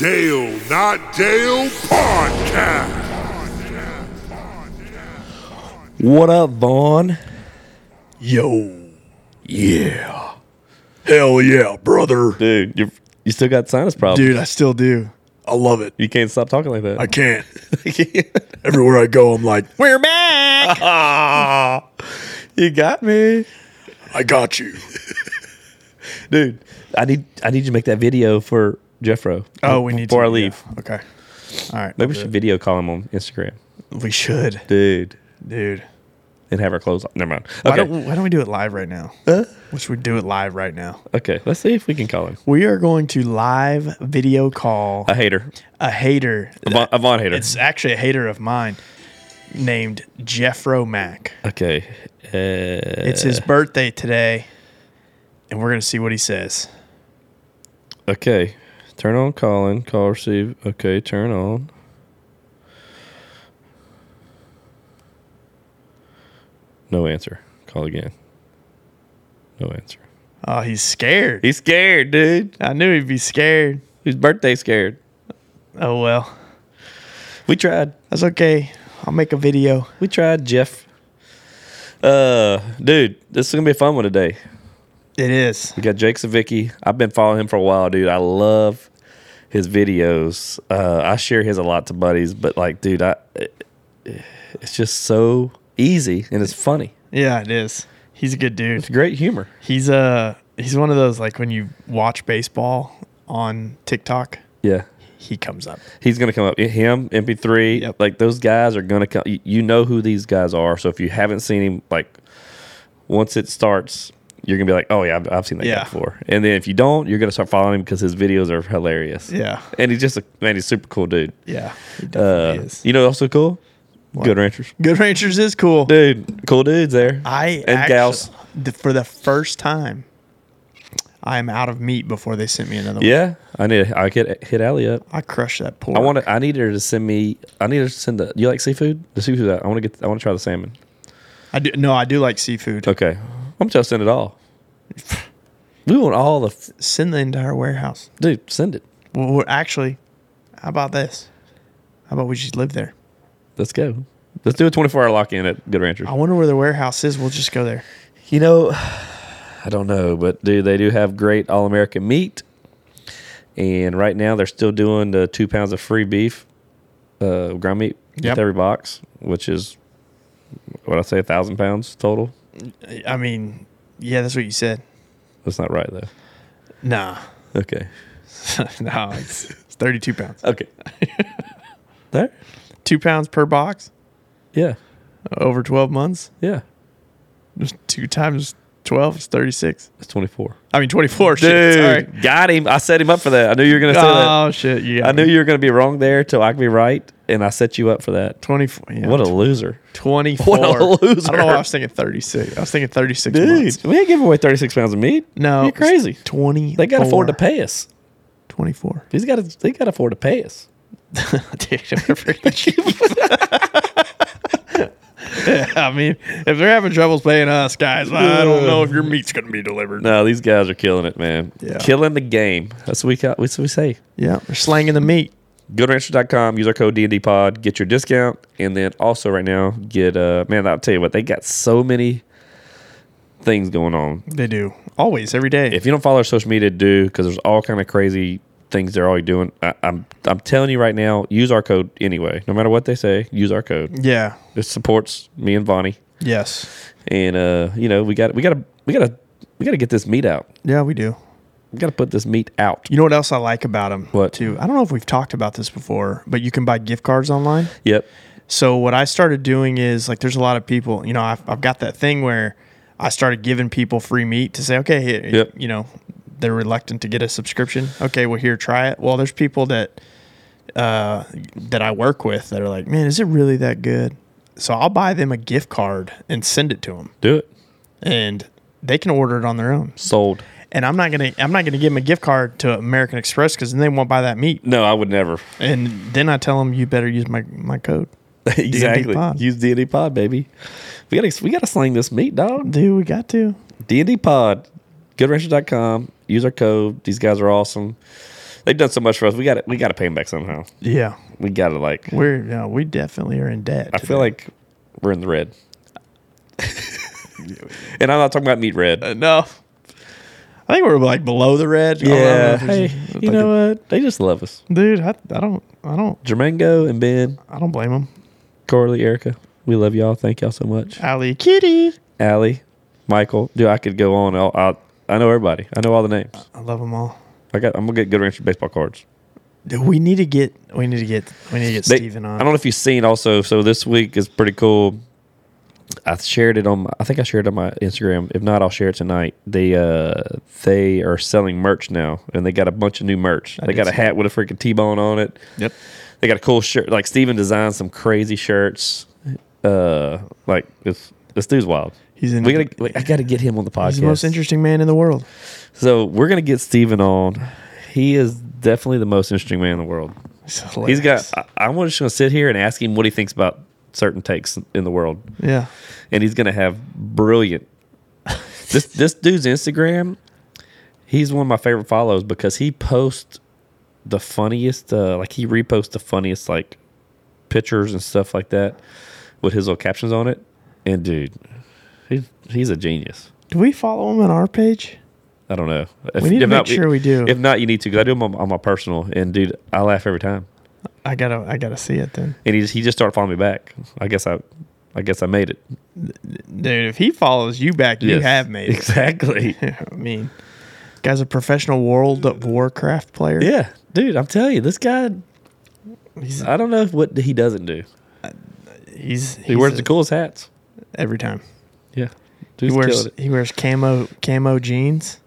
[0.00, 2.88] Dale Not Dale Podcast.
[5.98, 7.18] What up, Von?
[8.18, 8.88] Yo.
[9.44, 10.36] Yeah.
[11.04, 12.32] Hell yeah, brother.
[12.32, 12.90] Dude, you
[13.26, 14.26] you still got sinus problems.
[14.26, 15.10] Dude, I still do.
[15.46, 15.92] I love it.
[15.98, 16.98] You can't stop talking like that.
[16.98, 17.44] I can't.
[18.64, 21.84] Everywhere I go, I'm like, We're back.
[22.56, 23.44] you got me.
[24.14, 24.72] I got you.
[26.30, 26.64] Dude,
[26.96, 29.44] I need I need you to make that video for Jeffro.
[29.62, 30.62] Oh, we need before to, I leave.
[30.66, 30.78] yeah.
[30.80, 31.00] Okay.
[31.72, 31.96] All right.
[31.98, 33.52] Maybe we should video call him on Instagram.
[33.90, 35.16] We should, Dude.
[35.46, 35.82] dude.
[36.52, 37.12] And have our clothes on.
[37.14, 37.46] Never mind.
[37.62, 37.76] Why Okay.
[37.84, 39.12] don't Why don't we do it live right now?
[39.70, 41.00] Which we do it live right now.
[41.14, 41.40] okay.
[41.44, 42.36] Let's see if we can call him.
[42.44, 45.50] We are going to live video call A hater.
[45.78, 46.50] a hater.
[46.66, 47.36] A Von hater.
[47.36, 48.76] It's actually a hater of mine
[49.54, 51.32] named Jeffro Mack.
[51.44, 51.84] okay.
[52.24, 54.46] Uh, It's his birthday today,
[55.50, 56.68] and we're gonna see what he says.
[58.08, 58.56] Okay.
[59.00, 59.80] Turn on calling.
[59.82, 60.54] Call receive.
[60.66, 61.00] Okay.
[61.00, 61.70] Turn on.
[66.90, 67.40] No answer.
[67.66, 68.12] Call again.
[69.58, 70.00] No answer.
[70.46, 71.42] Oh, he's scared.
[71.42, 72.54] He's scared, dude.
[72.60, 73.80] I knew he'd be scared.
[74.04, 74.98] His birthday scared.
[75.78, 76.30] Oh well,
[77.46, 77.94] We tried.
[78.10, 78.70] that's okay.
[79.06, 79.86] I'll make a video.
[80.00, 80.86] We tried, Jeff.
[82.02, 84.36] Uh, dude, this is gonna be a fun one today.
[85.16, 85.72] It is.
[85.74, 86.70] We got Jake Savicki.
[86.82, 88.08] I've been following him for a while, dude.
[88.08, 88.89] I love
[89.50, 90.58] his videos.
[90.70, 93.16] Uh, I share his a lot to buddies, but like, dude, I
[94.04, 96.94] it's just so easy and it's funny.
[97.12, 97.86] Yeah, it is.
[98.12, 98.78] He's a good dude.
[98.78, 99.48] It's great humor.
[99.60, 102.96] He's uh he's one of those like when you watch baseball
[103.28, 104.84] on TikTok, Yeah.
[105.18, 105.78] he comes up.
[106.00, 106.58] He's gonna come up.
[106.58, 107.96] Him, MP3, Yep.
[108.00, 109.22] like those guys are gonna come.
[109.26, 110.76] You know who these guys are.
[110.76, 112.18] So if you haven't seen him, like
[113.08, 114.12] once it starts,
[114.44, 115.76] you're gonna be like, oh yeah, I've, I've seen that Yeah.
[115.76, 116.18] guy before.
[116.28, 119.30] And then if you don't, you're gonna start following him because his videos are hilarious.
[119.30, 119.60] Yeah.
[119.78, 120.54] And he's just a man.
[120.56, 121.32] He's a super cool dude.
[121.46, 121.72] Yeah.
[122.00, 122.84] He Uh, is.
[122.84, 123.58] you know, also cool.
[124.22, 125.84] Good ranchers, Good Ranchers is cool.
[125.84, 126.44] dude.
[126.48, 127.22] Cool dudes there.
[127.24, 128.30] I and actu- gals.
[128.56, 130.02] the, for the first time,
[131.22, 133.06] I am out of meat before they sent me another one.
[133.06, 133.92] Yeah, I need.
[133.92, 135.02] I could hit Allie up.
[135.12, 135.96] I crushed that pork.
[135.96, 136.28] I want to.
[136.28, 137.36] I need her to send me.
[137.60, 138.32] I need her to send the.
[138.34, 139.04] You like seafood?
[139.14, 139.46] The seafood.
[139.48, 140.02] That I want to get.
[140.02, 140.72] I want to try the salmon.
[141.52, 141.70] I do.
[141.76, 142.88] No, I do like seafood.
[142.88, 143.16] Okay,
[143.60, 144.38] I'm just it all.
[145.86, 146.48] We want all the.
[146.48, 148.10] f- Send the entire warehouse.
[148.20, 148.84] Dude, send it.
[149.14, 149.98] Well, we're- actually,
[150.60, 151.28] how about this?
[152.08, 152.94] How about we just live there?
[153.56, 154.04] Let's go.
[154.44, 156.06] Let's do a 24 hour lock in at Good Ranchers.
[156.08, 157.18] I wonder where the warehouse is.
[157.18, 157.82] We'll just go there.
[158.28, 162.42] You know, I don't know, but dude, they do have great all American meat.
[163.56, 166.46] And right now, they're still doing the two pounds of free beef,
[167.20, 168.32] uh, ground meat Yep.
[168.32, 169.76] with every box, which is
[170.84, 172.30] what I say, a thousand pounds total.
[173.06, 173.66] I mean,
[174.00, 174.82] yeah, that's what you said.
[175.44, 176.08] That's not right though.
[176.82, 177.18] Nah,
[177.54, 177.86] Okay.
[178.80, 180.42] no, it's, it's thirty-two pounds.
[180.44, 180.66] Okay.
[182.10, 182.32] there.
[182.84, 183.90] Two pounds per box
[184.54, 184.74] Yeah.
[185.36, 186.30] over twelve months.
[186.40, 186.60] Yeah.
[187.58, 189.90] Just Two times twelve is thirty-six.
[189.98, 190.56] It's 24.
[190.72, 191.36] I mean, twenty-four.
[191.36, 192.02] Shit, sorry.
[192.22, 192.66] got him.
[192.66, 193.50] I set him up for that.
[193.50, 194.26] I knew you were going to say that.
[194.46, 194.82] Oh shit!
[194.84, 197.10] Yeah, I knew you were going to be wrong there till I could be right,
[197.28, 198.40] and I set you up for that.
[198.42, 198.86] twenty-four.
[198.94, 199.80] Yeah, What a loser.
[199.94, 200.58] 24.
[200.58, 201.28] what a loser.
[201.28, 202.56] I don't know why I was thinking 36.
[202.56, 203.84] I was thinking 36 Dude, months.
[203.84, 205.26] we ain't giving away 36 pounds of meat.
[205.36, 205.64] No.
[205.64, 206.14] You're crazy.
[206.24, 206.76] 20.
[206.76, 207.88] They got to afford to pay us.
[208.48, 209.06] 24.
[209.10, 210.68] These got to they got to afford to pay us.
[211.12, 212.76] Dude, they're pretty cheap.
[214.78, 214.88] yeah,
[215.76, 219.32] I mean, if they're having troubles paying us, guys, I don't know if your meat's
[219.32, 220.02] going to be delivered.
[220.02, 221.52] No, these guys are killing it, man.
[221.60, 221.78] Yeah.
[221.78, 222.70] Killing the game.
[222.86, 223.38] That's what we got.
[223.38, 223.96] That's what we say.
[224.16, 225.32] Yeah, they're slanging the meat.
[225.74, 226.58] GoodRancher.com.
[226.58, 227.62] Use our code D&D Pod.
[227.62, 230.66] Get your discount, and then also right now get uh man.
[230.66, 232.22] I'll tell you what they got so many
[233.42, 234.22] things going on.
[234.26, 234.74] They do.
[234.98, 235.68] Always, every day.
[235.72, 238.40] If you don't follow our social media, do because there's all kind of crazy
[238.70, 239.52] things they're already doing.
[239.62, 242.42] I, I'm I'm telling you right now, use our code anyway.
[242.46, 244.04] No matter what they say, use our code.
[244.04, 244.34] yeah.
[244.54, 246.66] It supports me and Vonnie, Yes.
[247.08, 249.18] and uh, you know we got we got to we got to
[249.58, 250.48] we got to get this meat out.
[250.64, 251.14] Yeah, we do.
[251.72, 252.86] We got to put this meat out.
[252.90, 254.06] You know what else I like about them?
[254.12, 254.32] What?
[254.32, 254.56] Too.
[254.58, 257.30] I don't know if we've talked about this before, but you can buy gift cards
[257.30, 257.68] online.
[257.84, 258.08] Yep.
[258.48, 261.06] So what I started doing is like, there's a lot of people.
[261.06, 262.56] You know, I've, I've got that thing where
[262.98, 265.52] I started giving people free meat to say, okay, here, Yep.
[265.56, 265.86] you know,
[266.40, 267.88] they're reluctant to get a subscription.
[268.00, 268.98] Okay, well here, try it.
[268.98, 270.00] Well, there's people that
[270.76, 271.24] uh,
[271.56, 274.16] that I work with that are like, man, is it really that good?
[274.56, 277.50] So I'll buy them a gift card and send it to them, Do it.
[278.02, 278.46] and
[278.82, 279.92] they can order it on their own.
[279.96, 280.42] Sold.
[280.72, 283.56] And I'm not gonna I'm not gonna give them a gift card to American Express
[283.56, 284.64] because then they won't buy that meat.
[284.64, 285.38] No, I would never.
[285.58, 288.08] And then I tell them you better use my my code.
[288.46, 289.14] exactly.
[289.14, 289.40] pod.
[289.40, 290.46] Use D and D Pod, baby.
[291.10, 292.70] We gotta we gotta sling this meat, dog.
[292.70, 293.54] Dude, we got to.
[293.88, 294.68] D and D Pod.
[295.18, 296.10] GoodRanchers.com.
[296.30, 297.02] Use our code.
[297.04, 297.96] These guys are awesome.
[298.64, 299.34] they've done so much for us.
[299.34, 300.64] We got to we got to pay them back somehow.
[300.80, 302.08] Yeah, We got to like.
[302.12, 303.90] we're yeah, we definitely are in debt.
[303.94, 304.48] I feel like
[305.02, 305.54] we're in the red.
[308.00, 309.02] and I'm not talking about meat red.
[309.02, 309.44] Uh, no.
[310.68, 312.00] I think we're like below the red.
[312.00, 312.56] Yeah.
[312.58, 312.82] Hey,
[313.14, 313.88] like you know what?
[313.88, 314.62] They just love us.
[314.72, 318.08] dude, I, I don't, I don't, Jermango and Ben, I don't blame them.
[318.68, 319.34] Corley, Erica,
[319.66, 320.14] we love y'all.
[320.14, 321.02] Thank y'all so much.
[321.02, 322.62] Ali Kitty, Allie,
[323.08, 324.36] Michael, dude, I could go on.
[324.36, 325.66] I'll, I'll, I know everybody.
[325.76, 326.48] I know all the names.
[326.54, 327.18] I love them all.
[327.52, 327.74] I got.
[327.76, 329.04] I'm gonna get good Rancher baseball cards.
[329.66, 332.24] Dude, we need to get, we need to get, we need to get They- Steven
[332.24, 332.36] on.
[332.36, 333.42] I don't know if you've seen also.
[333.42, 334.98] So this week is pretty cool.
[336.06, 336.84] I shared it on.
[336.84, 338.30] My, I think I shared it on my Instagram.
[338.34, 339.34] If not, I'll share it tonight.
[339.46, 340.14] They uh
[340.62, 343.58] they are selling merch now, and they got a bunch of new merch.
[343.60, 345.36] I they got a see hat with a freaking T-bone on it.
[345.58, 345.72] Yep.
[346.20, 346.88] They got a cool shirt.
[346.88, 349.06] Like Steven designed some crazy shirts.
[349.64, 351.92] Uh, like this this dude's wild.
[352.20, 352.44] He's in.
[352.44, 352.68] We gotta.
[352.78, 353.92] we- I got to get him on the podcast.
[353.92, 355.24] he's the most interesting man in the world.
[355.72, 357.40] So we're gonna get Steven on.
[357.92, 360.12] He is definitely the most interesting man in the world.
[360.86, 361.30] He's, got.
[361.34, 363.60] I, I'm just gonna sit here and ask him what he thinks about
[363.94, 365.66] certain takes in the world, yeah.
[366.12, 367.66] and he's gonna have brilliant.
[368.70, 370.18] this this dude's Instagram.
[371.06, 373.40] He's one of my favorite follows because he posts
[374.04, 374.92] the funniest.
[374.92, 376.76] Uh, like he reposts the funniest like
[377.48, 378.78] pictures and stuff like that
[379.40, 380.44] with his little captions on it.
[380.84, 381.32] And dude,
[382.10, 383.32] he's he's a genius.
[383.48, 384.98] Do we follow him on our page?
[385.48, 385.86] I don't know.
[386.14, 387.24] If, We need to make not, sure we do.
[387.26, 387.90] If not, you need to.
[387.90, 390.46] Cause I do them on, on my personal, and dude, I laugh every time.
[391.04, 392.34] I gotta, I gotta see it then.
[392.44, 393.74] And he just, he just started following me back.
[394.00, 394.38] I guess I,
[394.94, 395.58] I guess I made it.
[396.62, 398.76] Dude, if he follows you back, you have made it.
[398.76, 399.56] exactly.
[399.62, 400.30] I mean,
[401.02, 403.42] guy's a professional World of Warcraft player.
[403.42, 405.10] yeah, dude, I'm telling you, this guy.
[406.20, 407.82] He's, I don't know what he doesn't do.
[408.96, 410.48] he's, He wears a- the coolest hats.
[410.96, 411.40] every time.
[412.60, 415.18] Yeah, He wears, he wears camo, camo jeans.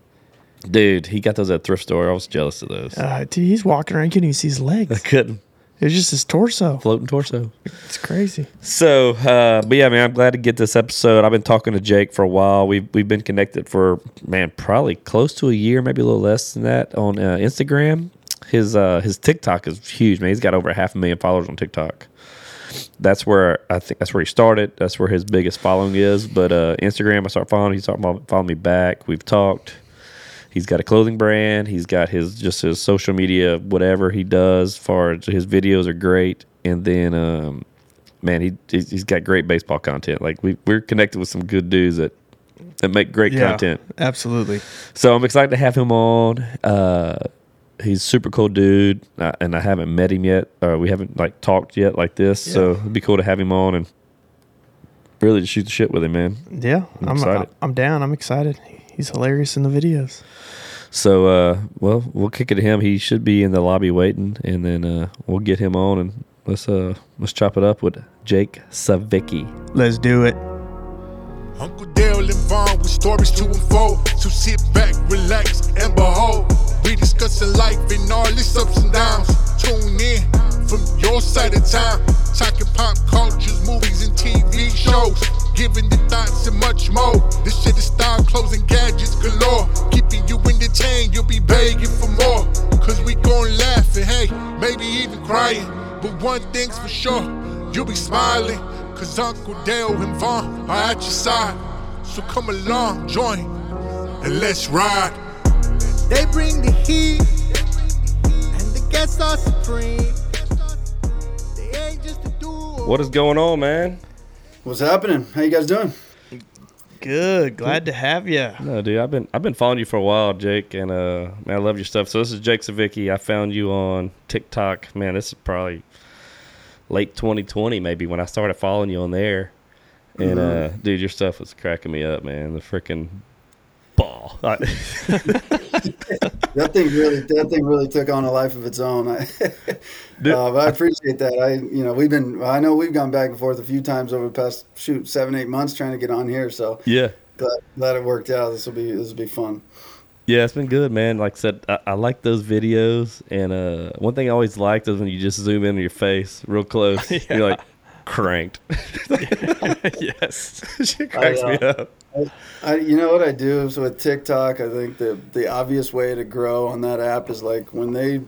[0.70, 2.10] Dude, he got those at thrift store.
[2.10, 2.98] I was jealous of those.
[2.98, 4.06] Uh, dude, he's walking around.
[4.06, 4.92] You couldn't even see his legs.
[4.92, 5.42] I couldn't
[5.82, 6.78] It's just his torso.
[6.78, 7.52] floating torso.
[7.66, 8.48] It's crazy.
[8.62, 11.26] So, uh, but yeah, man, I'm glad to get this episode.
[11.26, 12.66] I've been talking to Jake for a while.
[12.66, 16.54] We've we've been connected for man, probably close to a year, maybe a little less
[16.54, 18.10] than that on uh, Instagram.
[18.48, 20.30] His uh, his TikTok is huge, man.
[20.30, 22.08] He's got over half a million followers on TikTok.
[23.00, 24.72] That's where I think that's where he started.
[24.78, 26.28] That's where his biggest following is.
[26.28, 27.74] But uh, Instagram, I start following.
[27.74, 29.08] He started following me back.
[29.08, 29.76] We've talked.
[30.50, 31.68] He's got a clothing brand.
[31.68, 34.78] He's got his just his social media, whatever he does.
[34.78, 37.66] Far his videos are great, and then um,
[38.22, 40.22] man, he he's got great baseball content.
[40.22, 42.16] Like we we're connected with some good dudes that
[42.78, 43.82] that make great content.
[43.98, 44.62] absolutely.
[44.94, 46.40] So I'm excited to have him on.
[46.64, 47.18] Uh,
[47.84, 50.50] he's super cool dude, uh, and I haven't met him yet.
[50.62, 52.40] Uh, we haven't like talked yet like this.
[52.42, 53.92] So it'd be cool to have him on and
[55.22, 56.38] really just shoot the shit with him, man.
[56.52, 57.50] Yeah, I'm I'm excited.
[57.62, 58.04] I'm down.
[58.04, 58.60] I'm excited.
[58.96, 60.22] He's hilarious in the videos.
[60.92, 62.82] So uh, well, we'll kick it to him.
[62.82, 66.24] He should be in the lobby waiting, and then uh, we'll get him on and
[66.46, 69.48] let's uh let's chop it up with Jake Savicki.
[69.74, 70.36] Let's do it.
[71.60, 74.08] Uncle Dale and Von with stories to unfold.
[74.18, 76.63] So sit back, relax, and behold.
[76.84, 79.28] We discussing life and all its ups and downs.
[79.62, 80.22] Tune in
[80.68, 82.06] from your side of town.
[82.36, 85.18] Talking pop cultures, movies, and TV shows.
[85.56, 87.16] Giving the thoughts and much more.
[87.46, 89.70] This shit is style, clothes, and gadgets galore.
[89.92, 92.44] Keeping you entertained, you'll be begging for more.
[92.82, 94.28] Cause we gon' laugh and hey,
[94.60, 95.66] maybe even crying.
[96.02, 97.24] But one thing's for sure,
[97.72, 98.60] you'll be smiling.
[98.98, 101.58] Cause Uncle Dale and Von are at your side.
[102.04, 103.40] So come along, join,
[104.24, 105.14] and let's ride.
[106.14, 107.22] They bring the heat,
[108.24, 109.98] and the guests are supreme.
[111.56, 112.86] They ain't just a duo.
[112.86, 113.98] What is going on, man?
[114.64, 115.26] What's happening?
[115.34, 115.92] How you guys doing?
[117.02, 117.58] Good.
[117.58, 118.52] Glad to have you.
[118.60, 121.56] No, dude, I've been I've been following you for a while, Jake, and uh, man,
[121.56, 122.08] I love your stuff.
[122.08, 123.12] So this is Jake Savicki.
[123.12, 124.96] I found you on TikTok.
[124.96, 125.82] Man, this is probably
[126.90, 129.52] late 2020, maybe when I started following you on there.
[130.20, 132.54] And uh, dude, your stuff was cracking me up, man.
[132.54, 133.10] The freaking
[133.96, 134.40] ball.
[136.56, 139.08] That thing really, that thing really took on a life of its own.
[139.08, 139.74] I, uh,
[140.20, 141.34] but I appreciate that.
[141.34, 144.14] I, you know, we've been, I know we've gone back and forth a few times
[144.14, 146.52] over the past shoot seven, eight months trying to get on here.
[146.52, 147.10] So yeah.
[147.38, 148.52] glad, glad it worked out.
[148.52, 149.64] This will be, this will be fun.
[150.28, 151.18] Yeah, it's been good, man.
[151.18, 154.88] Like I said, I, I like those videos, and uh, one thing I always liked
[154.88, 157.12] is when you just zoom in on your face real close.
[157.30, 157.60] You're like
[158.06, 158.60] cranked.
[160.00, 161.92] yes, she cracks I, me uh, up.
[162.62, 164.60] I, you know what I do is with TikTok.
[164.60, 168.22] I think the the obvious way to grow on that app is like when they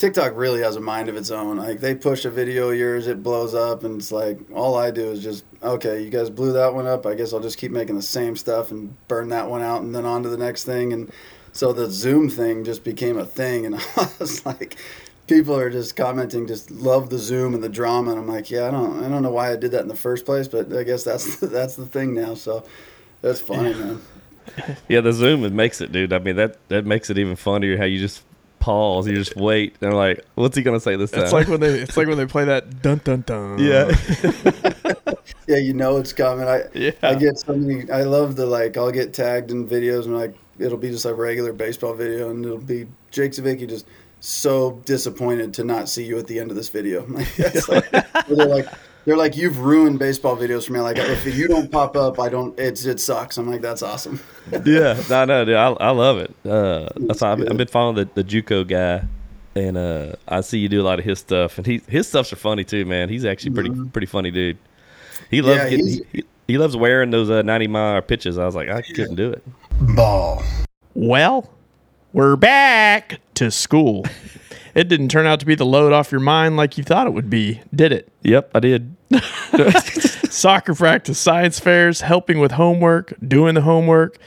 [0.00, 1.58] TikTok really has a mind of its own.
[1.58, 4.90] Like they push a video of yours, it blows up, and it's like all I
[4.90, 6.02] do is just okay.
[6.02, 7.04] You guys blew that one up.
[7.04, 9.94] I guess I'll just keep making the same stuff and burn that one out, and
[9.94, 10.94] then on to the next thing.
[10.94, 11.12] And
[11.52, 14.78] So the Zoom thing just became a thing, and I was like,
[15.30, 18.66] people are just commenting, just love the Zoom and the drama, and I'm like, yeah,
[18.66, 20.82] I don't, I don't know why I did that in the first place, but I
[20.82, 22.34] guess that's that's the thing now.
[22.34, 22.64] So
[23.22, 24.02] that's funny, man.
[24.88, 26.12] Yeah, the zoom it makes it, dude.
[26.12, 28.24] I mean that that makes it even funnier how you just
[28.58, 31.22] pause, you just wait, and they're like, what's he gonna say this time?
[31.22, 33.58] It's like when they it's like when they play that dun dun dun.
[33.60, 33.92] yeah,
[35.46, 36.48] Yeah, you know it's coming.
[36.48, 36.90] I Yeah.
[37.02, 37.88] I get so many.
[37.90, 38.76] I love the like.
[38.76, 42.44] I'll get tagged in videos and like it'll be just like regular baseball video, and
[42.44, 43.86] it'll be Jake Savicki just
[44.20, 47.06] so disappointed to not see you at the end of this video.
[47.68, 48.66] Like, they're like
[49.04, 50.80] they're like you've ruined baseball videos for me.
[50.80, 52.58] Like if you don't pop up, I don't.
[52.58, 53.38] It's it sucks.
[53.38, 54.20] I'm like that's awesome.
[54.64, 55.00] yeah.
[55.08, 56.34] No, no, dude, I, I love it.
[56.46, 57.40] Uh, that's I've.
[57.40, 59.06] I've been following the, the JUCO guy,
[59.54, 62.32] and uh, I see you do a lot of his stuff, and he his stuffs
[62.32, 63.08] are funny too, man.
[63.08, 64.58] He's actually pretty pretty funny, dude.
[65.30, 68.38] He loves Yeah, getting, he, he loves wearing those uh, ninety mile pitches.
[68.38, 69.42] I was like, I couldn't do it.
[69.96, 70.42] Ball.
[70.94, 71.50] Well,
[72.12, 74.04] we're back to school.
[74.74, 77.10] it didn't turn out to be the load off your mind like you thought it
[77.10, 78.08] would be, did it?
[78.22, 78.96] Yep, I did.
[80.30, 84.18] Soccer practice, science fairs, helping with homework, doing the homework.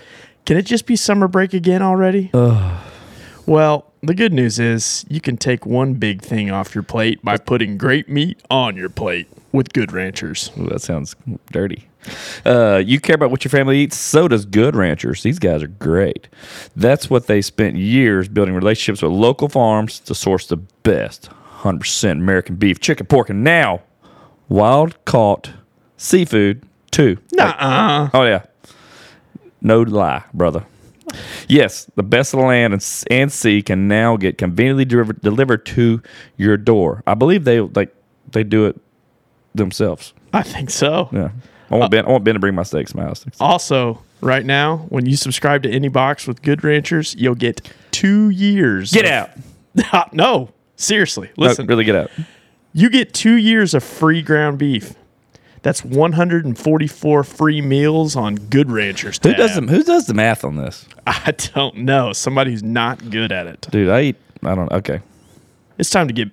[0.45, 2.29] Can it just be summer break again already?
[3.45, 7.37] Well, the good news is you can take one big thing off your plate by
[7.37, 10.51] putting great meat on your plate with Good Ranchers.
[10.59, 11.15] Ooh, that sounds
[11.51, 11.87] dirty.
[12.45, 13.95] Uh, you care about what your family eats?
[13.97, 15.23] So does Good Ranchers.
[15.23, 16.27] These guys are great.
[16.75, 21.29] That's what they spent years building relationships with local farms to source the best
[21.59, 23.81] 100% American beef, chicken, pork, and now
[24.49, 25.51] wild caught
[25.95, 27.17] seafood too.
[27.31, 28.09] Nuh-uh.
[28.13, 28.43] Oh yeah,
[29.61, 30.65] no lie, brother.
[31.47, 35.65] Yes, the best of the land and, and sea can now get conveniently delivered, delivered
[35.67, 36.01] to
[36.37, 37.03] your door.
[37.05, 37.95] I believe they like
[38.31, 38.79] they do it
[39.53, 40.13] themselves.
[40.33, 41.09] I think so.
[41.11, 41.29] Yeah.
[41.69, 42.05] I want uh, Ben.
[42.05, 43.25] I want Ben to bring my steaks to my house.
[43.39, 48.29] Also, right now, when you subscribe to any box with Good Ranchers, you'll get two
[48.29, 48.91] years.
[48.91, 49.29] Get of- out!
[49.91, 51.31] Uh, no, seriously.
[51.35, 52.11] No, Listen, really get out.
[52.73, 54.93] you get two years of free ground beef.
[55.63, 59.19] That's 144 free meals on Good Ranchers.
[59.23, 62.13] Who does the Who does the math on this, I don't know.
[62.13, 63.67] Somebody who's not good at it.
[63.71, 63.89] dude?
[63.89, 64.15] I eat.
[64.43, 64.71] I don't.
[64.71, 64.99] Okay.
[65.79, 66.29] It's time to get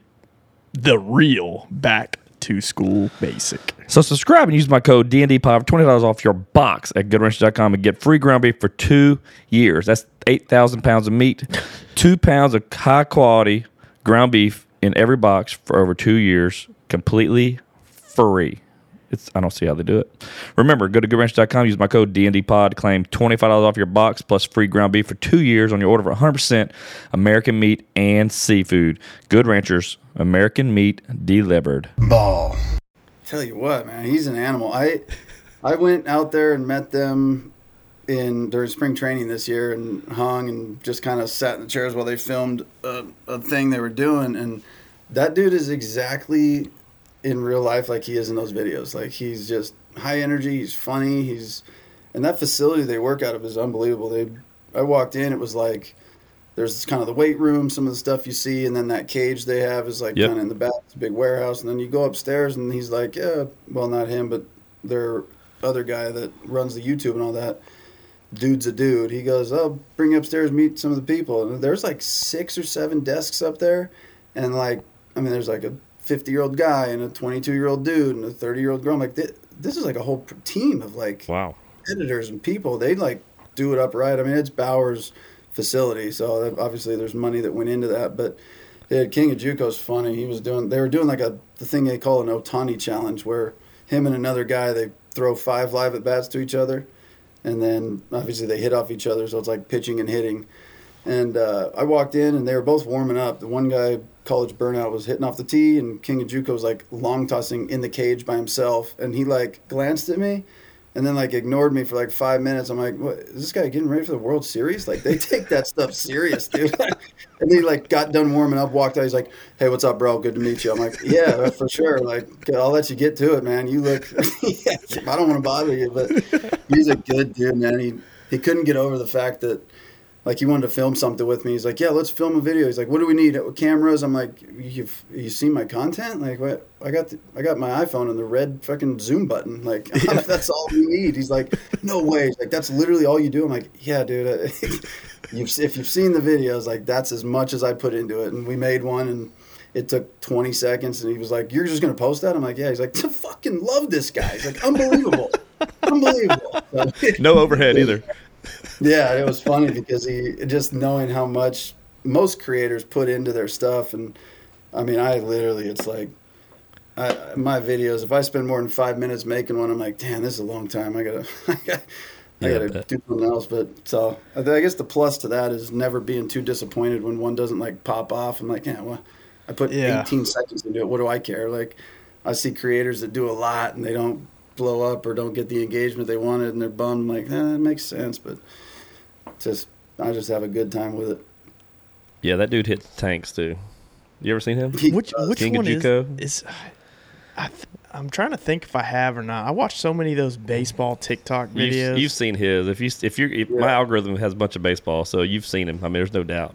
[0.75, 3.75] the real back to school basic.
[3.87, 7.09] So subscribe and use my code DND Pod for twenty dollars off your box at
[7.09, 9.19] GoodRanch.com and get free ground beef for two
[9.49, 9.87] years.
[9.87, 11.45] That's eight thousand pounds of meat,
[11.95, 13.67] two pounds of high quality
[14.05, 18.61] ground beef in every box for over two years, completely free.
[19.11, 20.25] It's I don't see how they do it.
[20.57, 24.23] Remember, go to GoodRanch.com, use my code DNDPOD, claim twenty five dollars off your box
[24.23, 26.73] plus free ground beef for two years on your order for one hundred percent
[27.12, 29.00] American meat and seafood.
[29.29, 31.88] Good Ranchers, American meat delivered.
[31.99, 32.57] Ball.
[33.26, 34.73] Tell you what, man, he's an animal.
[34.73, 35.02] I
[35.62, 37.52] I went out there and met them
[38.09, 41.69] in during spring training this year and hung and just kind of sat in the
[41.69, 44.64] chairs while they filmed a, a thing they were doing and
[45.11, 46.71] that dude is exactly
[47.23, 48.95] in real life like he is in those videos.
[48.95, 51.62] Like he's just high energy, he's funny, he's
[52.15, 54.09] and that facility they work out of is unbelievable.
[54.09, 54.29] They
[54.75, 55.95] I walked in, it was like
[56.57, 59.09] there's kind of the weight room, some of the stuff you see, and then that
[59.09, 60.29] cage they have is like Yep.
[60.29, 60.73] kind of in the back.
[60.85, 64.09] It's a big warehouse, and then you go upstairs, and he's like, yeah, well, not
[64.09, 64.45] him, but
[64.83, 65.25] their
[65.62, 67.61] other guy that runs the YouTube and all that.
[68.35, 69.11] Dude's a dude.
[69.11, 71.50] He goes, oh, bring you upstairs, meet some of the people.
[71.50, 73.91] And there's like six or seven desks up there,
[74.35, 74.83] and like,
[75.17, 75.73] I mean, there's like a
[76.11, 78.83] 50 year old guy and a 22 year old dude and a 30 year old
[78.83, 78.95] girl.
[78.95, 81.55] I'm like, this, this is like a whole team of like Wow.
[81.88, 83.23] editors and people they like
[83.55, 84.19] do it upright.
[84.19, 85.12] i mean it's bauer's
[85.52, 88.37] facility so obviously there's money that went into that but
[88.88, 91.85] yeah, king of juco's funny he was doing they were doing like a the thing
[91.85, 93.55] they call an Ohtani challenge where
[93.87, 96.87] him and another guy they throw five live at bats to each other
[97.45, 100.47] and then obviously they hit off each other so it's like pitching and hitting
[101.05, 103.40] and uh, I walked in and they were both warming up.
[103.40, 106.62] The one guy, college burnout, was hitting off the tee, and King of Juco was
[106.62, 108.95] like long tossing in the cage by himself.
[108.99, 110.45] And he like glanced at me,
[110.95, 112.69] and then like ignored me for like five minutes.
[112.69, 114.89] I'm like, what is this guy getting ready for the World Series?
[114.89, 116.75] Like they take that stuff serious, dude.
[117.41, 119.05] and he like got done warming up, walked out.
[119.05, 120.19] He's like, hey, what's up, bro?
[120.19, 120.73] Good to meet you.
[120.73, 121.99] I'm like, yeah, for sure.
[121.99, 123.69] Like I'll let you get to it, man.
[123.69, 124.12] You look.
[124.19, 126.11] I don't want to bother you, but
[126.69, 127.79] he's a good dude, man.
[127.79, 127.95] He
[128.31, 129.62] he couldn't get over the fact that
[130.25, 131.53] like he wanted to film something with me.
[131.53, 133.39] He's like, "Yeah, let's film a video." He's like, "What do we need?
[133.57, 136.21] Cameras?" I'm like, "You've you seen my content?
[136.21, 136.69] Like, what?
[136.85, 139.62] I got the, I got my iPhone and the red fucking zoom button.
[139.65, 139.85] Like,
[140.27, 143.45] that's all we need." He's like, "No way!" He's like, "That's literally all you do."
[143.45, 144.27] I'm like, "Yeah, dude.
[144.27, 144.49] Uh,
[145.33, 148.33] you've if you've seen the videos, like that's as much as I put into it."
[148.33, 149.33] And we made one and.
[149.73, 152.59] It took 20 seconds, and he was like, "You're just gonna post that?" I'm like,
[152.59, 155.31] "Yeah." He's like, "I fucking love this guy." He's like, "Unbelievable,
[155.85, 158.03] unbelievable." So- No overhead either.
[158.80, 163.49] Yeah, it was funny because he just knowing how much most creators put into their
[163.49, 164.19] stuff, and
[164.73, 166.11] I mean, I literally, it's like
[166.97, 168.04] I, my videos.
[168.04, 170.45] If I spend more than five minutes making one, I'm like, damn, this is a
[170.45, 170.97] long time.
[170.97, 171.83] I gotta, I gotta,
[172.42, 173.47] I Yeah, gotta do something else.
[173.47, 177.19] But so I, I guess the plus to that is never being too disappointed when
[177.19, 178.40] one doesn't like pop off.
[178.40, 179.04] I'm like, yeah, well,
[179.49, 179.87] I put Yeah.
[179.87, 180.88] 18 seconds into it.
[180.88, 181.50] What do I care?
[181.50, 181.76] Like,
[182.25, 184.28] I see creators that do a lot and they don't
[184.61, 187.11] blow up or don't get the engagement they wanted, and they're bummed.
[187.11, 188.38] I'm like, eh, that makes sense, but
[189.40, 191.26] just I just have a good time with it.
[192.23, 193.57] Yeah, that dude hits tanks too.
[194.21, 194.73] You ever seen him?
[194.76, 195.29] He Which does.
[195.31, 196.21] which King of one is, Juco?
[196.21, 196.45] is
[197.37, 199.47] I th- I'm trying to think if I have or not.
[199.47, 201.99] I watch so many of those baseball TikTok You've, videos.
[201.99, 202.69] you've seen his.
[202.69, 205.69] If you if you're if my algorithm has a bunch of baseball, so you've seen
[205.69, 205.79] him.
[205.83, 206.55] I mean, there's no doubt.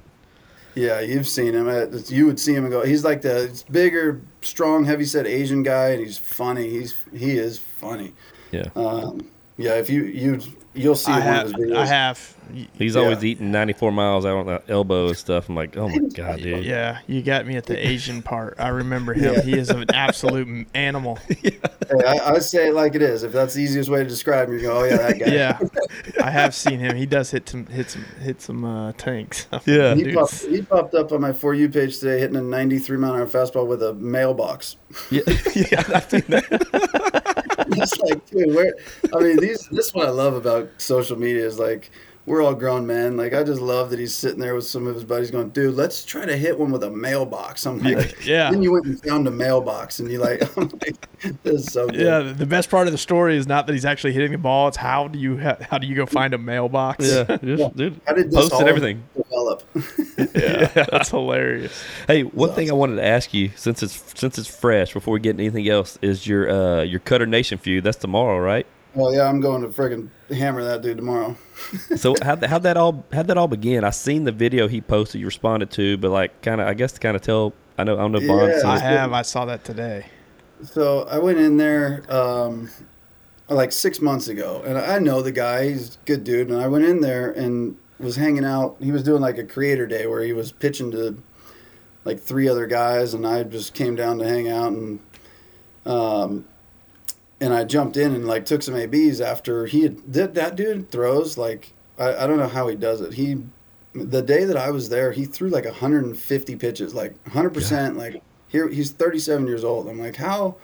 [0.75, 1.69] Yeah, you've seen him.
[1.69, 2.83] Uh, You would see him and go.
[2.85, 6.69] He's like the bigger, strong, heavy-set Asian guy, and he's funny.
[6.69, 7.57] He's he is
[7.89, 8.13] funny.
[8.51, 9.27] Yeah, Um,
[9.57, 10.39] yeah, if you you
[10.73, 11.45] you'll see I one have.
[11.47, 11.77] of his videos.
[11.77, 12.31] I have.
[12.77, 13.01] He's Yeah.
[13.01, 15.49] always eating 94 miles out on the elbow and stuff.
[15.49, 16.63] I'm like, oh my god, dude.
[16.63, 18.55] Yeah, you got me at the Asian part.
[18.59, 19.33] I remember him.
[19.33, 19.41] Yeah.
[19.41, 21.19] He is an absolute m- animal.
[21.87, 23.21] Hey, I, I say it like it is.
[23.21, 25.27] If that's the easiest way to describe him, you go, oh yeah, that guy.
[25.27, 25.59] Yeah,
[26.23, 26.95] I have seen him.
[26.95, 29.45] He does hit some hit some hit some uh, tanks.
[29.67, 29.93] Yeah.
[29.93, 33.13] He popped, he popped up on my for you page today, hitting a 93 mile
[33.13, 34.77] an hour fastball with a mailbox.
[35.11, 35.21] Yeah,
[35.53, 37.04] yeah, I've seen that.
[37.81, 38.73] it's like, dude, where?
[39.13, 39.67] I mean, these.
[39.71, 41.91] This is what I love about social media is like
[42.25, 43.17] we're all grown men.
[43.17, 45.75] Like I just love that he's sitting there with some of his buddies, going, "Dude,
[45.75, 48.49] let's try to hit one with a mailbox." I'm like, Yeah.
[48.51, 50.95] Then you went and found a mailbox, and you like, I'm like,
[51.43, 51.99] this is so good.
[51.99, 54.67] Yeah, the best part of the story is not that he's actually hitting the ball.
[54.69, 57.05] It's how do you ha- how do you go find a mailbox?
[57.05, 59.03] Yeah, just, dude, How did this posted all everything.
[59.15, 59.63] develop?
[60.35, 61.83] yeah, that's hilarious.
[62.07, 65.19] Hey, one thing I wanted to ask you since it's since it's fresh before we
[65.19, 67.83] get into anything else is your uh your Cutter Nation feud.
[67.83, 68.65] That's tomorrow, right?
[68.95, 71.35] Well, yeah, I'm going to friggin' hammer that dude tomorrow.
[71.97, 73.83] So how how that all how'd that all begin?
[73.83, 76.91] I seen the video he posted, you responded to, but like kind of I guess
[76.93, 78.61] to kind of tell I know I don't know if Von Yeah.
[78.65, 79.13] I have.
[79.13, 80.05] I saw that today.
[80.63, 82.69] So I went in there um,
[83.49, 85.69] like six months ago, and I know the guy.
[85.69, 86.49] He's a good dude.
[86.49, 88.77] And I went in there and was hanging out.
[88.79, 91.21] He was doing like a creator day where he was pitching to
[92.03, 94.99] like three other guys, and I just came down to hang out and
[95.85, 96.45] um,
[97.39, 100.89] and I jumped in and like took some ABs after he had that, that dude
[100.91, 103.13] throws like I, I don't know how he does it.
[103.13, 103.37] He
[103.93, 107.97] the day that I was there, he threw like 150 pitches, like 100 percent.
[107.97, 109.87] Like here, he's 37 years old.
[109.87, 110.57] I'm like, how,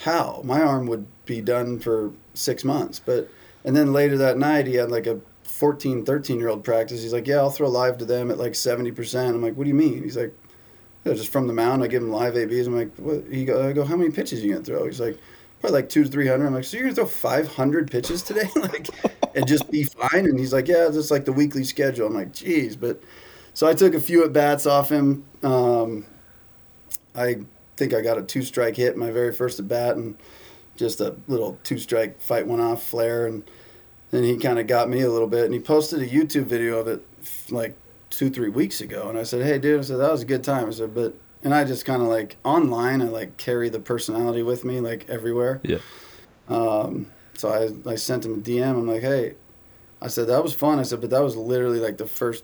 [0.00, 3.28] how my arm would be done for six months, but
[3.64, 7.02] and then later that night he had like a 14, 13 year old practice.
[7.02, 9.34] He's like, yeah, I'll throw live to them at like 70 percent.
[9.34, 10.02] I'm like, what do you mean?
[10.02, 10.36] He's like,
[11.04, 11.82] yeah, just from the mound.
[11.82, 12.66] I give him live ABs.
[12.66, 13.24] I'm like, what?
[13.30, 14.86] He go, I go, how many pitches you gonna throw?
[14.86, 15.18] He's like,
[15.66, 16.46] probably like two to three hundred.
[16.46, 18.88] I'm like, so you're gonna throw 500 pitches today, like,
[19.34, 20.26] and just be fine?
[20.26, 22.06] And he's like, yeah, just like the weekly schedule.
[22.06, 23.02] I'm like, geez, but
[23.54, 25.24] so I took a few at bats off him.
[25.42, 26.06] Um,
[27.14, 27.38] I
[27.76, 30.16] think I got a two strike hit my very first at bat, and
[30.76, 33.42] just a little two strike fight went off flare, and
[34.10, 36.78] then he kind of got me a little bit, and he posted a YouTube video
[36.78, 37.04] of it
[37.50, 37.76] like
[38.10, 40.44] two three weeks ago, and I said, hey dude, I said that was a good
[40.44, 40.68] time.
[40.68, 41.14] I said, but
[41.46, 45.08] and I just kind of like online, I like carry the personality with me like
[45.08, 45.60] everywhere.
[45.62, 45.78] Yeah.
[46.48, 47.50] Um, so
[47.86, 48.70] I, I sent him a DM.
[48.70, 49.34] I'm like, hey,
[50.02, 50.80] I said, that was fun.
[50.80, 52.42] I said, but that was literally like the first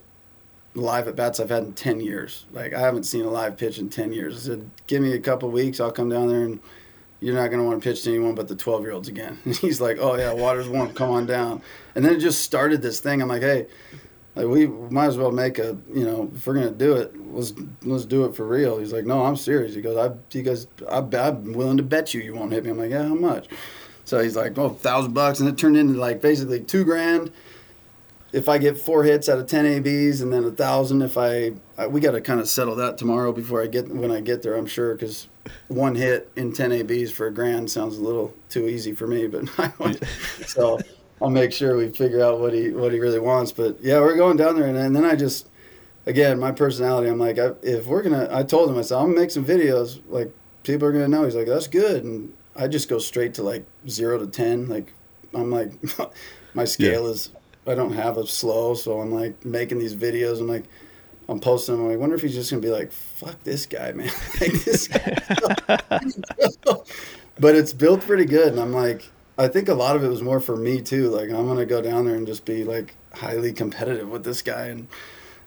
[0.73, 2.45] live at bats I've had in 10 years.
[2.53, 4.37] Like, I haven't seen a live pitch in 10 years.
[4.37, 5.81] I said, give me a couple weeks.
[5.81, 6.61] I'll come down there and
[7.19, 9.37] you're not going to want to pitch to anyone but the 12 year olds again.
[9.45, 10.93] And he's like, oh, yeah, water's warm.
[10.93, 11.61] Come on down.
[11.93, 13.21] And then it just started this thing.
[13.21, 13.67] I'm like, hey,
[14.35, 17.53] like we might as well make a, you know, if we're gonna do it, let's
[17.83, 18.79] let's do it for real.
[18.79, 19.75] He's like, no, I'm serious.
[19.75, 22.71] He goes, I, he goes, I, I'm willing to bet you you won't hit me.
[22.71, 23.47] I'm like, yeah, how much?
[24.05, 27.31] So he's like, oh, thousand bucks, and it turned into like basically two grand
[28.33, 31.53] if I get four hits out of ten ABs, and then a thousand if I,
[31.77, 34.41] I we got to kind of settle that tomorrow before I get when I get
[34.41, 34.55] there.
[34.55, 35.29] I'm sure because
[35.67, 39.27] one hit in ten ABs for a grand sounds a little too easy for me,
[39.27, 39.47] but
[39.79, 39.93] I
[40.45, 40.79] so
[41.21, 43.51] I'll make sure we figure out what he what he really wants.
[43.51, 45.49] But yeah, we're going down there, and, and then I just
[46.05, 47.09] again my personality.
[47.09, 49.45] I'm like, I, if we're gonna, I told him I said I'm gonna make some
[49.45, 51.23] videos like people are gonna know.
[51.23, 54.67] He's like, that's good, and I just go straight to like zero to ten.
[54.67, 54.93] Like
[55.33, 55.71] I'm like
[56.53, 57.31] my scale is
[57.65, 60.39] I don't have a slow, so I'm like making these videos.
[60.39, 60.65] I'm like
[61.29, 61.75] I'm posting.
[61.75, 61.85] them.
[61.85, 64.07] I'm like, wonder if he's just gonna be like, fuck this guy, man.
[64.41, 65.17] like this guy.
[67.39, 70.21] but it's built pretty good, and I'm like, I think a lot of it was
[70.21, 71.09] more for me too.
[71.09, 74.67] Like I'm gonna go down there and just be like highly competitive with this guy,
[74.67, 74.87] and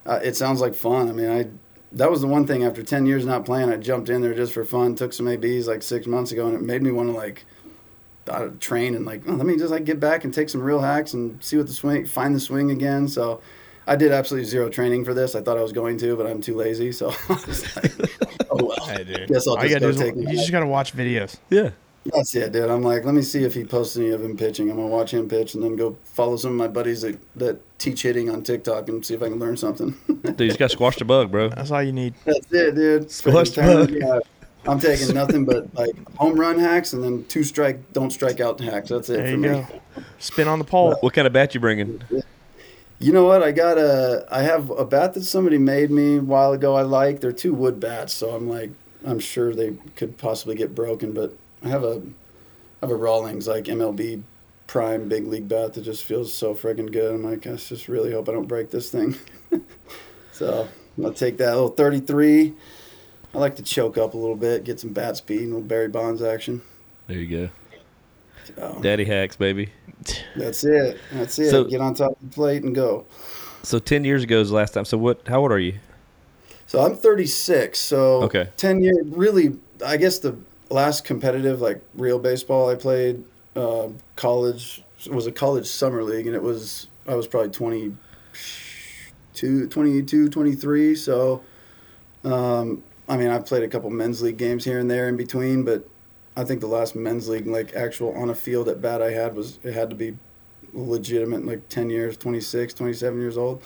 [0.04, 1.08] uh, it sounds like fun.
[1.08, 1.48] I mean, I
[1.92, 4.52] that was the one thing after ten years not playing, I jumped in there just
[4.52, 4.94] for fun.
[4.94, 7.44] Took some ABs like six months ago, and it made me want to like
[8.58, 11.14] train and like, oh, let me just like get back and take some real hacks
[11.14, 13.08] and see what the swing, find the swing again.
[13.08, 13.40] So
[13.86, 15.34] I did absolutely zero training for this.
[15.34, 16.92] I thought I was going to, but I'm too lazy.
[16.92, 17.92] So I was like,
[18.50, 18.86] oh well.
[18.86, 19.28] Hey, dude.
[19.28, 21.36] Guess I'll just gotta go take is, you just gotta watch videos.
[21.50, 21.70] Yeah.
[22.14, 22.70] That's it, dude.
[22.70, 24.70] I'm like, let me see if he posts any of him pitching.
[24.70, 27.78] I'm gonna watch him pitch and then go follow some of my buddies that, that
[27.78, 29.94] teach hitting on TikTok and see if I can learn something.
[30.06, 31.48] Dude, you just got to squash the bug, bro.
[31.50, 32.14] That's all you need.
[32.24, 33.10] That's it, dude.
[33.10, 33.90] Squash the bug.
[33.90, 34.20] Yeah.
[34.68, 38.60] I'm taking nothing but like home run hacks and then two strike, don't strike out
[38.60, 38.88] hacks.
[38.88, 39.48] That's it There for you me.
[39.48, 39.66] go.
[40.18, 40.96] Spin on the pole.
[41.00, 42.02] What kind of bat you bringing?
[42.98, 43.42] You know what?
[43.42, 44.26] I got a.
[44.30, 46.74] I have a bat that somebody made me a while ago.
[46.74, 47.20] I like.
[47.20, 48.70] They're two wood bats, so I'm like,
[49.04, 51.12] I'm sure they could possibly get broken.
[51.12, 51.36] But
[51.66, 52.00] I have a,
[52.80, 54.22] I have a Rawlings like MLB
[54.68, 57.14] prime big league bat that just feels so friggin' good.
[57.14, 59.16] I'm like, I just really hope I don't break this thing.
[60.32, 60.68] so
[61.02, 62.54] I'll take that little 33.
[63.34, 65.88] I like to choke up a little bit, get some bat speed, a little Barry
[65.88, 66.62] Bonds action.
[67.08, 67.50] There you go.
[68.56, 69.70] So Daddy hacks, baby.
[70.36, 70.98] that's it.
[71.12, 71.50] That's it.
[71.50, 73.06] So- get on top of the plate and go.
[73.64, 74.84] So 10 years ago is the last time.
[74.84, 75.26] So what?
[75.26, 75.80] How old are you?
[76.66, 77.76] So I'm 36.
[77.76, 78.48] So Okay.
[78.56, 79.04] 10 years.
[79.06, 80.36] Really, I guess the
[80.70, 83.22] last competitive like real baseball I played
[83.54, 90.28] uh, college was a college summer league, and it was I was probably 22, 22
[90.28, 90.94] 23.
[90.94, 91.42] So,
[92.24, 95.64] um, I mean, I played a couple men's league games here and there in between,
[95.64, 95.88] but
[96.36, 99.34] I think the last men's league like actual on a field at bat I had
[99.34, 100.16] was it had to be
[100.72, 103.62] legitimate like 10 years 26 27 years old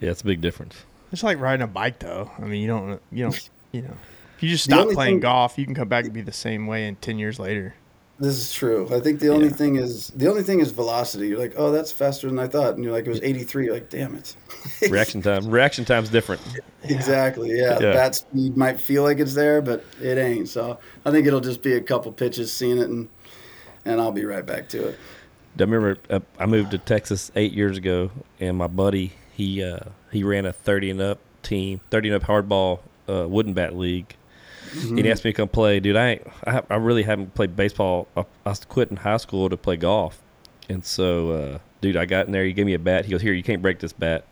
[0.00, 0.74] Yeah, it's a big difference.
[1.12, 2.30] It's like riding a bike, though.
[2.38, 3.96] I mean, you don't, you don't, you know,
[4.38, 6.66] if you just stop playing thing- golf, you can come back and be the same
[6.66, 7.74] way in ten years later.
[8.20, 8.88] This is true.
[8.92, 9.52] I think the only Yeah.
[9.52, 11.28] thing is the only thing is velocity.
[11.28, 13.66] You're like, oh, that's faster than I thought, and you're like, it was 83.
[13.66, 14.34] You're like, damn it.
[14.90, 15.48] Reaction time.
[15.48, 16.40] Reaction time's different.
[16.82, 17.50] exactly.
[17.56, 17.78] Yeah.
[17.80, 17.92] Yeah.
[17.92, 20.48] Bat speed might feel like it's there, but it ain't.
[20.48, 23.08] So I think it'll just be a couple pitches, seeing it, and
[23.84, 24.98] and I'll be right back to it.
[25.58, 29.78] I remember uh, I moved to Texas eight years ago, and my buddy he uh,
[30.10, 34.16] he ran a thirty and up team, thirty and up hardball uh, wooden bat league.
[34.68, 34.98] Mm-hmm.
[34.98, 35.96] He asked me to come play, dude.
[35.96, 38.08] I ain't, I, I really haven't played baseball.
[38.16, 40.22] I, I quit in high school to play golf,
[40.68, 42.44] and so uh, dude, I got in there.
[42.44, 43.04] He gave me a bat.
[43.04, 44.24] He goes, "Here, you can't break this bat."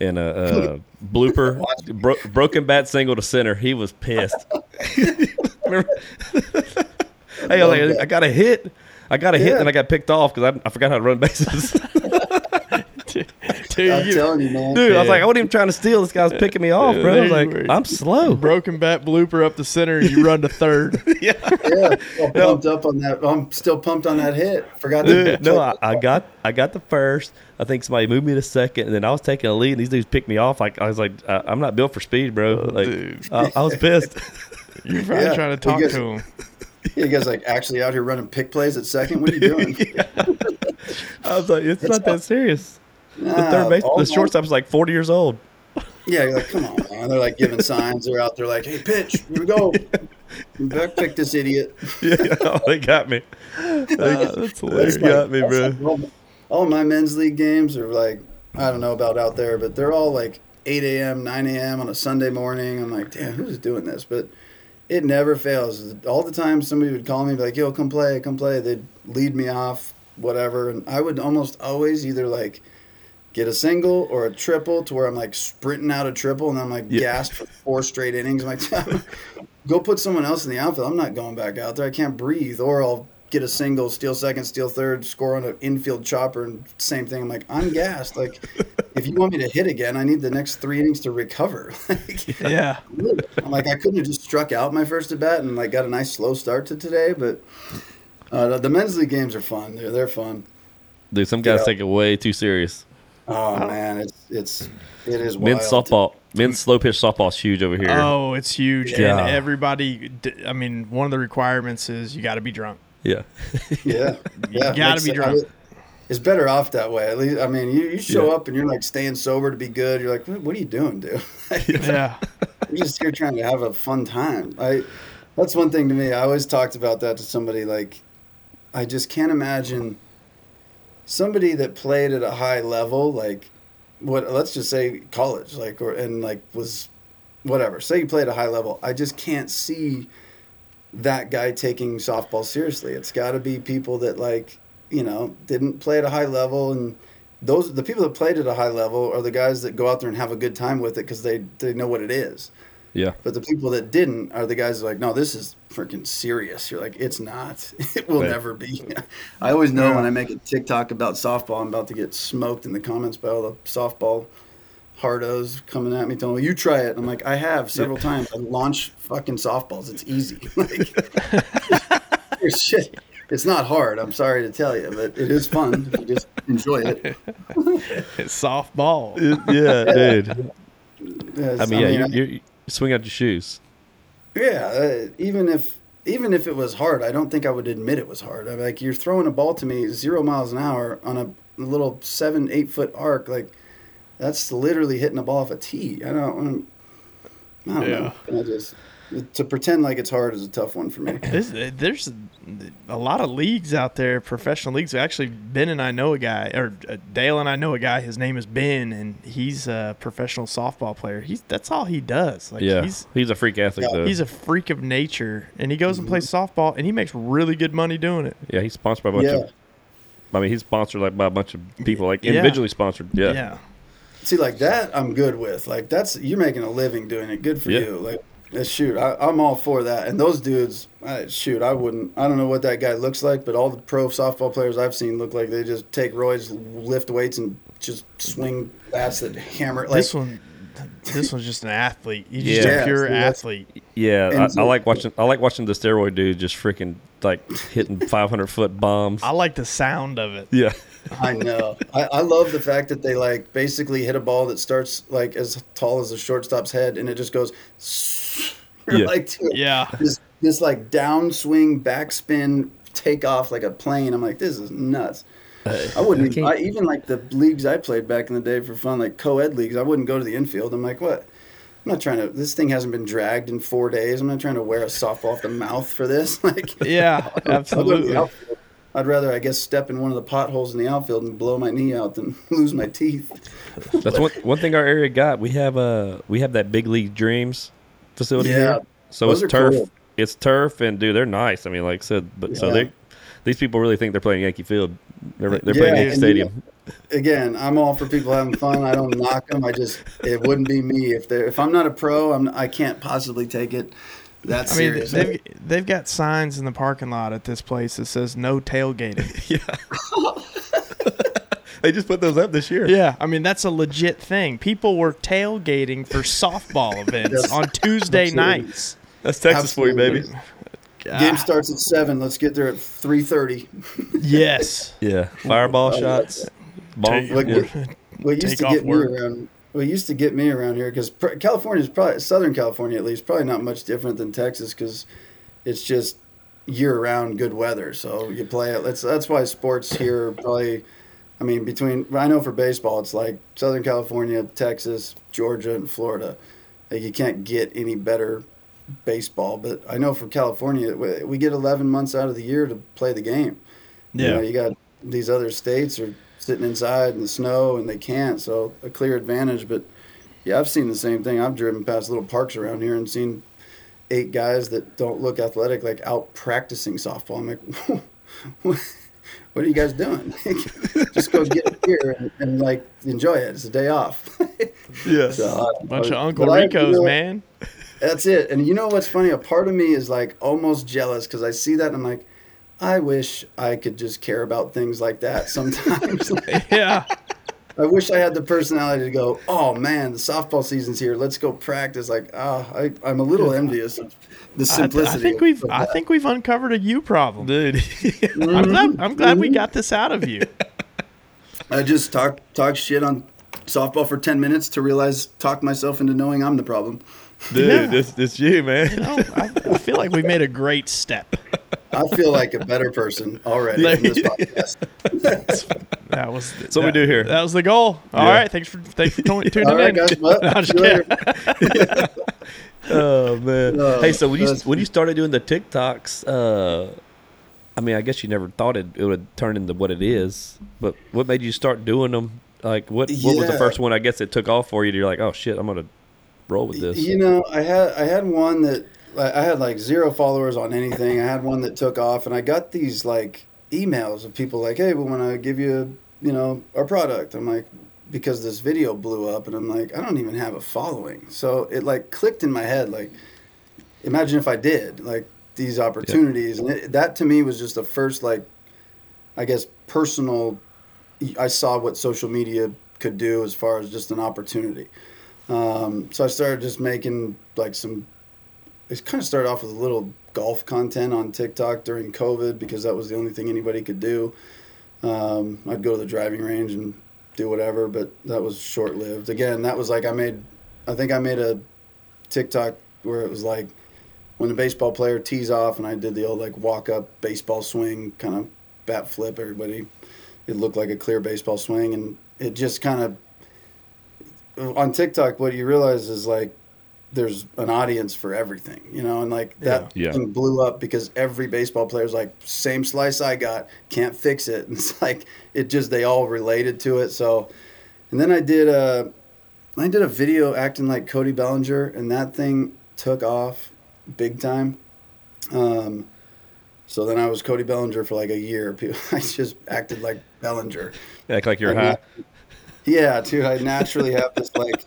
[0.00, 1.62] And a, a blooper,
[2.00, 3.54] bro- broken bat single to center.
[3.54, 4.46] He was pissed.
[7.46, 8.72] Hey, I, like, I got a hit.
[9.10, 11.02] I got a hit, and I got picked off because I, I forgot how to
[11.02, 11.72] run bases.
[13.78, 14.74] Dude, I'm you- telling you, man.
[14.74, 16.02] Dude, I was like, I wasn't even trying to steal.
[16.02, 17.16] This guy's picking me off, bro.
[17.16, 18.34] I was like, I'm slow.
[18.34, 21.02] broken bat blooper up the center, you run to third.
[21.22, 23.20] yeah, I'm pumped up on that.
[23.24, 24.66] I'm still pumped on that hit.
[24.80, 27.32] Forgot to Dude, no, I, I got I got the first.
[27.58, 29.80] I think somebody moved me to second, and then I was taking a lead, and
[29.80, 30.60] these dudes picked me off.
[30.60, 32.58] Like I was like, I, I'm not built for speed, bro.
[32.60, 33.28] Oh, like dude.
[33.32, 34.16] I, I was pissed.
[34.84, 36.22] You're probably Yeah, trying to talk he to him.
[36.94, 39.20] You guys like actually out here running pick plays at second?
[39.20, 39.76] What are you doing?
[41.24, 42.78] I was like, it's not that serious.
[43.18, 45.38] The third uh, base, all the shortstop's like 40 years old.
[46.06, 47.08] Yeah, you're like, come on, man.
[47.08, 48.06] They're like giving signs.
[48.06, 49.24] They're out there like, hey, pitch.
[49.28, 49.72] Here we go.
[50.60, 51.76] Back pick this idiot.
[52.02, 53.22] Yeah, oh, they got me.
[53.58, 55.68] They, that's they got me, bro.
[55.68, 56.10] like all,
[56.48, 58.20] all my men's league games are like,
[58.54, 61.80] I don't know about out there, but they're all like 8 a.m., 9 a.m.
[61.80, 62.80] on a Sunday morning.
[62.80, 64.04] I'm like, damn, who's doing this?
[64.04, 64.28] But
[64.88, 65.94] it never fails.
[66.06, 68.60] All the time somebody would call me, be like, yo, come play, come play.
[68.60, 70.70] They'd lead me off, whatever.
[70.70, 72.62] And I would almost always either like
[73.32, 76.58] get a single or a triple to where I'm like sprinting out a triple and
[76.58, 77.00] I'm like Yeah.
[77.00, 78.42] gassed for four straight innings.
[78.44, 79.02] I'm like,
[79.66, 80.88] go put someone else in the outfield.
[80.90, 81.86] I'm not going back out there.
[81.86, 82.58] I can't breathe.
[82.60, 86.64] Or I'll get a single, steal second, steal third, score on an infield chopper, and
[86.78, 87.22] same thing.
[87.22, 88.16] I'm like, I'm gassed.
[88.16, 88.40] Like,
[88.96, 91.74] if you want me to hit again, I need the next three innings to recover.
[91.90, 92.78] Like, Yeah.
[93.44, 95.84] I'm like, I couldn't have just struck out my first at bat and like got
[95.84, 97.12] a nice slow start to today.
[97.16, 97.44] But
[98.32, 99.74] uh, the- the men's league games are fun.
[99.76, 100.44] They're they're fun.
[101.12, 101.64] Dude, some guys Yeah.
[101.66, 102.86] take it way too serious.
[103.28, 104.68] Oh man, it's it's
[105.06, 105.86] it is Men's wild.
[105.86, 107.90] softball, men's slow pitch softball is huge over here.
[107.90, 108.92] Oh, it's huge.
[108.98, 109.18] Yeah.
[109.18, 110.10] And everybody,
[110.46, 112.78] I mean, one of the requirements is you got to be drunk.
[113.02, 113.22] Yeah,
[113.84, 114.16] Yeah,
[114.50, 114.74] yeah.
[114.74, 115.30] gotta be drunk.
[115.30, 115.44] I mean,
[116.08, 117.06] it's better off that way.
[117.06, 118.32] At least, I mean, you, you show Yeah.
[118.34, 120.00] up and you're like staying sober to be good.
[120.00, 121.22] You're like, what, what are you doing, dude?
[121.68, 122.16] Yeah.
[122.70, 124.54] You're just here trying to have a fun time.
[124.58, 124.82] I
[125.36, 126.12] that's one thing to me.
[126.12, 128.00] I always talked about that to somebody like
[128.74, 129.96] I just can't imagine
[131.08, 133.48] somebody that played at a high level like
[134.00, 136.90] what let's just say college like or and like was
[137.42, 137.80] whatever.
[137.80, 138.78] Say you played at a high level.
[138.82, 140.08] I just can't see
[140.92, 142.92] that guy taking softball seriously.
[142.92, 144.58] It's got to be people that like,
[144.90, 146.94] you know, didn't play at a high level and
[147.40, 150.00] those the people that played at a high level are the guys that go out
[150.00, 152.50] there and have a good time with it because they they know what it is.
[152.98, 153.12] Yeah.
[153.22, 156.06] But the people that didn't are the guys that are like, no, this is freaking
[156.06, 156.70] serious.
[156.70, 157.72] You're like, it's not.
[157.96, 158.30] It will Right.
[158.30, 158.84] never be.
[159.40, 162.66] I always know when I make a TikTok about softball, I'm about to get smoked
[162.66, 164.26] in the comments by all the softball
[165.00, 166.96] hardos coming at me telling me, you try it.
[166.98, 168.28] I'm like, I have several times.
[168.34, 169.90] I launch fucking softballs.
[169.92, 170.40] It's easy.
[172.40, 172.98] Like, shit.
[173.30, 173.98] It's not hard.
[173.98, 177.04] I'm sorry to tell you, but it is fun if you just enjoy it.
[178.16, 179.16] It's softball.
[179.52, 180.50] yeah, dude.
[181.36, 183.60] Yes, I mean, yeah, I- you, you swing out your shoes.
[184.34, 187.98] Yeah, uh, even if even if it was hard, I don't think I would admit
[187.98, 188.48] it was hard.
[188.48, 191.98] I'm like, you're throwing a ball to me zero miles an hour on a little
[192.02, 193.28] seven, eight foot arc.
[193.28, 193.50] Like,
[194.18, 196.02] that's literally hitting a ball off a tee.
[196.04, 196.68] I don't,
[197.66, 198.12] I don't know.
[198.28, 198.74] I just
[199.34, 201.12] to pretend like it's hard is a tough one for me.
[201.12, 202.12] There's, there's
[202.88, 204.94] a lot of leagues out there, professional leagues.
[204.94, 208.00] Actually, Ben and I know a guy, or uh, Dale and I know a guy.
[208.00, 211.20] His name is Ben, and he's a professional softball player.
[211.20, 212.52] He's that's all he does.
[212.52, 214.04] Like Yeah, he's he's, a freak athlete though.
[214.06, 217.56] he's a freak of nature, and he goes and plays softball, and he makes really
[217.56, 218.36] good money doing it.
[218.50, 219.34] yeah, he's sponsored by a bunch Yeah.
[219.44, 219.50] of.
[220.34, 222.32] I mean, he's sponsored like by a bunch of people, like Yeah.
[222.32, 223.08] individually sponsored.
[223.14, 223.32] Yeah.
[223.32, 223.58] yeah.
[224.22, 225.66] See, like that, I'm good with.
[225.66, 227.40] Like that's you're making a living doing it.
[227.40, 227.80] Good for Yeah.
[227.80, 227.96] you.
[227.98, 228.22] Like,
[228.54, 230.08] Uh, shoot, I, I'm all for that.
[230.08, 232.12] And those dudes, I, shoot, I wouldn't.
[232.16, 234.94] I don't know what that guy looks like, but all the pro softball players I've
[234.94, 236.48] seen look like they just take roids,
[236.82, 239.82] lift weights, and just swing bats that hammer.
[239.86, 240.40] Like, this one,
[241.04, 242.26] this one's just an athlete.
[242.30, 242.74] He's just Yeah.
[242.80, 243.82] a pure See, that's- athlete.
[243.94, 245.12] Yeah, I, I like watching.
[245.18, 247.40] I like watching the steroid dude just freaking like
[247.72, 249.22] hitting 500 foot bombs.
[249.24, 250.46] I like the sound of it.
[250.52, 250.72] yeah,
[251.20, 251.76] I know.
[251.92, 255.34] I, I love the fact that they like basically hit a ball that starts like
[255.34, 257.52] as tall as the shortstop's head, and it just goes.
[258.98, 259.06] Yeah.
[259.06, 259.86] like to Yeah.
[259.98, 264.14] this this like downswing backspin takeoff like a plane.
[264.14, 265.24] I'm like, this is nuts.
[265.66, 268.74] I wouldn't even, I, even like the leagues I played back in the day for
[268.74, 269.76] fun, like co-ed leagues.
[269.76, 270.72] I wouldn't go to the infield.
[270.72, 271.22] I'm like, what?
[271.22, 272.28] I'm not trying to.
[272.28, 274.20] This thing hasn't been dragged in four days.
[274.20, 276.42] I'm not trying to wear a softball off the mouth for this.
[276.44, 278.30] Like, Yeah, I'll go to the absolutely.
[278.94, 281.58] I'd rather, I guess, step in one of the potholes in the outfield and blow
[281.58, 283.30] my knee out than lose my teeth.
[283.92, 285.38] that's one one thing our area got.
[285.38, 287.70] We have uh we have that big league dreams
[288.18, 288.56] facility Yeah.
[288.56, 288.78] here.
[289.10, 289.74] So Those it's turf.
[289.74, 289.90] cool.
[290.18, 291.64] It's turf, and dude, they're nice.
[291.64, 292.92] I mean, like I said, but so they
[293.44, 294.94] these people really think they're playing Yankee Field.
[295.38, 296.62] They're, they're Yeah, playing Yankee and Stadium.
[297.12, 298.82] Again, I'm all for people having fun.
[298.82, 299.64] I don't knock them.
[299.64, 302.32] I just it wouldn't be me if they are if I'm not a pro.
[302.32, 303.92] I'm I can't possibly take it
[304.44, 308.06] that I mean, they've they've got signs in the parking lot at this place that
[308.06, 309.26] says no tailgating.
[311.82, 312.86] They just put those up this year.
[312.88, 314.58] yeah, I mean that's a legit thing.
[314.58, 318.62] People were tailgating for softball events on Tuesday Absolutely.
[318.62, 318.96] nights.
[319.22, 320.18] That's Texas for you, baby.
[320.18, 320.42] Absolutely.
[321.10, 322.18] Ah, Game starts at seven.
[322.20, 323.68] Let's get there at three thirty.
[324.20, 324.94] Yes.
[325.00, 326.46] Yeah, fireball shots.
[326.96, 327.28] Bomb.
[327.30, 327.86] Like, yeah.
[328.20, 329.10] What used Take to off get me work.
[329.10, 333.04] around, what used to get me around here, because California is probably Southern California at
[333.04, 335.06] least, probably not much different than Texas, because
[335.64, 336.16] it's just
[336.66, 337.94] year-round good weather.
[337.94, 338.82] So you play it.
[338.82, 340.84] That's that's why sports here are probably.
[341.40, 346.36] I mean, between I know for baseball, it's like Southern California, Texas, Georgia, and Florida.
[346.90, 348.42] Like you can't get any better
[349.04, 349.56] baseball.
[349.56, 353.12] But I know for California, we get 11 months out of the year to play
[353.12, 353.58] the game.
[354.14, 354.30] You Yeah.
[354.34, 358.40] know, you got these other states are sitting inside in the snow and they can't,
[358.40, 359.68] so a clear advantage.
[359.68, 359.82] But
[360.44, 361.38] yeah, I've seen the same thing.
[361.40, 363.42] I've driven past little parks around here and seen
[364.10, 367.38] eight guys that don't look athletic, like out practicing softball.
[367.38, 367.46] I'm
[368.64, 368.78] like,
[369.58, 370.32] what are you guys doing?
[371.14, 373.48] Just go get a beer and, and like enjoy it.
[373.56, 374.38] It's a day off.
[375.04, 375.30] Yeah.
[375.32, 377.42] So, uh, Bunch of but Uncle I- you Ricos, know, man.
[378.00, 378.50] That's it.
[378.50, 379.30] And you know what's funny?
[379.30, 382.24] A part of me is like almost jealous because I see that and I'm like,
[382.80, 386.30] I wish I could just care about things like that sometimes.
[386.70, 387.04] Yeah.
[387.76, 391.14] I wish I had the personality to go, oh man, the softball season's here.
[391.16, 392.08] Let's go practice.
[392.08, 394.14] Like, ah, I, I'm a little envious of
[394.58, 395.18] the I, th- simplicity.
[395.18, 397.46] I think we've I think we've uncovered a you problem.
[397.46, 397.76] Dude.
[397.76, 398.70] I'm mm-hmm.
[398.70, 399.54] glad I'm glad we mm-hmm.
[399.54, 400.42] got this out of you.
[401.70, 403.24] I just talk talk shit on
[403.66, 407.00] softball for ten minutes to realize talk myself into knowing I'm the problem.
[407.52, 407.86] Dude, Yeah.
[407.86, 408.90] this it's you, man.
[408.90, 411.36] You know, I, I feel like we made a great step.
[411.92, 415.86] I feel like a better person already from this podcast.
[416.08, 417.22] That was That's what we do here.
[417.22, 418.00] That was the goal.
[418.12, 418.32] All Yeah.
[418.40, 419.94] right, thanks for thanks for tuning tuning All right, in.
[419.94, 420.16] guys.
[420.18, 422.06] Well, No,
[422.90, 423.80] Oh man.
[423.80, 426.90] Oh, hey, so when you when you started doing the TikToks, uh,
[427.76, 430.58] I mean, I guess you never thought it, it would turn into what it is.
[430.80, 432.40] But what made you start doing them?
[432.62, 433.92] Like, what what was the first one?
[433.92, 434.92] I guess it took off for you.
[434.92, 435.86] You're like, oh shit, I'm gonna
[436.48, 436.98] roll with this.
[436.98, 441.20] You know, I had I had one that I had like zero followers on anything.
[441.20, 444.76] I had one that took off, and I got these like emails of people like,
[444.76, 447.66] "Hey, we want to give you, you know, our product." I'm like,
[448.10, 451.26] because this video blew up, and I'm like, I don't even have a following.
[451.30, 453.10] So it like clicked in my head, like,
[454.04, 457.84] imagine if I did like these opportunities, and it, that to me was just the
[457.84, 458.46] first like,
[459.36, 460.58] I guess personal.
[461.38, 464.88] I saw what social media could do as far as just an opportunity.
[465.48, 468.06] Um, so I started just making like some.
[468.88, 472.84] It kind of started off with a little golf content on TikTok during COVID because
[472.84, 474.32] that was the only thing anybody could do.
[475.02, 476.94] Um, I'd go to the driving range and
[477.38, 479.30] do whatever, but that was short lived.
[479.30, 480.42] Again, that was like I made,
[480.86, 481.60] I think I made a
[482.28, 482.74] TikTok
[483.04, 483.68] where it was like
[484.38, 487.62] when the baseball player tees off and I did the old like walk up baseball
[487.62, 488.48] swing kind of
[488.86, 489.38] bat flip.
[489.38, 489.86] Everybody,
[490.48, 493.16] it looked like a clear baseball swing, and it just kind
[494.56, 495.38] of on TikTok.
[495.38, 496.56] What you realize is like
[497.12, 500.12] there's an audience for everything, you know, and like that Yeah.
[500.12, 504.68] Thing blew up because every baseball player's like, same slice I got, can't fix it.
[504.68, 507.10] And it's like it just they all related to it.
[507.10, 507.48] So,
[508.10, 509.10] and then I did a,
[509.76, 513.70] I did a video acting like Cody Bellinger, and that thing took off
[514.16, 514.76] big time.
[515.52, 516.06] Um,
[516.86, 518.76] so then I was Cody Bellinger for like a year.
[519.12, 520.92] I just acted like Bellinger.
[521.30, 521.98] Act like you're I mean, high.
[522.84, 523.44] Yeah, too.
[523.44, 524.84] I naturally have this like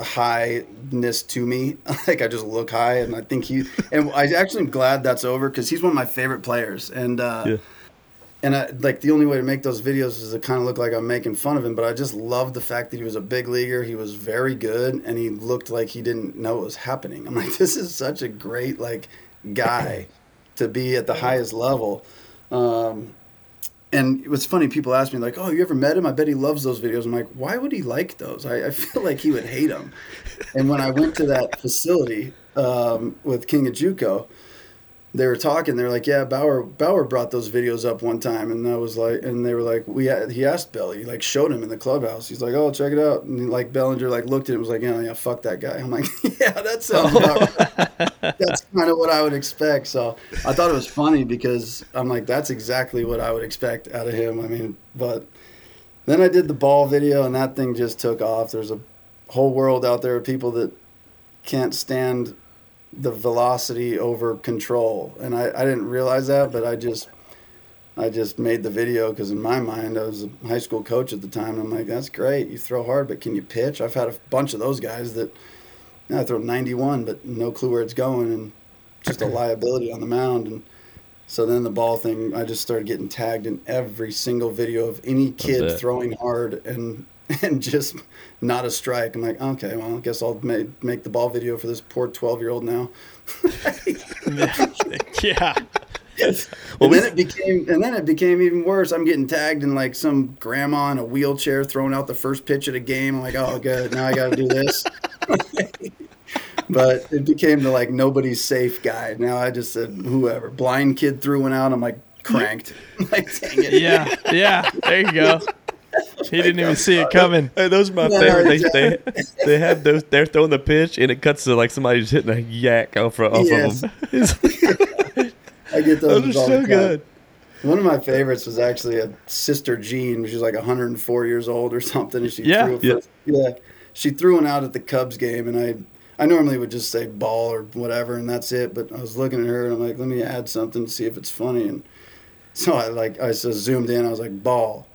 [0.00, 1.76] highness to me.
[2.06, 3.64] Like I just look high, and I think he.
[3.92, 6.90] And I actually am glad that's over because he's one of my favorite players.
[6.90, 7.56] And uh, Yeah.
[8.42, 10.78] and I, like the only way to make those videos is to kind of look
[10.78, 11.74] like I'm making fun of him.
[11.74, 13.82] But I just love the fact that he was a big leaguer.
[13.82, 17.26] He was very good, and he looked like he didn't know what was happening.
[17.26, 19.08] I'm like, this is such a great like
[19.54, 20.06] guy
[20.56, 22.04] to be at the highest level.
[22.50, 23.14] Um,
[23.92, 24.68] and it was funny.
[24.68, 26.06] People ask me like, "Oh, you ever met him?
[26.06, 28.46] I bet he loves those videos." I'm like, "Why would he like those?
[28.46, 29.92] I, I feel like he would hate them."
[30.54, 34.26] and when I went to that facility um, with King of JUCO,
[35.14, 35.76] they were talking.
[35.76, 38.96] They were like, "Yeah, Bauer Bauer brought those videos up one time," and I was
[38.96, 42.28] like, and they were like, "We he asked Belly, like showed him in the clubhouse.
[42.28, 44.60] He's like, "Oh, check it out." And he, like Bellinger like looked at it, and
[44.60, 48.64] was like, "Yeah, yeah, fuck that guy." I'm like, "Yeah, that sounds about right." That's
[48.74, 52.26] kind of what I would expect." So I thought it was funny because I'm like,
[52.26, 55.26] "That's exactly what I would expect out of him." I mean, but
[56.06, 58.52] then I did the ball video, and that thing just took off.
[58.52, 58.78] There's a
[59.28, 60.72] whole world out there of people that
[61.44, 62.34] can't stand
[62.92, 65.16] the velocity over control.
[65.20, 67.08] And I, I didn't realize that but i just
[67.96, 71.12] i just made the video because in my mind i was a high school coach
[71.12, 72.48] at the time and i'm like that's great.
[72.48, 73.80] You throw hard but can you pitch?
[73.80, 75.34] I've had a bunch of those guys that
[76.08, 78.52] yeah, i throw 91 but no clue where it's going and
[79.02, 80.62] just a liability on the mound and
[81.26, 85.00] so then the ball thing i just started getting tagged in every single video of
[85.04, 87.06] any kid throwing hard and
[87.42, 87.96] and just
[88.40, 89.14] not a strike.
[89.14, 92.08] I'm like, okay, well, I guess I'll make, make the ball video for this poor
[92.08, 92.90] 12 year old now.
[95.22, 95.54] yeah.
[96.18, 98.92] and then it became, and then it became even worse.
[98.92, 102.68] I'm getting tagged in like some grandma in a wheelchair throwing out the first pitch
[102.68, 103.16] at a game.
[103.16, 104.84] I'm like, oh, good, now I got to do this.
[106.68, 109.14] but it became the like nobody's safe guy.
[109.18, 111.72] Now I just said whoever blind kid threw one out.
[111.72, 112.74] I'm like cranked.
[113.12, 113.74] like dang it.
[113.74, 114.14] Yeah.
[114.32, 114.70] Yeah.
[114.82, 115.40] There you go.
[116.30, 117.50] He didn't even see it coming.
[117.56, 118.72] Hey, those are my No, favorite.
[118.72, 120.04] They, they they have those.
[120.04, 123.18] They're throwing the pitch, and it cuts to like somebody just hitting a yak off,
[123.18, 123.82] of- off Yes.
[123.82, 125.32] of them.
[125.72, 126.22] I get those.
[126.22, 126.66] those are all the so time.
[126.66, 127.02] good.
[127.62, 130.24] One of my favorites was actually a sister Jean.
[130.26, 132.66] She's like 104 years old or something, and she Yeah.
[132.66, 132.94] threw Yeah.
[132.94, 133.50] first- yeah.
[133.92, 135.74] She threw one out at the Cubs game, and I
[136.22, 138.74] I normally would just say ball or whatever, and that's it.
[138.74, 141.06] But I was looking at her, and I'm like, let me add something to see
[141.06, 141.82] if it's funny, and
[142.52, 144.04] so I like I just zoomed in.
[144.06, 144.86] I was like ball,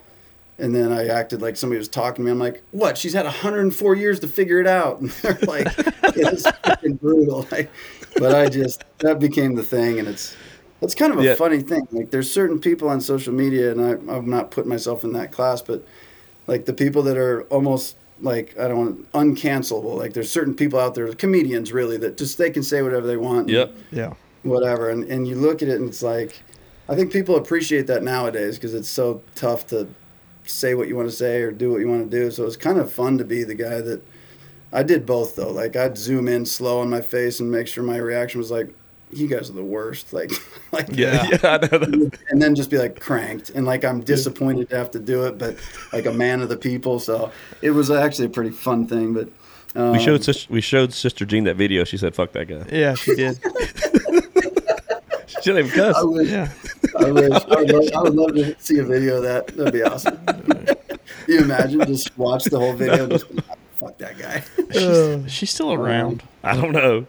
[0.57, 2.31] and then I acted like somebody was talking to me.
[2.31, 2.97] I'm like, what?
[2.97, 5.67] She's had 104 years to figure it out, and they're like,
[6.15, 7.47] it's fucking brutal.
[7.51, 7.69] Like,
[8.17, 10.35] but I just that became the thing, and it's
[10.79, 11.35] that's kind of a Yeah.
[11.35, 11.85] funny thing.
[11.91, 15.31] Like, there's certain people on social media, and I, I'm not putting myself in that
[15.31, 15.85] class, but
[16.47, 19.97] like the people that are almost like I don't want uncancelable.
[19.97, 23.17] Like, there's certain people out there, comedians really, that just they can say whatever they
[23.17, 23.41] want.
[23.41, 23.75] and Yep.
[23.91, 24.13] Yeah.
[24.43, 26.39] Whatever, and and you look at it, and it's like,
[26.87, 29.87] I think people appreciate that nowadays because it's so tough to
[30.45, 32.31] say what you want to say or do what you want to do.
[32.31, 34.01] So it's kind of fun to be the guy that.
[34.73, 35.51] I did both though.
[35.51, 38.67] Like I'd zoom in slow on my face and make sure my reaction was like,
[39.13, 40.31] "You guys are the worst." Like,
[40.73, 42.17] like Yeah, yeah, I know that.
[42.29, 45.37] and then just be like cranked and like I'm disappointed to have to do it,
[45.37, 45.55] but
[45.93, 46.99] like a man of the people.
[46.99, 49.13] So it was actually a pretty fun thing.
[49.13, 49.29] But
[49.79, 51.85] um, We showed sister, we showed Sister Jean that video.
[51.85, 53.39] She said, "Fuck that guy." Yeah, she did.
[55.27, 55.95] She didn't even cuss.
[55.95, 56.51] I wish, Yeah.
[56.99, 59.47] I wish, I would, love, I would love to see a video of that.
[59.47, 60.19] That'd be awesome.
[61.27, 64.43] you imagine just watch the whole video, and just like, fuck that guy.
[64.71, 66.23] She's, she's still around.
[66.43, 67.05] I don't know.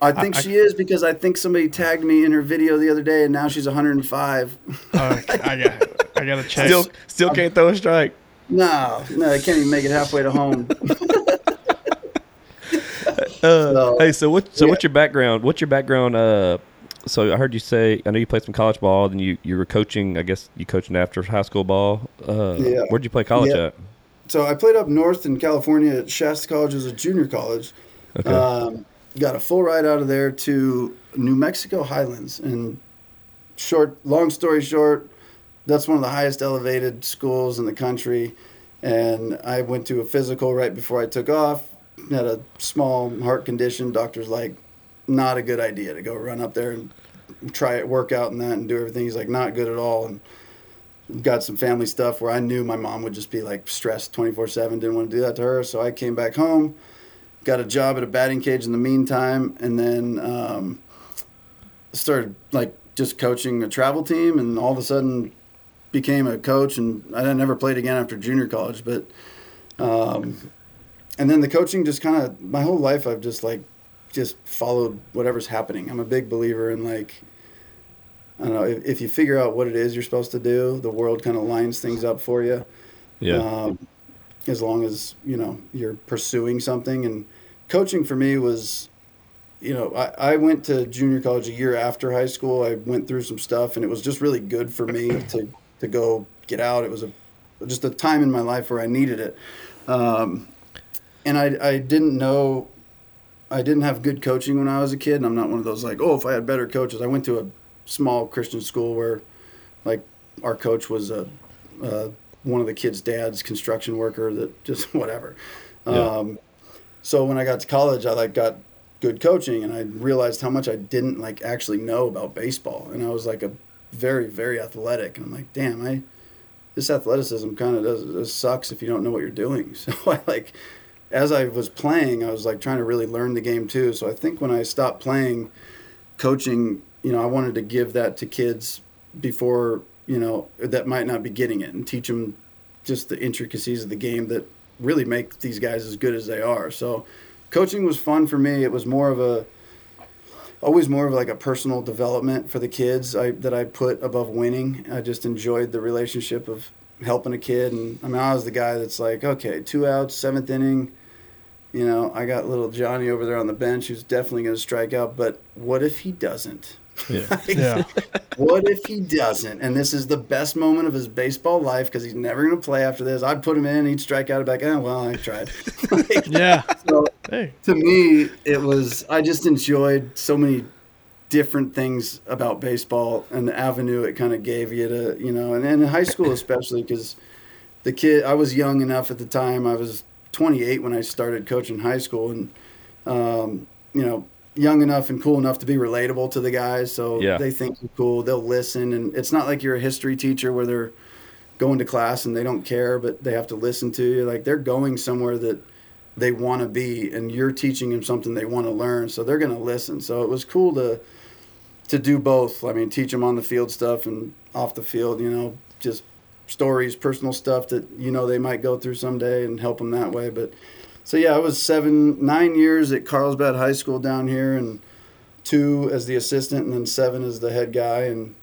[0.00, 2.88] I think I- she is because I think somebody tagged me in her video the
[2.90, 4.56] other day, and now she's 105.
[4.92, 6.18] Uh, I got.
[6.18, 6.66] I got to check.
[6.66, 8.14] Still, still can't throw a strike.
[8.48, 10.68] No, no, I can't even make it halfway to home.
[13.42, 14.54] Uh, So- hey, so what?
[14.56, 14.70] So yeah.
[14.70, 15.42] what's your background?
[15.44, 16.16] What's your background?
[16.16, 16.58] Uh,
[17.06, 19.08] so I heard you say I know you played some college ball.
[19.08, 20.18] Then you you were coaching.
[20.18, 22.08] I guess you coaching after high school ball.
[22.26, 22.82] Uh, Yeah.
[22.88, 23.66] Where'd you play college Yeah.
[23.66, 23.74] at?
[24.28, 27.72] so I played up north in California at Shasta College as a junior college.
[28.18, 28.28] Okay.
[28.30, 28.84] Um,
[29.18, 32.40] got a full ride out of there to New Mexico Highlands.
[32.40, 32.78] And
[33.56, 35.08] short, long story short,
[35.66, 38.34] that's one of the highest elevated schools in the country.
[38.82, 41.62] And I went to a physical right before I took off.
[42.10, 43.92] Had a small heart condition.
[43.92, 44.54] Doctor's like,
[45.08, 46.90] not a good idea to go run up there and
[47.52, 49.04] try it, work out and that, and do everything.
[49.04, 50.06] He's like, not good at all.
[50.06, 50.20] And
[51.22, 54.48] got some family stuff where I knew my mom would just be like stressed 24
[54.48, 55.62] 7, didn't want to do that to her.
[55.62, 56.74] So I came back home,
[57.44, 60.82] got a job at a batting cage in the meantime, and then um,
[61.92, 65.32] started like just coaching a travel team, and all of a sudden
[65.92, 66.76] became a coach.
[66.76, 69.06] And I never played again after junior college, but
[69.78, 70.50] um,
[71.18, 73.62] and then the coaching just kind of my whole life I've just like
[74.16, 75.90] just followed whatever's happening.
[75.90, 77.22] I'm a big believer in like
[78.40, 80.80] I don't know if, if you figure out what it is you're supposed to do,
[80.80, 82.64] the world kind of lines things up for you.
[83.20, 83.36] Yeah.
[83.36, 83.78] Um,
[84.46, 87.26] as long as you know you're pursuing something, and
[87.68, 88.88] coaching for me was,
[89.60, 92.62] you know, I, I went to junior college a year after high school.
[92.62, 95.48] I went through some stuff, and it was just really good for me to
[95.80, 96.84] to go get out.
[96.84, 97.10] It was a
[97.66, 99.36] just a time in my life where I needed it,
[99.88, 100.48] um,
[101.24, 102.68] and I I didn't know.
[103.50, 105.64] I didn't have good coaching when I was a kid, and I'm not one of
[105.64, 107.00] those like, oh, if I had better coaches.
[107.00, 107.46] I went to a
[107.84, 109.22] small Christian school where,
[109.84, 110.04] like,
[110.42, 111.28] our coach was a,
[111.82, 112.08] uh,
[112.42, 115.36] one of the kids' dad's construction worker that just whatever.
[115.86, 115.92] Yeah.
[115.92, 116.38] Um,
[117.02, 118.56] so when I got to college, I like got
[119.00, 123.02] good coaching, and I realized how much I didn't like actually know about baseball, and
[123.02, 123.52] I was like a
[123.92, 126.02] very very athletic, and I'm like, damn, I
[126.74, 129.74] this athleticism kind of does, does sucks if you don't know what you're doing.
[129.86, 130.52] So I like
[131.16, 133.94] as I was playing, I was like trying to really learn the game too.
[133.94, 135.50] So I think when I stopped playing,
[136.18, 138.82] coaching, you know, I wanted to give that to kids
[139.18, 142.36] before, you know, that might not be getting it and teach them
[142.84, 144.46] just the intricacies of the game that
[144.78, 146.70] really make these guys as good as they are.
[146.70, 147.06] So
[147.48, 148.62] coaching was fun for me.
[148.62, 149.46] It was more of a
[150.60, 154.28] always more of like a personal development for the kids I, that I put above
[154.28, 154.84] winning.
[154.92, 156.70] I just enjoyed the relationship of
[157.02, 157.72] helping a kid.
[157.72, 160.92] And I mean, I was the guy that's like, okay, two outs, seventh inning.
[161.72, 164.60] You know, I got little Johnny over there on the bench who's definitely going to
[164.60, 165.16] strike out.
[165.16, 166.76] But what if he doesn't?
[167.10, 167.26] Yeah.
[167.30, 167.82] Like, Yeah.
[168.38, 169.60] what if he doesn't?
[169.60, 172.62] And this is the best moment of his baseball life because he's never going to
[172.64, 173.22] play after this.
[173.22, 175.50] I'd put him in, he'd strike out, I'd be like, oh, well, I tried.
[175.90, 176.62] Like, Yeah.
[176.88, 177.52] so Hey.
[177.64, 180.64] to me, it was I just enjoyed so many
[181.28, 185.54] different things about baseball and the avenue it kind of gave you to you know,
[185.54, 187.16] and, and in high school especially because
[187.82, 189.66] the kid I was young enough at the time.
[189.66, 190.04] I was
[190.36, 192.50] 28 when I started coaching high school, and
[193.06, 196.92] um, you know, young enough and cool enough to be relatable to the guys.
[196.92, 197.38] So Yeah.
[197.38, 198.22] they think you're cool.
[198.22, 200.92] They'll listen, and it's not like you're a history teacher where they're
[201.56, 204.24] going to class and they don't care, but they have to listen to you.
[204.26, 205.58] Like they're going somewhere that
[206.18, 209.38] they want to be, and you're teaching them something they want to learn, so they're
[209.38, 210.02] going to listen.
[210.02, 211.00] So it was cool to
[211.88, 212.62] to do both.
[212.62, 215.18] I mean, teach them on the field stuff and off the field.
[215.20, 216.02] You know, just
[216.46, 220.12] stories, personal stuff that you know they might go through someday, and help them that
[220.12, 220.30] way.
[220.30, 220.52] But
[221.04, 224.80] so yeah, I was seven, nine years at Carlsbad High School down here, and
[225.44, 228.34] two as the assistant, and then seven as the head guy, and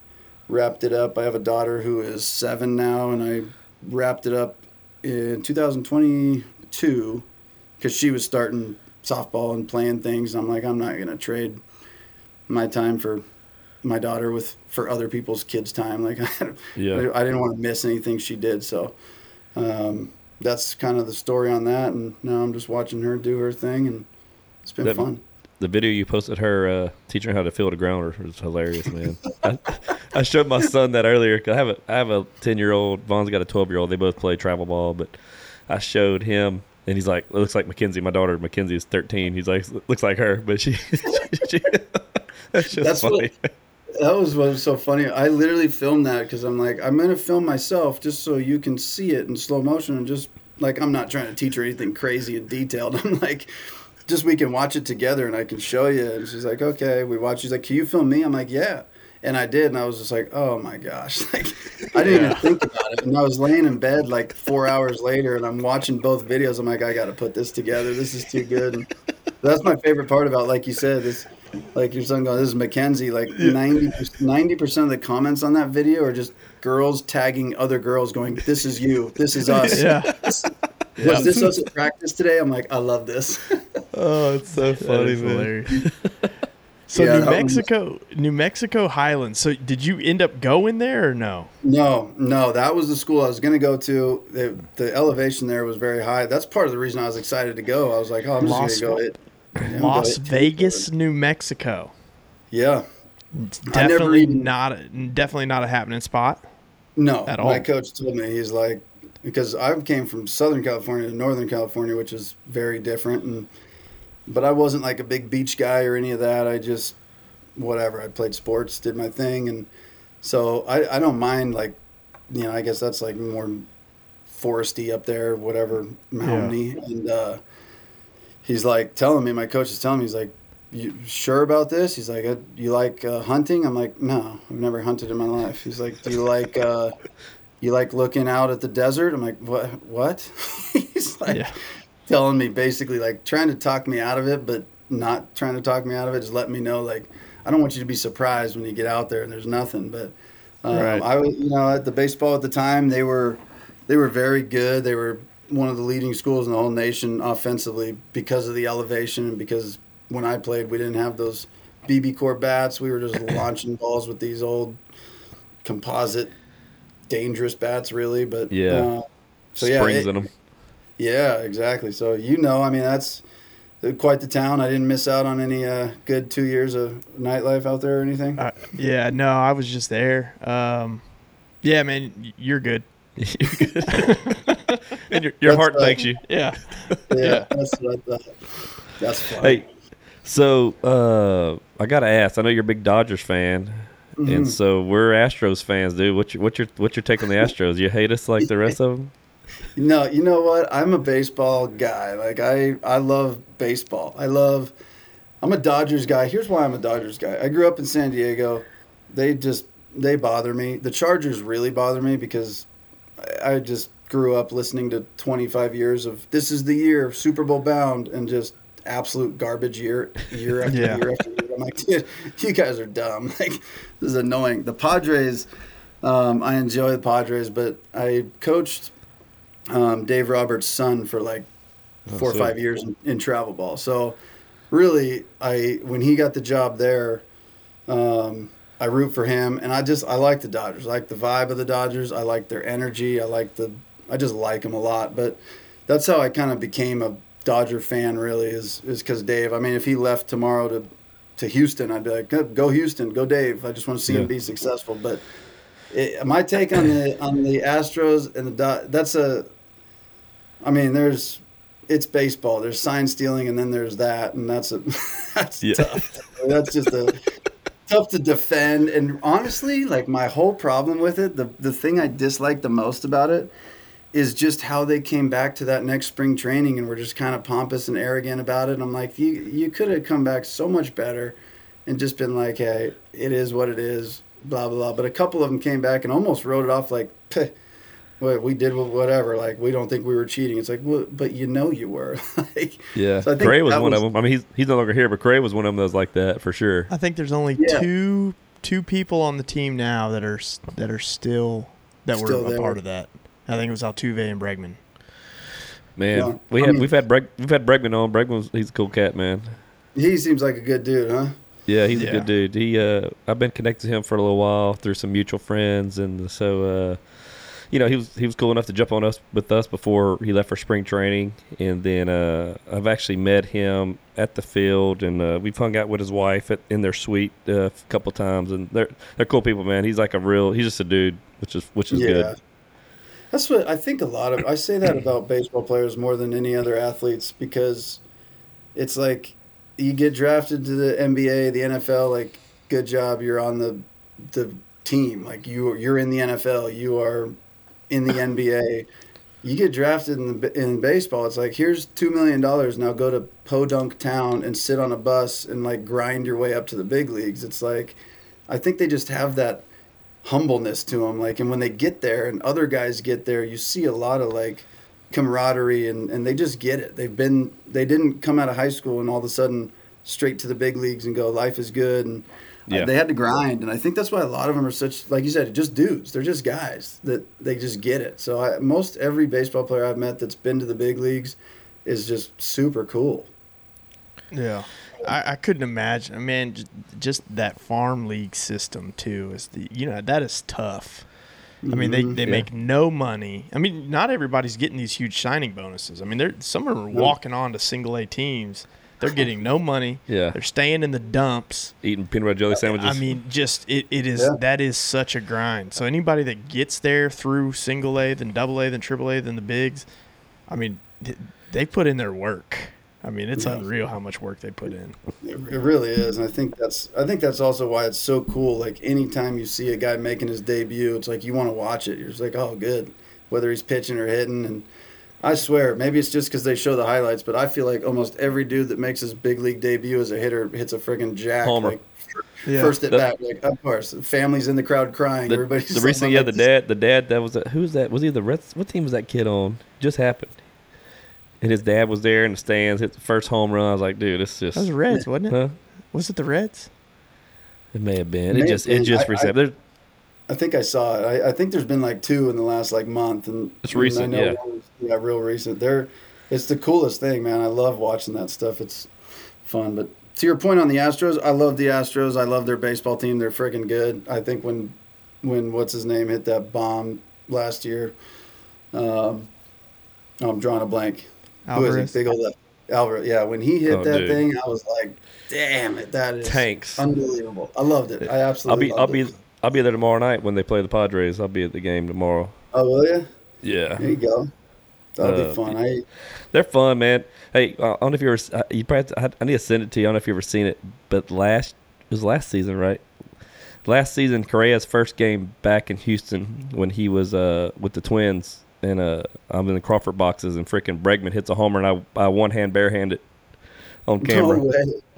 [0.47, 1.17] wrapped it up.
[1.17, 3.41] I have a daughter who is seven now, and I
[3.87, 4.57] wrapped it up
[5.01, 7.23] in 2022
[7.77, 10.33] because she was starting softball and playing things.
[10.35, 11.59] I'm like, I'm not gonna trade
[12.47, 13.21] my time for
[13.83, 16.03] my daughter with for other people's kids' time.
[16.03, 17.09] Like, I, Yeah.
[17.13, 18.63] I didn't want to miss anything she did.
[18.63, 18.93] So
[19.55, 20.11] um,
[20.41, 21.93] that's kind of the story on that.
[21.93, 24.05] And now I'm just watching her do her thing, and
[24.61, 25.19] it's been That- fun.
[25.59, 28.85] The video you posted her uh, teaching her how to field a grounder was hilarious,
[28.91, 29.15] man.
[29.43, 29.57] I,
[30.13, 31.39] I showed my son that earlier.
[31.39, 32.99] Cause I have a I have a ten year old.
[33.01, 33.89] Von's got a twelve year old.
[33.89, 35.07] They both play travel ball, but
[35.69, 39.33] I showed him, and he's like, "It looks like Mackenzie." My daughter Mackenzie is thirteen.
[39.33, 40.73] He's like, "Looks like her," but she.
[41.49, 41.61] she
[42.51, 43.31] that's just That's funny.
[43.41, 43.53] what-
[43.99, 45.07] That was what was so funny.
[45.07, 48.77] I literally filmed that because I'm like, I'm gonna film myself just so you can
[48.77, 50.29] see it in slow motion and just
[50.59, 52.95] like I'm not trying to teach her anything crazy and detailed.
[53.05, 53.47] I'm like,
[54.07, 56.11] just we can watch it together and I can show you.
[56.11, 57.41] And she's like, okay, we watch.
[57.41, 58.23] She's like, can you film me?
[58.23, 58.83] I'm like, yeah.
[59.21, 61.47] And I did, and I was just like, oh my gosh, like
[61.95, 63.03] I didn't even think about it.
[63.05, 66.59] And I was laying in bed like four hours later, and I'm watching both videos.
[66.59, 67.93] I'm like, I got to put this together.
[67.93, 68.75] This is too good.
[68.75, 68.87] And
[69.41, 71.25] that's my favorite part about, like you said, this
[71.75, 75.69] like your son going, "This is Mackenzie." Like 90 percent of the comments on that
[75.69, 79.11] video are just girls tagging other girls, going, "This is you.
[79.15, 80.01] This is us." Yeah.
[81.05, 82.37] Was this us at practice today?
[82.37, 83.39] I'm like, I love this.
[83.95, 85.71] Oh, it's so funny, hilarious.
[86.87, 89.39] So Yeah, New that one- Mexico, New Mexico Highlands.
[89.39, 91.47] So did you end up going there or no?
[91.63, 94.23] no, no, that was the school I was going to go to.
[94.31, 96.25] The, the elevation there was very high.
[96.27, 97.93] That's part of the reason I was excited to go.
[97.95, 99.03] I was like, oh, I'm Las- just going to go.
[99.05, 99.32] Hit, I'm gonna
[99.79, 101.91] Las Vegas, New Mexico.
[102.49, 102.83] Yeah.
[103.45, 106.43] It's definitely even- not a, definitely not a happening spot.
[106.95, 107.49] No, At all.
[107.49, 108.79] my coach told me he's like
[109.23, 113.47] because I came from Southern California to Northern California, which is very different, and
[114.27, 116.47] but I wasn't like a big beach guy or any of that.
[116.47, 116.93] I just
[117.55, 117.99] whatever.
[117.99, 119.65] I played sports, did my thing, and
[120.21, 121.73] so I, I don't mind like
[122.31, 123.49] you know I guess that's like more
[124.31, 127.37] foresty up there, whatever mountainy, and uh,
[128.43, 130.33] he's like telling me my coach is telling me he's like.
[130.75, 131.95] You sure about this?
[131.95, 135.25] He's like, "Uh, "You like uh, hunting?" I'm like, "No, I've never hunted in my
[135.27, 136.89] life." He's like, "Do you like uh,
[137.59, 139.67] you like looking out at the desert?" I'm like, "What?
[139.85, 140.21] What?"
[140.73, 141.51] He's like Yeah.
[142.07, 145.61] telling me basically like trying to talk me out of it, but not trying to
[145.61, 146.21] talk me out of it.
[146.21, 147.07] Just letting me know like
[147.45, 149.89] I don't want you to be surprised when you get out there and there's nothing.
[149.89, 150.11] But
[150.63, 151.01] um, Right.
[151.03, 153.37] I was, you know, at the baseball at the time they were
[153.87, 154.83] they were very good.
[154.83, 155.19] They were
[155.53, 159.37] one of the leading schools in the whole nation offensively because of the elevation and
[159.37, 159.77] because
[160.09, 161.47] when I played we didn't have those
[161.87, 162.79] BBCOR bats.
[162.81, 164.75] We were just launching balls with these old
[165.63, 166.31] composite
[167.09, 168.71] dangerous bats really, but Yeah.
[168.73, 169.01] uh,
[169.53, 170.29] so yeah, Springs it- in them.
[170.97, 171.91] yeah, exactly.
[171.91, 173.21] So you know, I mean, that's
[173.97, 174.61] quite the town.
[174.61, 178.01] I didn't miss out on any uh, good two years of nightlife out there or
[178.01, 178.39] anything.
[178.39, 180.33] Uh, yeah, no, I was just there.
[180.43, 181.01] Um,
[181.61, 182.33] yeah, man, y-
[183.15, 184.19] you're good.
[185.11, 185.81] and your, your That's heart right.
[185.83, 186.15] thanks you.
[186.29, 186.55] Yeah.
[187.15, 188.27] yeah, that's what I thought.
[188.99, 189.41] That's fine.
[189.43, 189.65] Hey,
[190.23, 192.37] so uh, I gotta ask.
[192.37, 193.71] I know you're a big Dodgers fan,
[194.15, 194.31] Mm-hmm.
[194.31, 196.15] and so we're Astros fans, dude.
[196.15, 197.77] What's your what's your what's your take on the Astros?
[197.77, 199.11] You hate us like the rest of them?
[199.75, 200.71] No, you know what?
[200.73, 202.13] I'm a baseball guy.
[202.13, 204.15] Like I, I love baseball.
[204.17, 204.71] I love.
[205.41, 206.27] I'm a Dodgers guy.
[206.27, 207.37] Here's why I'm a Dodgers guy.
[207.41, 208.63] I grew up in San Diego.
[209.13, 210.77] They just they bother me.
[210.77, 212.65] The Chargers really bother me because
[213.43, 217.59] I just grew up listening to 25 years of this is the year Super Bowl
[217.59, 218.53] bound and just
[218.85, 220.97] absolute garbage year year after Yeah.
[220.97, 221.49] year after year.
[221.55, 222.05] I'm like, dude,
[222.39, 223.27] you guys are dumb.
[223.39, 223.61] Like this
[224.01, 224.63] is annoying.
[224.63, 225.47] The Padres.
[226.03, 228.91] Um, I enjoy the Padres, but I coached
[229.69, 231.45] um, Dave Roberts' son for like
[232.17, 233.77] four or five years in, in travel ball.
[233.77, 234.15] So
[234.69, 237.21] really, I when he got the job there,
[237.87, 238.49] um,
[238.83, 240.85] I root for him, and I just I like the Dodgers.
[240.85, 242.11] I like the vibe of the Dodgers.
[242.11, 243.21] I like their energy.
[243.21, 243.71] I like the
[244.11, 245.15] I just like them a lot.
[245.15, 245.37] But
[245.87, 247.15] that's how I kind of became a
[247.45, 248.17] Dodger fan.
[248.17, 249.53] Really, is is because Dave.
[249.53, 250.85] I mean, if he left tomorrow to
[251.37, 253.63] to Houston, I'd be like, "Go- Houston, go Dave.
[253.63, 254.19] I just want to see Yeah.
[254.19, 254.95] him be successful.
[255.01, 255.21] But
[255.93, 259.45] it, my take on the on the Astros and the Do- that's a,
[260.65, 261.39] I mean, there's
[261.87, 262.59] it's baseball.
[262.59, 264.79] There's sign stealing, and then there's that, and that's a
[265.35, 265.75] that's Yeah.
[265.75, 266.19] tough.
[266.47, 267.13] That's just a
[267.87, 268.89] tough to defend.
[268.89, 273.05] And honestly, like my whole problem with it, the the thing I dislike the most
[273.05, 273.51] about it
[274.13, 277.33] is just how they came back to that next spring training and were just kind
[277.33, 278.73] of pompous and arrogant about it.
[278.73, 281.35] And I'm like, you you could have come back so much better
[281.87, 284.93] and just been like, hey, it is what it is, blah blah blah.
[284.93, 287.11] But a couple of them came back and almost wrote it off like,
[288.23, 289.37] "Peh, what we did whatever.
[289.37, 290.57] Like we don't think we were cheating.
[290.57, 292.17] It's like, well, but you know you were.
[292.55, 294.15] like, Yeah, So I think Correa was one was- of them.
[294.17, 295.93] I mean, he's he's no longer here, but Correa was one of them that was
[295.93, 296.87] like that for sure.
[296.89, 297.79] I think there's only Yeah.
[297.79, 300.39] two two people on the team now that are
[300.75, 301.67] that are still
[302.05, 302.59] that Still were a there.
[302.59, 303.09] part of that.
[303.47, 304.73] I think it was Altuve and Bregman.
[305.95, 308.11] Man, Yeah, we I have mean- we've had Breg, we've had Bregman on.
[308.11, 309.41] Bregman's he's a cool cat, man.
[309.95, 311.27] he seems like a good dude, huh?
[311.65, 312.55] Yeah, he's a good dude.
[312.55, 315.97] He uh, I've been connected to him for a little while through some mutual friends,
[315.99, 316.95] and so uh,
[317.73, 320.19] you know he was he was cool enough to jump on us with us before
[320.23, 325.01] he left for spring training, and then uh, I've actually met him at the field,
[325.01, 328.11] and uh, we've hung out with his wife at, in their suite uh, a couple
[328.11, 329.85] times, and they're they're cool people, man.
[329.85, 332.39] He's like a real he's just a dude, which is which is good.
[333.31, 336.31] That's what I think a lot of I say that about baseball players more than
[336.31, 337.99] any other athletes because
[338.75, 339.35] it's like
[339.79, 343.79] you get drafted to the NBA, the NFL, like good job, you're on the
[344.33, 344.53] the
[344.83, 345.23] team.
[345.25, 347.29] Like you you're in the NFL, you are
[347.93, 348.85] in the NBA.
[349.43, 353.11] You get drafted in the in baseball, it's like here's 2 million dollars now go
[353.11, 356.77] to Podunk town and sit on a bus and like grind your way up to
[356.77, 357.43] the big leagues.
[357.43, 357.95] It's like
[358.47, 359.63] I think they just have that
[360.25, 363.57] humbleness to them like and when they get there and other guys get there you
[363.57, 364.63] see a lot of like
[365.11, 368.69] camaraderie and, and they just get it they've been they didn't come out of high
[368.69, 369.69] school and all of a sudden
[370.03, 372.05] straight to the big leagues and go, life is good.
[372.05, 372.23] And
[372.67, 372.85] Yeah.
[372.85, 373.61] they had to grind.
[373.61, 375.73] And I think that's why a lot of them are such, like you said, just
[375.75, 376.11] dudes.
[376.13, 378.19] They're just guys that they just get it.
[378.19, 381.35] So I, most every baseball player I've met that's been to the big leagues
[381.85, 383.25] is just super cool.
[384.31, 384.63] Yeah.
[385.07, 386.15] I, I couldn't imagine.
[386.15, 386.63] I mean, j-
[386.99, 391.05] just that farm league system too is the you know that is tough.
[391.61, 392.15] I mean, they, mm-hmm.
[392.15, 392.31] they Yeah.
[392.31, 393.45] make no money.
[393.53, 396.01] I mean, not everybody's getting these huge signing bonuses.
[396.01, 398.67] I mean, they're some of them are walking on to single A teams.
[399.05, 399.99] They're getting no money.
[400.07, 400.29] Yeah.
[400.31, 401.73] they're staying in the dumps.
[401.83, 402.95] Eating peanut butter jelly sandwiches.
[402.95, 404.29] I mean, just it, it is Yeah.
[404.39, 405.73] that is such a grind.
[405.73, 409.35] So anybody that gets there through single A, then double A, then triple A, then
[409.35, 409.85] the bigs,
[410.49, 410.79] I mean,
[411.51, 412.57] they put in their work.
[413.05, 413.57] I mean, it's Yeah.
[413.57, 414.95] unreal how much work they put in.
[415.25, 418.21] It, it really is, and I think that's I think that's also why it's so
[418.21, 418.57] cool.
[418.57, 421.89] Like anytime you see a guy making his debut, it's like you want to watch
[421.89, 421.97] it.
[421.99, 422.93] You're just like, oh, good,
[423.29, 424.45] whether he's pitching or hitting.
[424.45, 424.63] And
[425.23, 428.17] I swear, maybe it's just because they show the highlights, but I feel like almost
[428.17, 431.45] every dude that makes his big league debut as a hitter hits a friggin' jack.
[431.45, 431.69] Homer.
[431.71, 431.81] Like,
[432.45, 432.61] Yeah.
[432.61, 435.29] First at That- bat, like of course, families in the crowd crying.
[435.29, 437.71] the, Everybody's the just recent, like, yeah, the dad, the dad that was, who was
[437.71, 437.89] that?
[437.89, 438.53] Was he the Reds?
[438.53, 439.59] What team was that kid on?
[439.79, 440.31] Just happened.
[441.41, 443.65] And his dad was there in the stands, hit the first home run.
[443.65, 445.31] I was like, dude, it's just, That was Reds, wasn't it?
[445.31, 445.47] huh?
[445.93, 446.69] Was it the Reds?
[447.73, 448.33] It may have been.
[448.35, 449.51] May It have just, it just I- I- There's,
[450.29, 451.05] I think I saw it.
[451.05, 453.81] I, I think there's been like two in the last like month, and It's and
[453.81, 454.31] recent, I know yeah.
[454.45, 455.59] was, yeah, real recent.
[455.59, 455.87] They're
[456.29, 457.41] it's the coolest thing, man.
[457.41, 458.61] I love watching that stuff.
[458.61, 458.87] It's
[459.45, 459.75] fun.
[459.75, 462.19] But to your point on the Astros, I love the Astros.
[462.19, 463.19] I love their baseball team.
[463.19, 464.05] They're freaking good.
[464.09, 464.73] I think when
[465.21, 467.93] when what's his name hit that bomb last year,
[468.73, 469.27] um,
[470.21, 471.07] I'm drawing a blank.
[471.45, 471.95] Who is Alvarez.
[471.95, 471.99] it?
[471.99, 472.37] Big old left.
[472.69, 473.05] Alvarez.
[473.05, 474.09] Yeah, when he hit Oh, that dude.
[474.09, 474.95] thing, I was like,
[475.29, 476.79] "Damn it, that is Tanks.
[476.79, 478.09] unbelievable." I loved it.
[478.09, 478.67] I I'll absolutely.
[478.67, 479.13] be, I'll loved be, it.
[479.43, 481.19] I'll be there tomorrow night when they play the Padres.
[481.19, 482.29] I'll be at the game tomorrow.
[482.53, 483.07] Oh, will you?
[483.41, 483.75] Yeah.
[483.75, 484.27] There you go.
[484.95, 485.57] That'll Uh, be fun.
[485.57, 485.81] I
[486.31, 487.03] They're fun, man.
[487.33, 488.21] Hey, I don't know if you ever.
[488.31, 488.95] uh, You probably.
[488.97, 489.85] I I need to send it to you.
[489.85, 490.57] I don't know if you ever seen it,
[490.89, 492.79] but last it was last season, right?
[493.65, 498.41] Last season, Correa's first game back in Houston when he was uh with the Twins,
[498.61, 502.01] and uh I'm in the Crawford boxes, and freaking Bregman hits a homer, and I
[502.01, 503.05] I one hand barehanded it
[503.87, 504.51] on camera, No.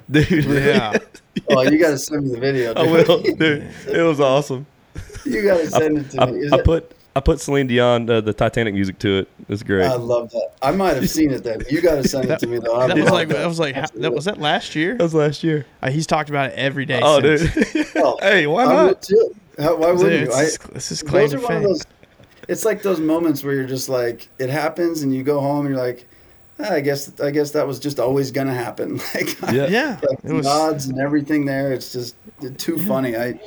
[0.09, 0.45] Dude.
[0.45, 0.97] Yeah.
[1.49, 2.73] Oh, you got to send me the video.
[2.73, 3.69] I will, dude.
[3.87, 4.65] It was awesome.
[5.25, 6.39] You got to send it to I, me.
[6.39, 9.29] Is I it- put I put Celine Dion uh, the Titanic music to it.
[9.49, 9.85] It's great.
[9.85, 10.51] I love that.
[10.61, 11.61] I might have seen it then.
[11.69, 12.75] You got to send it to me though.
[12.77, 14.95] I That was like that was like how- that was that last year.
[14.95, 15.65] that was last year.
[15.83, 17.01] Uh, he's talked about it every day.
[17.03, 17.73] Oh, since.
[17.73, 17.87] dude.
[17.97, 19.05] Oh, hey, why not?
[19.11, 19.37] would.
[19.59, 20.27] How, why wouldn't you?
[20.33, 21.63] it's, I, this is claim those are one of fame.
[21.63, 21.83] those.
[22.47, 25.75] It's like those moments where you're just like it happens, and you go home, and
[25.75, 26.14] you're like, "Ah,
[26.57, 28.99] I guess I guess that was just always gonna happen.
[29.15, 29.67] Like Yeah.
[29.67, 30.45] Yeah, like it was.
[30.45, 31.73] nods and everything there.
[31.73, 32.15] It's just
[32.57, 33.15] too funny.
[33.17, 33.39] I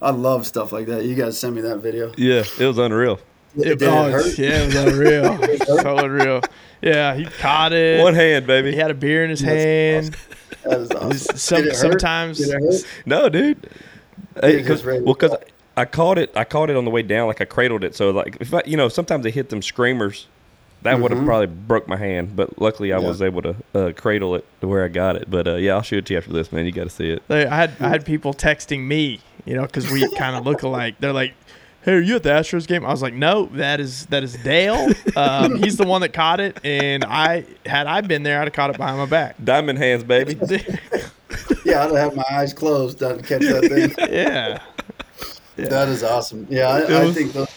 [0.00, 1.04] I love stuff like that.
[1.04, 2.12] You guys to send me that video.
[2.16, 3.18] Yeah, it was unreal.
[3.56, 4.38] Did It, oh, it hurt?
[4.38, 5.66] yeah, it was unreal.
[5.82, 6.40] so unreal.
[6.80, 8.00] Yeah, he caught it.
[8.02, 8.72] One hand, baby.
[8.72, 10.16] He had a beer in his That's hand.
[10.64, 11.36] That is awesome.
[11.36, 12.86] Some, Did sometimes Did it hurt?
[13.06, 13.68] No, dude.
[14.40, 15.40] Hey, just 'cause- ready to well, because go.
[15.76, 17.94] I caught it, I caught it on the way down, like I cradled it.
[17.94, 20.26] So, like, if I, you know, sometimes they hit them screamers,
[20.82, 22.34] that would have probably broke my hand.
[22.36, 23.06] But luckily, I Yeah.
[23.08, 25.30] was able to uh, cradle it to where I got it.
[25.30, 26.66] But uh, yeah, I'll shoot it to you after this, man.
[26.66, 27.22] You got to see it.
[27.30, 30.96] I had I had people texting me, you know, because we kind of look alike.
[31.00, 31.34] They're like,
[31.82, 34.34] "Hey, are you at the Astros game?" I was like, "No, that is that is
[34.42, 34.88] Dale.
[35.16, 38.52] Um, he's the one that caught it, and I had I been there, I'd have
[38.52, 40.38] caught it behind my back." Diamond hands, baby.
[41.64, 43.94] Yeah, I'd have my eyes closed to catch that thing.
[44.12, 44.60] yeah,
[45.56, 46.46] That is awesome.
[46.50, 47.48] Yeah, I, It I think those,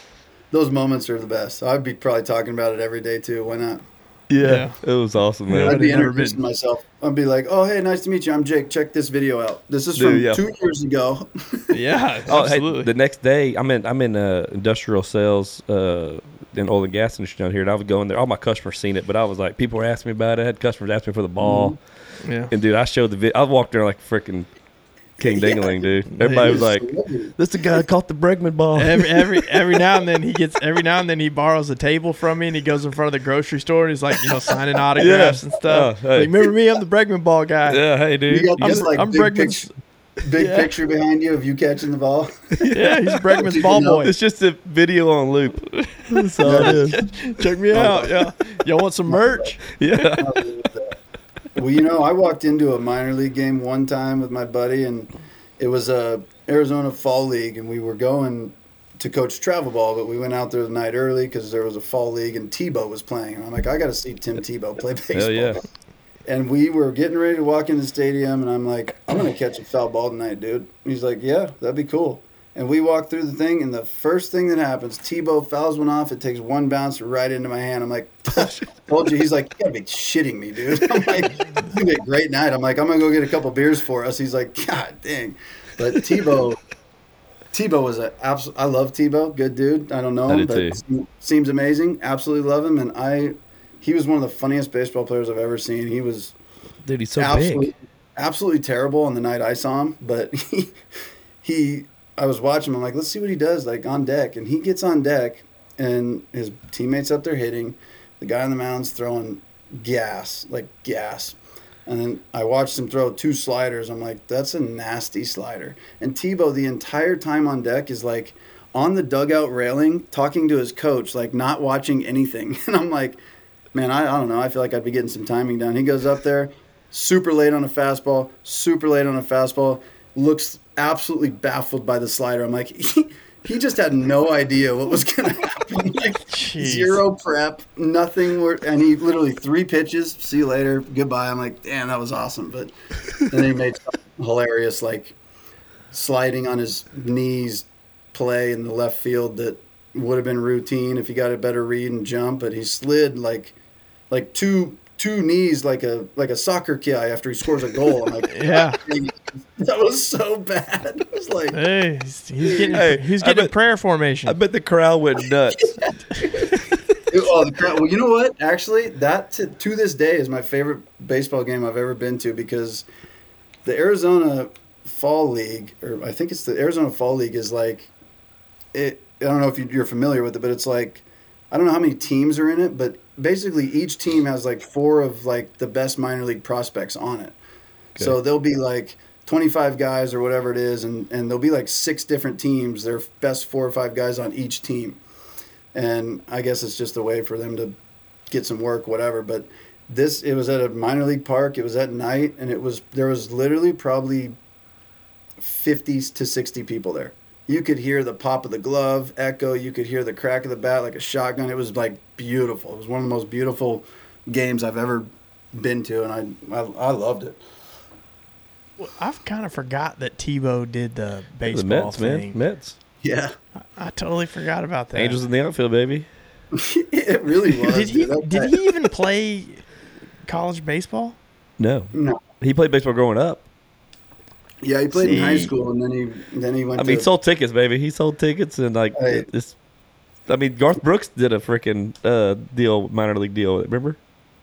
[0.51, 1.61] those moments are the best.
[1.63, 3.43] I'd be probably talking about it every day too.
[3.43, 3.81] Why not?
[4.27, 5.65] Yeah, it was awesome, man.
[5.65, 5.69] Yeah.
[5.71, 6.83] I'd be never introducing been- myself.
[7.03, 8.33] I'd be like, "Oh, hey, nice to meet you.
[8.33, 8.71] I'm Jake.
[8.71, 9.63] Check this video out.
[9.69, 10.33] This is from Dude, yeah.
[10.33, 11.27] two years ago."
[11.69, 12.79] yeah, Oh, absolutely.
[12.79, 16.19] hey, the next day, I'm in I'm in uh, industrial sales uh,
[16.55, 18.17] in oil and gas industry down here, and I was going there.
[18.17, 20.43] All my customers seen it, but I was like, people were asking me about it.
[20.43, 21.77] I had customers ask me for the ball,
[22.27, 22.47] yeah.
[22.51, 23.39] and dude, I showed the video.
[23.39, 24.45] I walked there like freaking
[25.19, 26.21] king dingling, dude.
[26.21, 26.81] Everybody was like,
[27.37, 30.55] "This the guy caught the Bregman ball." Every every every now and then he gets
[30.61, 33.07] every now and then he borrows a table from me and he goes in front
[33.07, 35.99] of the grocery store and he's like you know signing autographs and stuff.
[36.03, 36.19] Oh, hey.
[36.19, 36.69] Like remember me?
[36.69, 37.73] I'm the Bregman ball guy.
[37.73, 38.41] yeah, hey, dude.
[38.41, 39.65] You got I'm, this like I'm big, Bregman's.
[39.65, 40.55] picture, big Yeah.
[40.57, 42.29] picture behind you of you catching the ball.
[42.61, 44.05] Yeah, he's Bregman's ball know, boy.
[44.07, 45.69] It's just a video on loop.
[46.09, 47.35] That's all it is.
[47.39, 48.09] Check me out.
[48.09, 48.31] Yeah,
[48.65, 49.57] y'all want some merch?
[49.79, 50.15] Yeah.
[51.55, 54.83] Well, you know, I walked into a minor league game one time with my buddy,
[54.83, 55.07] and
[55.59, 58.53] it was a Arizona Fall League, and we were going
[58.99, 61.75] to coach travel ball, but we went out there the night early because there was
[61.75, 63.35] a fall league, and Tebow was playing.
[63.35, 65.21] And I'm like, I got to see Tim Tebow play baseball.
[65.21, 65.59] Hell yeah.
[66.27, 69.33] And we were getting ready to walk in the stadium, and I'm like, I'm gonna
[69.33, 70.61] catch a foul ball tonight, dude.
[70.83, 72.23] And he's like, Yeah, that'd be cool.
[72.57, 75.89] And we walk through the thing, and the first thing that happens, Tebow fouls one
[75.89, 76.13] off.
[76.13, 77.83] It takes one bounce right into my hand.
[77.83, 78.09] I'm like,
[78.87, 79.17] told you.
[79.17, 80.81] He's like, you gotta be shitting me, dude.
[80.91, 82.53] I'm like, it's gonna be a great night.
[82.53, 84.17] I'm like, I'm gonna go get a couple beers for us.
[84.17, 85.35] He's like, God dang.
[85.77, 86.55] But Tebow,
[87.51, 88.57] Tebow was a absolute.
[88.57, 89.91] I love Tebow, good dude.
[89.91, 91.99] I don't know him, but se- seems amazing.
[92.01, 93.33] Absolutely love him, and I.
[93.81, 95.87] He was one of the funniest baseball players I've ever seen.
[95.87, 96.33] He was
[96.85, 97.75] Dude, he's so absolutely, big.
[98.17, 99.97] absolutely terrible on the night I saw him.
[100.01, 100.69] But he,
[101.41, 101.85] he,
[102.17, 102.77] I was watching him.
[102.77, 104.35] I'm like, let's see what he does, like on deck.
[104.35, 105.43] And he gets on deck,
[105.77, 107.75] and his teammates up there hitting.
[108.19, 109.41] The guy on the mound's throwing
[109.83, 111.35] gas, like gas.
[111.85, 113.89] And then I watched him throw two sliders.
[113.89, 115.75] I'm like, that's a nasty slider.
[116.01, 118.33] And Tebow, the entire time on deck, is like
[118.73, 122.57] on the dugout railing, talking to his coach, like not watching anything.
[122.67, 123.15] And I'm like,
[123.73, 124.39] man, I, I don't know.
[124.39, 125.75] I feel like I'd be getting some timing down.
[125.75, 126.49] He goes up there,
[126.89, 129.81] super late on a fastball, super late on a fastball,
[130.15, 132.43] looks absolutely baffled by the slider.
[132.43, 133.09] I'm like, he,
[133.43, 135.91] he just had no idea what was going to happen.
[135.93, 138.41] Like, zero prep, nothing.
[138.41, 140.13] Were, and he literally three pitches.
[140.13, 140.81] See you later.
[140.81, 141.29] Goodbye.
[141.29, 142.49] I'm like, damn, that was awesome.
[142.49, 142.71] But
[143.31, 143.77] then he made
[144.17, 145.13] hilarious, like
[145.91, 147.65] sliding on his knees
[148.13, 149.57] play in the left field that
[149.93, 152.39] would have been routine if he got a better read and jump.
[152.39, 153.53] But he slid like
[154.09, 158.07] like two two knees like a like a soccer guy after he scores a goal.
[158.07, 158.75] I'm like, Yeah.
[159.59, 160.93] that was so bad.
[161.01, 164.29] It was like Hey, he's, he's getting Hey, he's getting bet- prayer formation.
[164.29, 165.63] I bet the crowd went nuts.
[167.15, 167.79] oh, the crowd.
[167.79, 168.41] Well, you know what?
[168.41, 172.33] Actually, that to, to this day is my favorite baseball game I've ever been to
[172.33, 172.85] because
[173.65, 174.49] the Arizona
[174.83, 177.89] Fall League, or I think it's the Arizona Fall League, is like
[178.73, 179.01] it.
[179.21, 181.01] I don't know if you- you're familiar with it, but it's like
[181.51, 184.61] I don't know how many teams are in it, but basically each team has like
[184.61, 187.33] four of like the best minor league prospects on it.
[187.97, 191.67] So they'll be like 25 guys or whatever it is, and, and there'll be like
[191.67, 192.83] six different teams.
[192.83, 194.99] Their best four or five guys on each team.
[195.73, 197.73] And I guess it's just a way for them to
[198.29, 199.21] get some work, whatever.
[199.21, 199.47] But
[199.89, 201.57] this, it was at a minor league park.
[201.57, 204.33] It was at night, and it was there was literally probably
[205.39, 207.13] 50 to 60 people there.
[207.47, 209.53] You could hear the pop of the glove echo.
[209.53, 211.49] You could hear the crack of the bat like a shotgun.
[211.49, 212.73] It was like beautiful.
[212.73, 213.83] It was one of the most beautiful
[214.31, 215.05] games I've ever
[215.59, 217.39] been to, and I I, I loved it.
[218.99, 222.37] I've kind of forgot that Tebow did the the baseball Mets, thing.
[222.37, 222.53] man.
[222.53, 222.75] Mets.
[223.01, 223.31] Yeah,
[223.77, 224.99] I totally forgot about that.
[224.99, 226.05] Angels in the outfield, baby.
[226.51, 227.75] it really was.
[227.75, 228.29] did he dude.
[228.29, 229.45] Did he even play
[230.27, 231.15] college baseball?
[231.59, 231.87] No.
[231.93, 232.21] No.
[232.41, 233.41] He played baseball growing up.
[234.61, 236.05] Yeah, he played in high school, and then he
[236.39, 236.79] then he went.
[236.81, 237.77] I mean, to, he sold tickets, baby.
[237.77, 239.25] He sold tickets and like Hey.
[239.31, 239.55] this.
[240.27, 243.61] I mean, Garth Brooks did a freaking uh, deal, minor league deal.
[243.61, 243.95] Remember?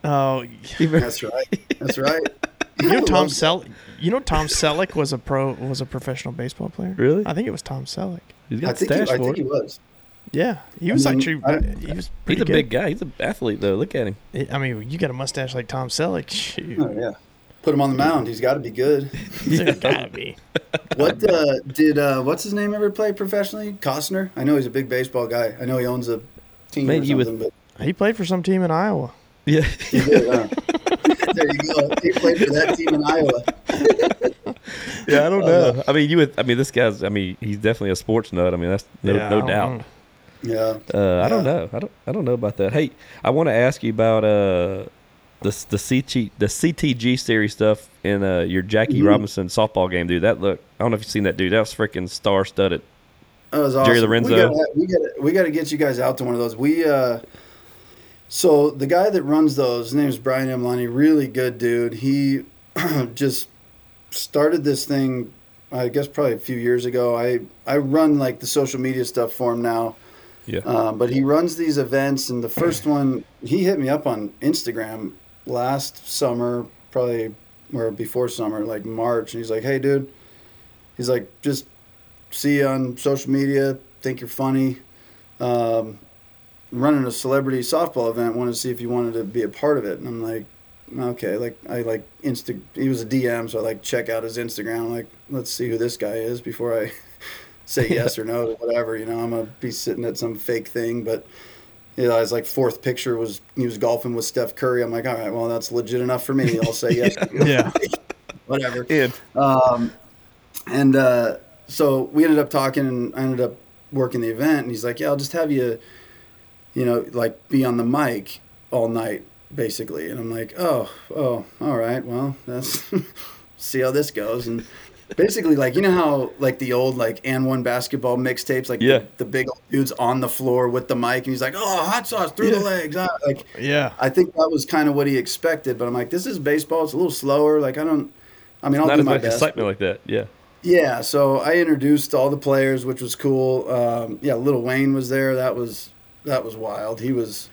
[0.05, 0.45] Oh,
[0.79, 1.79] That's right.
[1.81, 2.21] That's right.
[2.81, 3.69] you know Tom Love- Selleck.
[4.03, 6.95] You know Tom Selleck was a pro was a professional baseball player.
[6.99, 7.25] Really?
[7.27, 8.21] I think it was Tom Selleck.
[8.49, 9.79] He's got think, he, stash I think he was.
[10.33, 12.53] Yeah, he was mean, actually I- he was He's a good.
[12.53, 12.91] big guy.
[12.91, 13.75] He's an athlete, though.
[13.75, 14.17] Look at him.
[14.51, 16.31] I mean, you got a mustache like Tom Selleck.
[16.31, 17.13] Shoot, Oh yeah.
[17.63, 18.27] Put him on the mound.
[18.27, 19.11] He's got to be good.
[19.47, 20.37] there gotta be.
[20.97, 23.75] What uh, did uh, what's his name ever play professionally?
[23.75, 24.31] Costner.
[24.35, 25.55] I know he's a big baseball guy.
[25.61, 26.21] I know he owns a
[26.73, 27.51] team Man, or you would- something.
[27.81, 29.13] He played for some team in Iowa.
[29.45, 29.63] Yeah.
[29.63, 30.47] he did, huh?
[31.35, 31.89] there you go.
[32.03, 33.43] He played for that team in Iowa.
[35.09, 35.83] yeah, I don't know.
[35.89, 36.35] I mean, you would.
[36.39, 37.03] I mean, this guy's.
[37.03, 38.55] I mean, he's definitely a sports nut.
[38.55, 39.79] I mean, that's no, Yeah, no doubt.
[39.79, 39.85] know.
[40.45, 40.79] Yeah.
[40.93, 41.69] Uh, I don't know.
[41.73, 41.93] I don't.
[42.07, 42.73] I don't know about that.
[42.73, 42.91] Hey,
[43.25, 44.85] I want to ask you about uh
[45.41, 49.09] the the CT the CTG series stuff in uh your Jackie Mhm.
[49.09, 50.23] Robinson softball game, dude.
[50.23, 50.61] That look.
[50.79, 51.53] I don't know if you've seen that, dude.
[51.53, 52.83] That was freaking star studded.
[53.51, 53.87] That was awesome.
[53.93, 54.31] Jerry Lorenzo.
[54.31, 56.57] We gotta, we gotta we gotta get you guys out to one of those.
[56.57, 57.19] We uh,
[58.35, 60.89] so the guy that runs those, his name is Brian Emlani.
[60.91, 61.93] Really good dude.
[61.93, 62.47] He
[63.15, 63.49] just
[64.11, 65.35] started this thing.
[65.71, 67.15] I guess probably a few years ago.
[67.15, 69.97] I I run like the social media stuff for him now.
[70.47, 70.61] Yeah.
[70.61, 74.31] Um, but he runs these events, and the first one he hit me up on
[74.41, 75.13] Instagram
[75.45, 77.35] last summer, probably
[77.75, 80.11] or before summer, like March, and he's like, "Hey, dude,"
[80.97, 81.67] he's like, "Just
[82.31, 83.77] see you on social media.
[84.01, 84.79] Think you're funny.
[85.39, 85.99] Um,
[86.73, 88.35] running a celebrity softball event.
[88.35, 90.45] wanted to see if you wanted to be a part of it." And I'm like,
[90.99, 92.61] "Okay." Like I like Insta.
[92.75, 94.91] He was a DM, so I like check out his Instagram.
[94.91, 96.93] like, let's see who this guy is before I
[97.67, 98.97] say yes or no to whatever.
[98.97, 101.27] You know, I'm gonna be sitting at some fake thing, but.
[101.95, 104.83] You know, his like fourth picture was he was golfing with Steph Curry.
[104.83, 106.59] I'm like, all right, well, that's legit enough for me.
[106.61, 107.15] I'll say yes.
[107.35, 107.71] Yeah.
[108.47, 108.87] Whatever.
[108.89, 109.93] And Um,
[110.67, 113.57] and uh, so we ended up talking, and I ended up
[113.93, 114.61] working the event.
[114.61, 115.79] And he's like, "Yeah, I'll just have you,
[116.75, 119.23] you know, like be on the mic all night,
[119.55, 122.05] basically." And I'm like, "Oh, oh, all right.
[122.05, 122.83] Well, that's
[123.57, 124.65] see how this goes." And
[125.17, 128.99] basically like you know how like the old like and one basketball mixtapes, like Yeah.
[128.99, 132.07] the, the big dude's on the floor with the mic, and he's like, "Oh, hot
[132.07, 133.93] sauce through the legs." ah," Like, Yeah.
[134.01, 136.85] I think that was kind of what he expected, but I'm like, this is baseball.
[136.85, 137.61] It's a little slower.
[137.61, 138.11] Like, I don't.
[138.63, 139.37] I mean, I'll Not do as my much best.
[139.39, 140.01] excitement like that.
[140.07, 140.25] Yeah.
[140.65, 143.69] Yeah, so I introduced all the players, which was cool.
[143.69, 145.35] Um, yeah, Little Wayne was there.
[145.35, 145.91] That was
[146.25, 147.01] that was wild.
[147.01, 147.49] He was.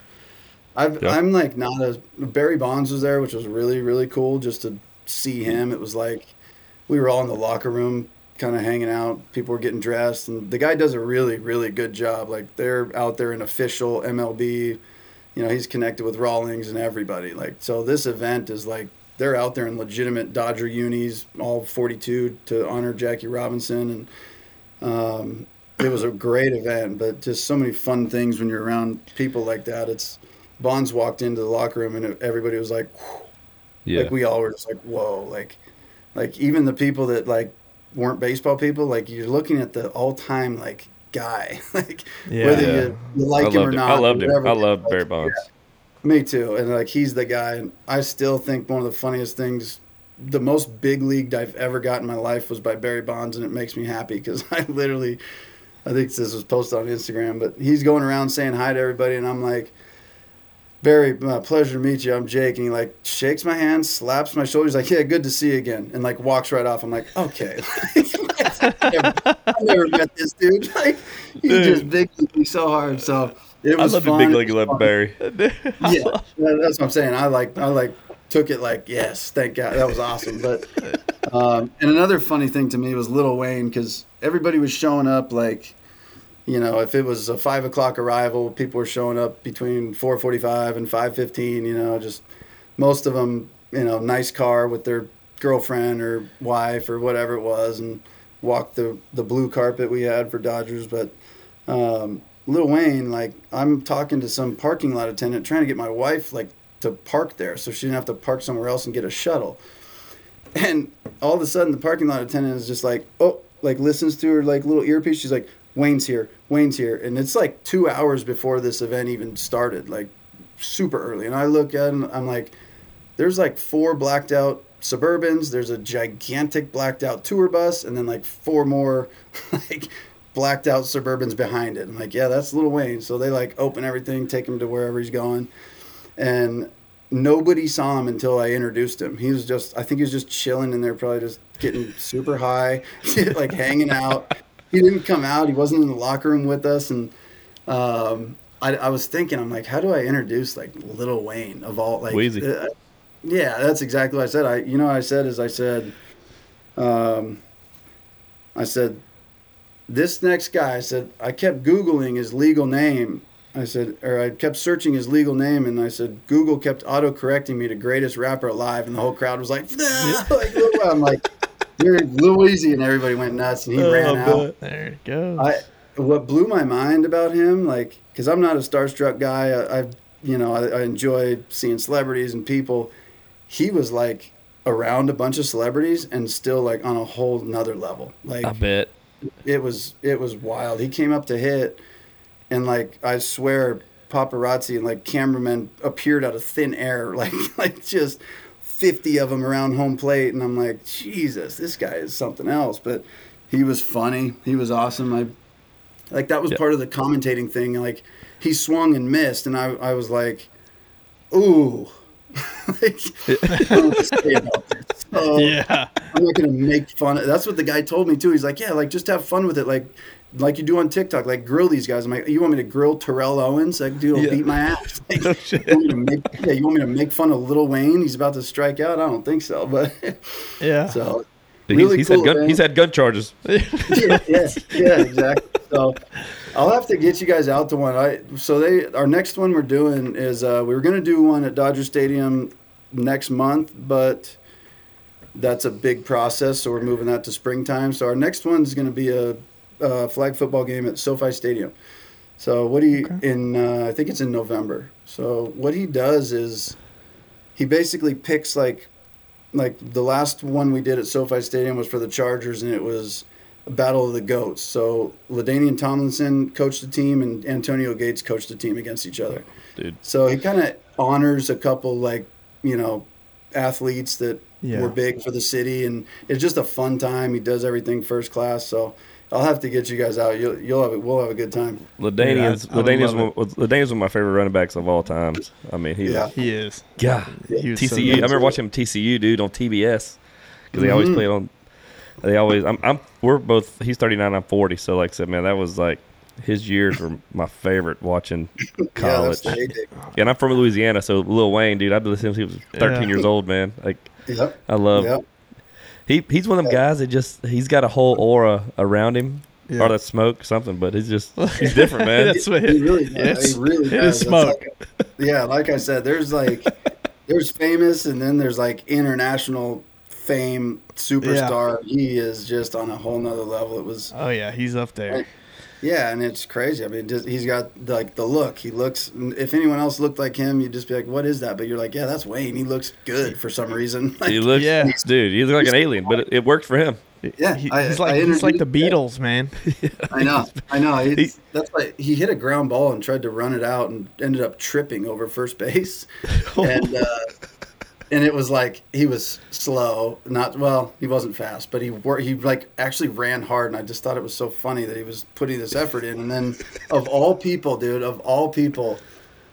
[0.75, 1.09] I've, Yeah.
[1.09, 4.77] I'm like not a Barry Bonds was there, which was really really cool just to
[5.05, 5.71] see him.
[5.71, 6.25] It was like
[6.87, 9.31] we were all in the locker room, kind of hanging out.
[9.31, 12.29] People were getting dressed, and the guy does a really really good job.
[12.29, 14.77] Like they're out there in official MLB.
[15.35, 17.33] You know, he's connected with Rawlings and everybody.
[17.33, 22.37] Like so, this event is like they're out there in legitimate Dodger unis, all 42
[22.45, 24.07] to honor Jackie Robinson,
[24.81, 25.47] and um,
[25.79, 26.97] it was a great event.
[26.97, 29.89] But just so many fun things when you're around people like that.
[29.89, 30.19] It's
[30.59, 33.21] Bonds walked into the locker room and everybody was like, "Whew."
[33.85, 34.01] Yeah.
[34.03, 35.57] like we all were just like, whoa, like,
[36.13, 37.53] like even the people that like
[37.95, 42.45] weren't baseball people, like you're looking at the all time like guy, like Yeah.
[42.47, 42.81] whether Yeah.
[42.83, 43.75] you, you like him or him.
[43.75, 43.91] not.
[43.91, 44.31] I loved him.
[44.45, 45.33] I loved like, Barry Bonds.
[46.03, 46.57] me too.
[46.57, 47.55] And like he's the guy.
[47.55, 49.79] And I still think one of the funniest things,
[50.19, 53.45] the most big leagued I've ever got in my life was by Barry Bonds, and
[53.45, 55.17] it makes me happy because I literally,
[55.85, 59.15] I think this was posted on Instagram, but he's going around saying hi to everybody,
[59.15, 59.73] and I'm like.
[60.81, 62.15] Barry, uh, pleasure to meet you.
[62.15, 64.67] I'm Jake, and he like shakes my hand, slaps my shoulder.
[64.67, 66.83] He's like, "Yeah, good to see you again," and like walks right off.
[66.83, 67.59] I'm like, "Okay."
[68.61, 70.69] I never, I never met this dude.
[70.75, 70.97] Like,
[71.41, 73.01] he just big me so hard.
[73.01, 74.19] So it was I love the fun.
[74.19, 75.15] big It league was love fun Barry.
[75.19, 76.03] yeah,
[76.37, 77.13] that's what I'm saying.
[77.13, 77.93] I like I like
[78.29, 80.41] took it like yes, thank God, that was awesome.
[80.41, 80.65] But
[81.33, 85.31] um, and another funny thing to me was Little Wayne because everybody was showing up
[85.31, 85.75] like,
[86.45, 90.17] you know, if it was a five o'clock arrival, people were showing up between four
[90.17, 91.65] forty-five and five fifteen.
[91.65, 92.23] You know, just
[92.77, 95.07] most of them, you know, nice car with their
[95.39, 98.01] girlfriend or wife or whatever it was, and
[98.41, 101.11] walked the the blue carpet we had for Dodgers, but
[101.67, 105.89] um, Lil Wayne, like I'm talking to some parking lot attendant trying to get my
[105.89, 106.49] wife like
[106.79, 109.59] to park there so she didn't have to park somewhere else and get a shuttle.
[110.55, 110.91] And
[111.21, 114.27] all of a sudden the parking lot attendant is just like, oh, like listens to
[114.29, 115.19] her like little earpiece.
[115.19, 116.95] She's like, Wayne's here, Wayne's here.
[116.95, 120.09] And it's like two hours before this event even started, like
[120.59, 121.25] super early.
[121.25, 122.51] And I look at him, I'm like,
[123.17, 125.51] there's like four blacked out Suburbans.
[125.51, 129.09] There's a gigantic blacked out tour bus, and then like four more
[129.51, 129.89] like
[130.33, 131.87] blacked out Suburbans behind it.
[131.87, 133.01] I'm like, yeah, that's Little Wayne.
[133.01, 135.49] So they like open everything, take him to wherever he's going,
[136.17, 136.71] and
[137.11, 139.17] nobody saw him until I introduced him.
[139.17, 142.37] He was just, I think he was just chilling in there, probably just getting super
[142.37, 142.83] high,
[143.35, 144.35] like hanging out.
[144.71, 145.47] He didn't come out.
[145.47, 147.11] He wasn't in the locker room with us, and
[147.67, 151.79] um, I, I was thinking, I'm like, how do I introduce like Little Wayne of
[151.79, 152.65] all like uh,
[153.23, 154.45] yeah, that's exactly what I said.
[154.45, 155.91] I, you know, what I said is I said,
[156.77, 157.41] um,
[158.55, 158.99] I said,
[159.89, 160.75] this next guy.
[160.75, 163.23] I said I kept googling his legal name.
[163.55, 167.11] I said, or I kept searching his legal name, and I said Google kept auto
[167.11, 170.23] correcting me to greatest rapper alive, and the whole crowd was like, nah!
[170.29, 170.53] like
[170.85, 171.27] I'm like,
[171.83, 174.59] you're Lil Weezy, and everybody went nuts, and he Oh, ran out.
[174.59, 175.39] There it goes.
[175.39, 175.61] I
[176.01, 179.49] what blew my mind about him, like, because I'm not a starstruck guy.
[179.49, 179.85] I, I
[180.23, 182.91] you know, I, I enjoy seeing celebrities and people.
[183.47, 184.31] He was like
[184.65, 188.13] around a bunch of celebrities and still like on a whole nother level.
[188.23, 188.89] Like I bet.
[189.45, 190.79] it was it was wild.
[190.79, 191.79] He came up to hit,
[192.49, 197.85] and like I swear, paparazzi and like cameramen appeared out of thin air, like like
[197.85, 198.21] just
[198.79, 202.79] fifty of them around home plate, and I'm like, Jesus, this guy is something else.
[202.79, 203.03] But
[203.49, 204.33] he was funny.
[204.45, 205.13] He was awesome.
[205.13, 205.27] I
[206.11, 206.57] like that was Yeah.
[206.57, 207.73] part of the commentating thing.
[207.73, 208.03] Like
[208.39, 210.47] he swung and missed, and I I was like,
[211.35, 211.87] ooh.
[212.81, 215.05] like, I don't know what to say about this.
[215.11, 215.87] So, yeah.
[216.13, 217.17] I'm not gonna make fun.
[217.17, 218.31] Of, that's what the guy told me too.
[218.31, 219.87] He's like, yeah, like just have fun with it, like
[220.33, 222.05] like you do on TikTok, like grill these guys.
[222.05, 223.79] I'm like, you want me to grill Terrell Owens?
[223.79, 224.31] Like, dude, he'll Yeah.
[224.31, 225.01] beat my ass.
[225.09, 225.67] Like, No you, shit.
[225.67, 228.01] want make, yeah, you want me to make fun of Little Wayne?
[228.01, 228.99] He's about to strike out.
[228.99, 229.93] I don't think so, but
[230.61, 230.87] Yeah.
[230.87, 231.25] so
[231.67, 232.35] Dude, really he's, he's cool had gun.
[232.37, 232.49] event.
[232.49, 233.33] He's had gun charges.
[233.47, 235.61] yeah, yeah, yeah, exactly.
[235.71, 235.93] So
[236.55, 237.95] I'll have to get you guys out to one.
[237.95, 241.43] I so they our next one we're doing is uh, we were gonna do one
[241.43, 242.51] at Dodger Stadium
[242.91, 244.35] next month, but
[245.35, 247.93] that's a big process, so we're moving that to springtime.
[247.93, 249.35] So our next one is gonna be a,
[249.79, 251.71] a flag football game at SoFi Stadium.
[252.37, 254.89] So what he in uh, I think it's in November.
[255.05, 256.77] So what he does is
[257.55, 258.87] he basically picks like
[259.53, 262.83] like the last one we did at SoFi Stadium was for the Chargers, and it
[262.83, 263.25] was
[263.65, 264.61] a battle of the goats.
[264.61, 269.43] So Ladainian Tomlinson coached the team, and Antonio Gates coached the team against each other.
[269.75, 269.95] Dude.
[270.01, 272.25] So he kind of honors a couple like
[272.63, 273.05] you know
[273.55, 274.81] athletes that Yeah.
[274.81, 277.33] were big for the city, and it's just a fun time.
[277.33, 278.93] He does everything first class, so
[279.31, 280.39] I'll have to get you guys out.
[280.39, 281.85] You'll you'll have a, we'll have a good time.
[281.99, 284.87] Ladainian's Yeah, I- I would Ladainian's one, Ladainian's one of my favorite running backs of
[284.87, 285.51] all times.
[285.71, 286.29] I mean, he Yeah.
[286.29, 286.83] He is.
[286.97, 288.11] God, He was so TCU.
[288.13, 290.17] I remember watching him TCU, dude, on TBS
[290.65, 291.13] because they always Mhm.
[291.15, 291.49] played on.
[292.21, 292.65] They always.
[292.65, 292.77] I'm.
[292.83, 292.99] I'm.
[293.21, 293.81] We're both.
[293.81, 294.33] He's 39.
[294.33, 294.75] I'm 40.
[294.77, 295.99] So like I said, man, that was like
[296.43, 298.49] his years were my favorite watching
[298.79, 299.41] Yeah, college.
[299.41, 299.85] that's the
[300.17, 302.77] and I'm from Louisiana, so Lil Wayne, dude, I've been listening to him since he
[302.77, 303.07] was 13 Yeah.
[303.15, 303.73] years old, man.
[303.83, 304.57] Like Yep.
[304.69, 305.03] I love.
[305.05, 305.21] Yep.
[306.09, 309.43] He he's one of them guys that just he's got a whole aura around him.
[309.69, 309.83] Yeah.
[309.83, 312.25] Or that smoke, something, but he's just he's different, man.
[312.25, 314.15] That's what He really, It's- he really it does.
[314.15, 314.63] is That's smoke.
[314.99, 316.65] like- yeah, like I said, there's like
[317.27, 321.83] there's famous, and then there's like international fame superstar.
[321.83, 323.77] He is just on a whole nother level.
[323.77, 325.27] It was Oh yeah, he's up there.
[325.81, 326.83] Yeah, and it's crazy.
[326.83, 328.57] I mean, just, he's got like the look.
[328.57, 329.11] He looks.
[329.15, 331.77] If anyone else looked like him, you'd just be like, "What is that?" But you're
[331.77, 332.55] like, "Yeah, that's Wayne.
[332.55, 334.89] He looks good for some reason." Like, he looks, Yeah.
[335.05, 336.97] dude, he looks like an alien, but it, it worked for him.
[337.37, 339.49] Yeah, He- I- he's like I he's like the introduced- Beatles, man.
[340.11, 340.95] I know, I know.
[340.97, 344.07] He- that's like he hit a ground ball and tried to run it out and
[344.21, 346.07] ended up tripping over first base,
[346.57, 347.05] and uh,
[348.11, 350.17] and it was like he was slow.
[350.25, 353.81] Not well, he wasn't fast, but he wor- he like actually ran hard, and I
[353.81, 356.19] just thought it was so funny that he was putting this effort in.
[356.19, 356.55] And then,
[356.89, 358.99] of all people, dude, of all people,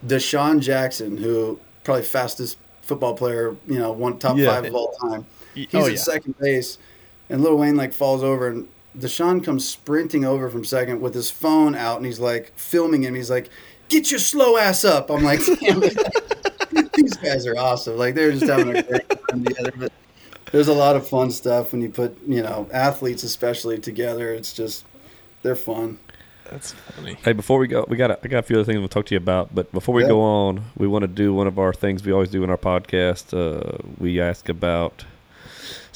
[0.07, 4.55] DeSean Jackson, who probably fastest football player, you know, one top Yeah.
[4.55, 5.27] five of all time.
[5.55, 5.99] He's oh, at yeah.
[5.99, 6.79] second base,
[7.29, 11.31] and Lil Wayne like falls over, and Deshaun comes sprinting over from second with his
[11.31, 13.15] phone out, and he's like filming him.
[13.15, 13.51] He's like,
[13.89, 15.41] "Get your slow ass up!" I'm like,
[16.95, 17.97] "These guys are awesome.
[17.97, 19.93] Like they're just having a great time together." But
[20.53, 24.33] there's a lot of fun stuff when you put you know athletes especially together.
[24.33, 24.85] It's just
[25.43, 25.99] they're fun.
[26.51, 27.15] That's funny.
[27.25, 29.07] Hey, before we go, we got a, I got a few other things we'll talk
[29.07, 29.53] to you about.
[29.53, 30.09] But before we Yeah.
[30.11, 32.57] go on, we want to do one of our things we always do in our
[32.57, 33.35] podcast.
[33.37, 35.05] Uh, we ask about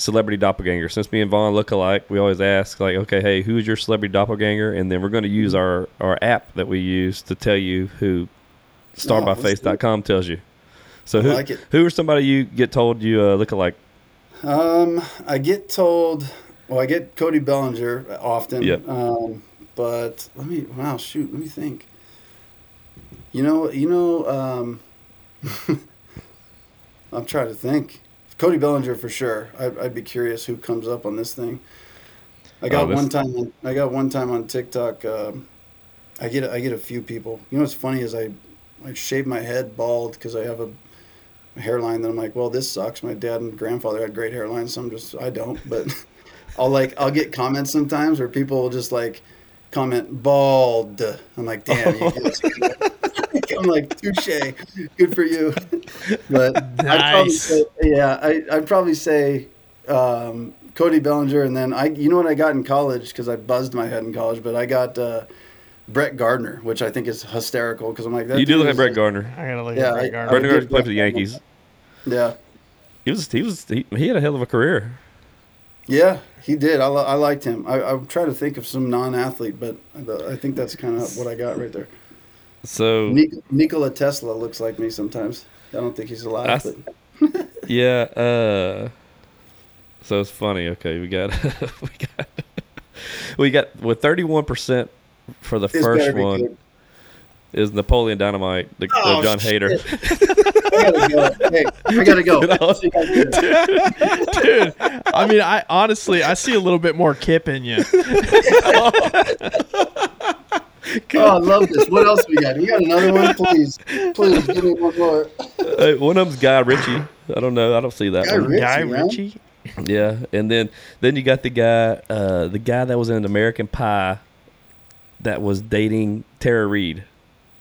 [0.01, 0.89] celebrity doppelganger.
[0.89, 4.13] Since me and Von look alike, we always ask like, okay, hey, who's your celebrity
[4.13, 4.73] doppelganger?
[4.73, 7.87] And then we're going to use our our app that we use to tell you
[7.99, 8.29] who
[8.97, 10.41] starbyface.com tells you.
[11.05, 13.75] So who like who are somebody you get told you uh, look alike?
[14.43, 16.27] Um, I get told.
[16.69, 18.63] Well, I get Cody Bellinger often.
[18.63, 18.89] Yep.
[18.89, 19.43] Um,
[19.75, 20.61] but let me.
[20.77, 21.33] Wow, shoot.
[21.33, 21.87] Let me think.
[23.33, 23.71] You know.
[23.71, 24.29] You know.
[24.29, 24.81] Um,
[27.13, 28.01] I'm trying to think.
[28.41, 29.51] Cody Bellinger for sure.
[29.59, 31.61] I'd, I'd be curious who comes up on this thing.
[32.63, 33.37] I got Oh, this- one time.
[33.37, 35.05] on- I got one time on TikTok.
[35.05, 35.47] Um,
[36.23, 36.45] I get.
[36.51, 37.39] I get a few people.
[37.51, 38.31] You know what's funny is I,
[38.85, 40.71] I shave my head bald because I have a
[41.61, 43.03] hairline that I'm like, well, this sucks.
[43.03, 45.61] My dad and grandfather had great hairlines, so I'm just I don't.
[45.69, 45.87] But
[46.59, 49.21] I'll like I'll get comments sometimes where people will just like
[49.71, 51.03] comment bald.
[51.37, 52.11] I'm like, damn, you
[53.51, 54.53] guys- I'm like, touche,
[54.97, 55.53] good for you.
[56.31, 59.49] But I'd probably say, yeah, I, I'd probably say
[59.89, 63.37] um, Cody Bellinger, and then I, you know what I got in college because I
[63.37, 65.25] buzzed my head in college, but I got uh,
[65.89, 68.67] Brett Gardner, which I think is hysterical because I'm like, that you do dude look
[68.69, 69.33] like Brett Gardner.
[69.37, 70.31] I gotta look Yeah, at Brett Gardner.
[70.41, 71.39] Brett Gardner played for the Yankees.
[72.07, 72.35] Yeah.
[73.05, 74.93] He was he was he, he had a hell of a career.
[75.87, 76.81] Yeah, he did.
[76.81, 77.67] I, I liked him.
[77.67, 81.17] I, I'm trying to think of some non-athlete, but I, I think that's kind of
[81.17, 81.89] what I got right there.
[82.65, 85.47] So Nik- Nikola Tesla looks like me sometimes.
[85.73, 86.63] I don't think he's alive,
[87.21, 88.03] but Yeah.
[88.17, 88.89] Uh,
[90.03, 90.69] so it's funny.
[90.69, 91.31] Okay, we got
[91.83, 92.29] we got
[93.39, 94.91] we got with thirty one percent
[95.41, 96.57] for the better first one good.
[97.53, 99.63] is Napoleon Dynamite, the, the Oh, Jon shit.
[99.63, 99.71] Heder.
[100.73, 101.51] I gotta go.
[101.51, 102.41] Hey, I gotta go.
[104.43, 104.75] Dude,
[105.15, 107.83] I mean, I honestly, I see a little bit more Kip in you.
[111.15, 111.89] Oh, I love this.
[111.89, 112.57] What else we got?
[112.57, 113.79] We got another one, please.
[114.15, 115.29] Please give me one more.
[115.59, 117.03] Uh, one of them's Guy Ritchie.
[117.37, 117.77] I don't know.
[117.77, 118.49] I don't see that Guy one.
[118.51, 118.81] Ritchie, Guy.
[118.81, 119.41] Ritchie.
[119.85, 120.71] Yeah, and then
[121.01, 124.19] then you got the guy, uh, the guy that was in American Pie,
[125.21, 127.05] that was dating Tara Reid.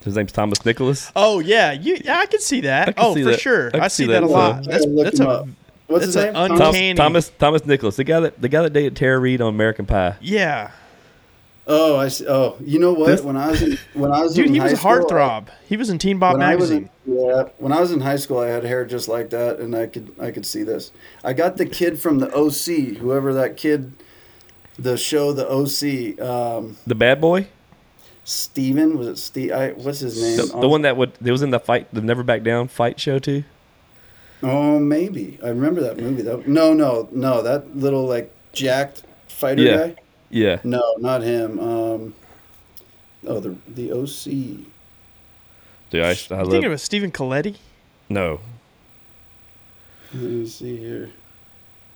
[0.05, 1.11] His name's Thomas Nicholas.
[1.15, 1.97] Oh yeah, you.
[2.03, 2.95] Yeah, I can see that.
[2.95, 3.39] Can oh, see for that.
[3.41, 3.71] sure.
[3.73, 4.23] I I, see see that, that.
[4.23, 4.59] a lot.
[4.67, 5.47] I That's gotta look that's him a up.
[5.87, 6.35] What's that's his name?
[6.35, 9.41] uncanny- Thomas- Thomas, Thomas Thomas Nicholas, the guy that the guy that dated Tara Reid
[9.41, 10.15] on American Pie.
[10.21, 10.71] yeah,
[11.71, 12.25] Oh, I see.
[12.27, 13.07] Oh, you know what?
[13.07, 14.47] This- when I was in, when I was dude.
[14.47, 15.47] in He high was a school, heartthrob.
[15.67, 16.89] He was in Teen Bob when I was magazine.
[17.05, 19.75] in, yeah, when I was in high school, I had hair just like that, and
[19.75, 20.91] I could I could see this.
[21.23, 23.93] I got the kid from the OC, whoever that kid,
[24.79, 27.47] the show, the OC, um, The bad boy,
[28.23, 29.51] Steven, was it Steve?
[29.51, 30.37] I, what's his name?
[30.37, 32.99] the, the one that would that was in the fight, the Never Back Down fight
[32.99, 33.43] show too.
[34.41, 36.21] Oh, maybe I remember that movie.
[36.23, 36.41] Though.
[36.47, 37.41] No, no, no.
[37.43, 39.77] That little like jacked fighter Yeah.
[39.77, 39.95] guy.
[40.29, 41.59] Yeah, No, not him.
[41.59, 42.13] Um,
[43.27, 44.65] oh, the the OC.
[45.89, 46.51] dude, I, I You love.
[46.51, 47.55] thinking of Stephen Coletti?
[48.09, 48.39] no,
[50.13, 51.09] Let me see here.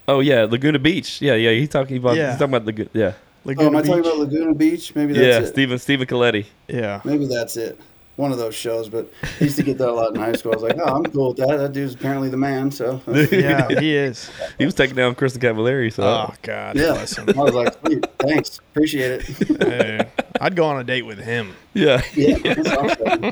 [0.07, 1.21] Oh yeah, Laguna Beach.
[1.21, 1.51] Yeah, yeah.
[1.51, 2.15] He's talking about.
[2.17, 2.31] Yeah.
[2.31, 2.89] He's talking about Laguna.
[2.93, 3.13] Yeah,
[3.45, 4.93] Laguna Oh, am I talking about Laguna Beach?
[4.95, 5.29] Maybe that's it.
[5.29, 5.39] yeah.
[5.39, 5.47] it.
[5.47, 6.45] Stephen Stephen Coletti.
[6.67, 7.01] Yeah.
[7.05, 7.79] Maybe that's it.
[8.15, 10.51] One of those shows, but I used to get that a lot in high school.
[10.51, 11.57] I was like, oh, I'm cool with that.
[11.57, 12.69] That dude's apparently the man.
[12.69, 14.29] So, Yeah, he is.
[14.59, 15.91] He was taking down Kristin Cavallari.
[15.91, 16.91] So Oh God, yeah.
[16.91, 17.27] bless him.
[17.29, 18.59] I was like, sweet, thanks.
[18.59, 19.63] Appreciate it.
[19.63, 20.07] Hey,
[20.39, 21.55] I'd go on a date with him.
[21.73, 22.37] yeah, Yeah.
[22.43, 23.31] That's what I'm saying.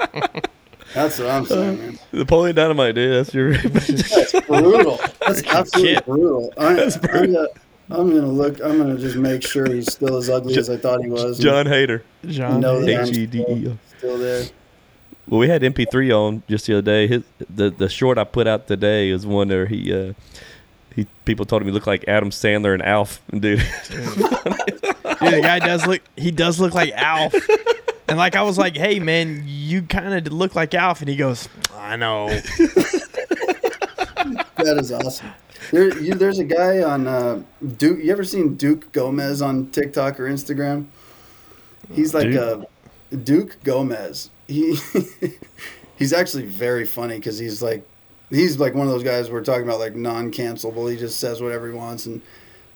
[0.96, 2.00] That's what I'm saying, man.
[2.14, 3.14] Uh, Napoleon Dynamite, dude.
[3.14, 3.54] That's your.
[3.58, 5.00] That's brutal.
[5.26, 6.06] That's absolutely Shit.
[6.08, 6.54] brutal.
[6.58, 6.90] I, I'm,
[7.32, 7.48] gonna,
[7.92, 8.60] I'm gonna look.
[8.62, 11.38] I'm gonna just make sure he's still as ugly as I thought he was.
[11.40, 12.04] Jon Heder.
[12.26, 12.60] John.
[12.62, 13.78] know H E D E O.
[14.00, 14.44] still there.
[15.32, 17.08] Well, we had MP3 on just the other day.
[17.08, 20.12] His the the short I put out today is one where he uh
[20.94, 23.22] he people told him he looked like Adam Sandler and Alf.
[23.32, 23.64] Dude, Dude,
[25.22, 26.02] the guy does look.
[26.18, 27.34] He does look like Alf.
[28.10, 31.16] And like I was like, hey man, you kind of look like Alf, and he
[31.16, 32.28] goes, I know.
[34.58, 35.32] That is awesome.
[35.72, 37.42] There, you, there's a guy on uh,
[37.78, 38.04] Duke.
[38.04, 40.88] You ever seen Duke Gomez on TikTok or Instagram?
[41.94, 42.68] He's like Duke?
[43.14, 44.30] a Duke Gomez.
[44.48, 44.78] He
[45.98, 47.88] he's actually very funny because he's like
[48.30, 50.90] he's like one of those guys we're talking about like non-cancelable.
[50.92, 52.22] He just says whatever he wants and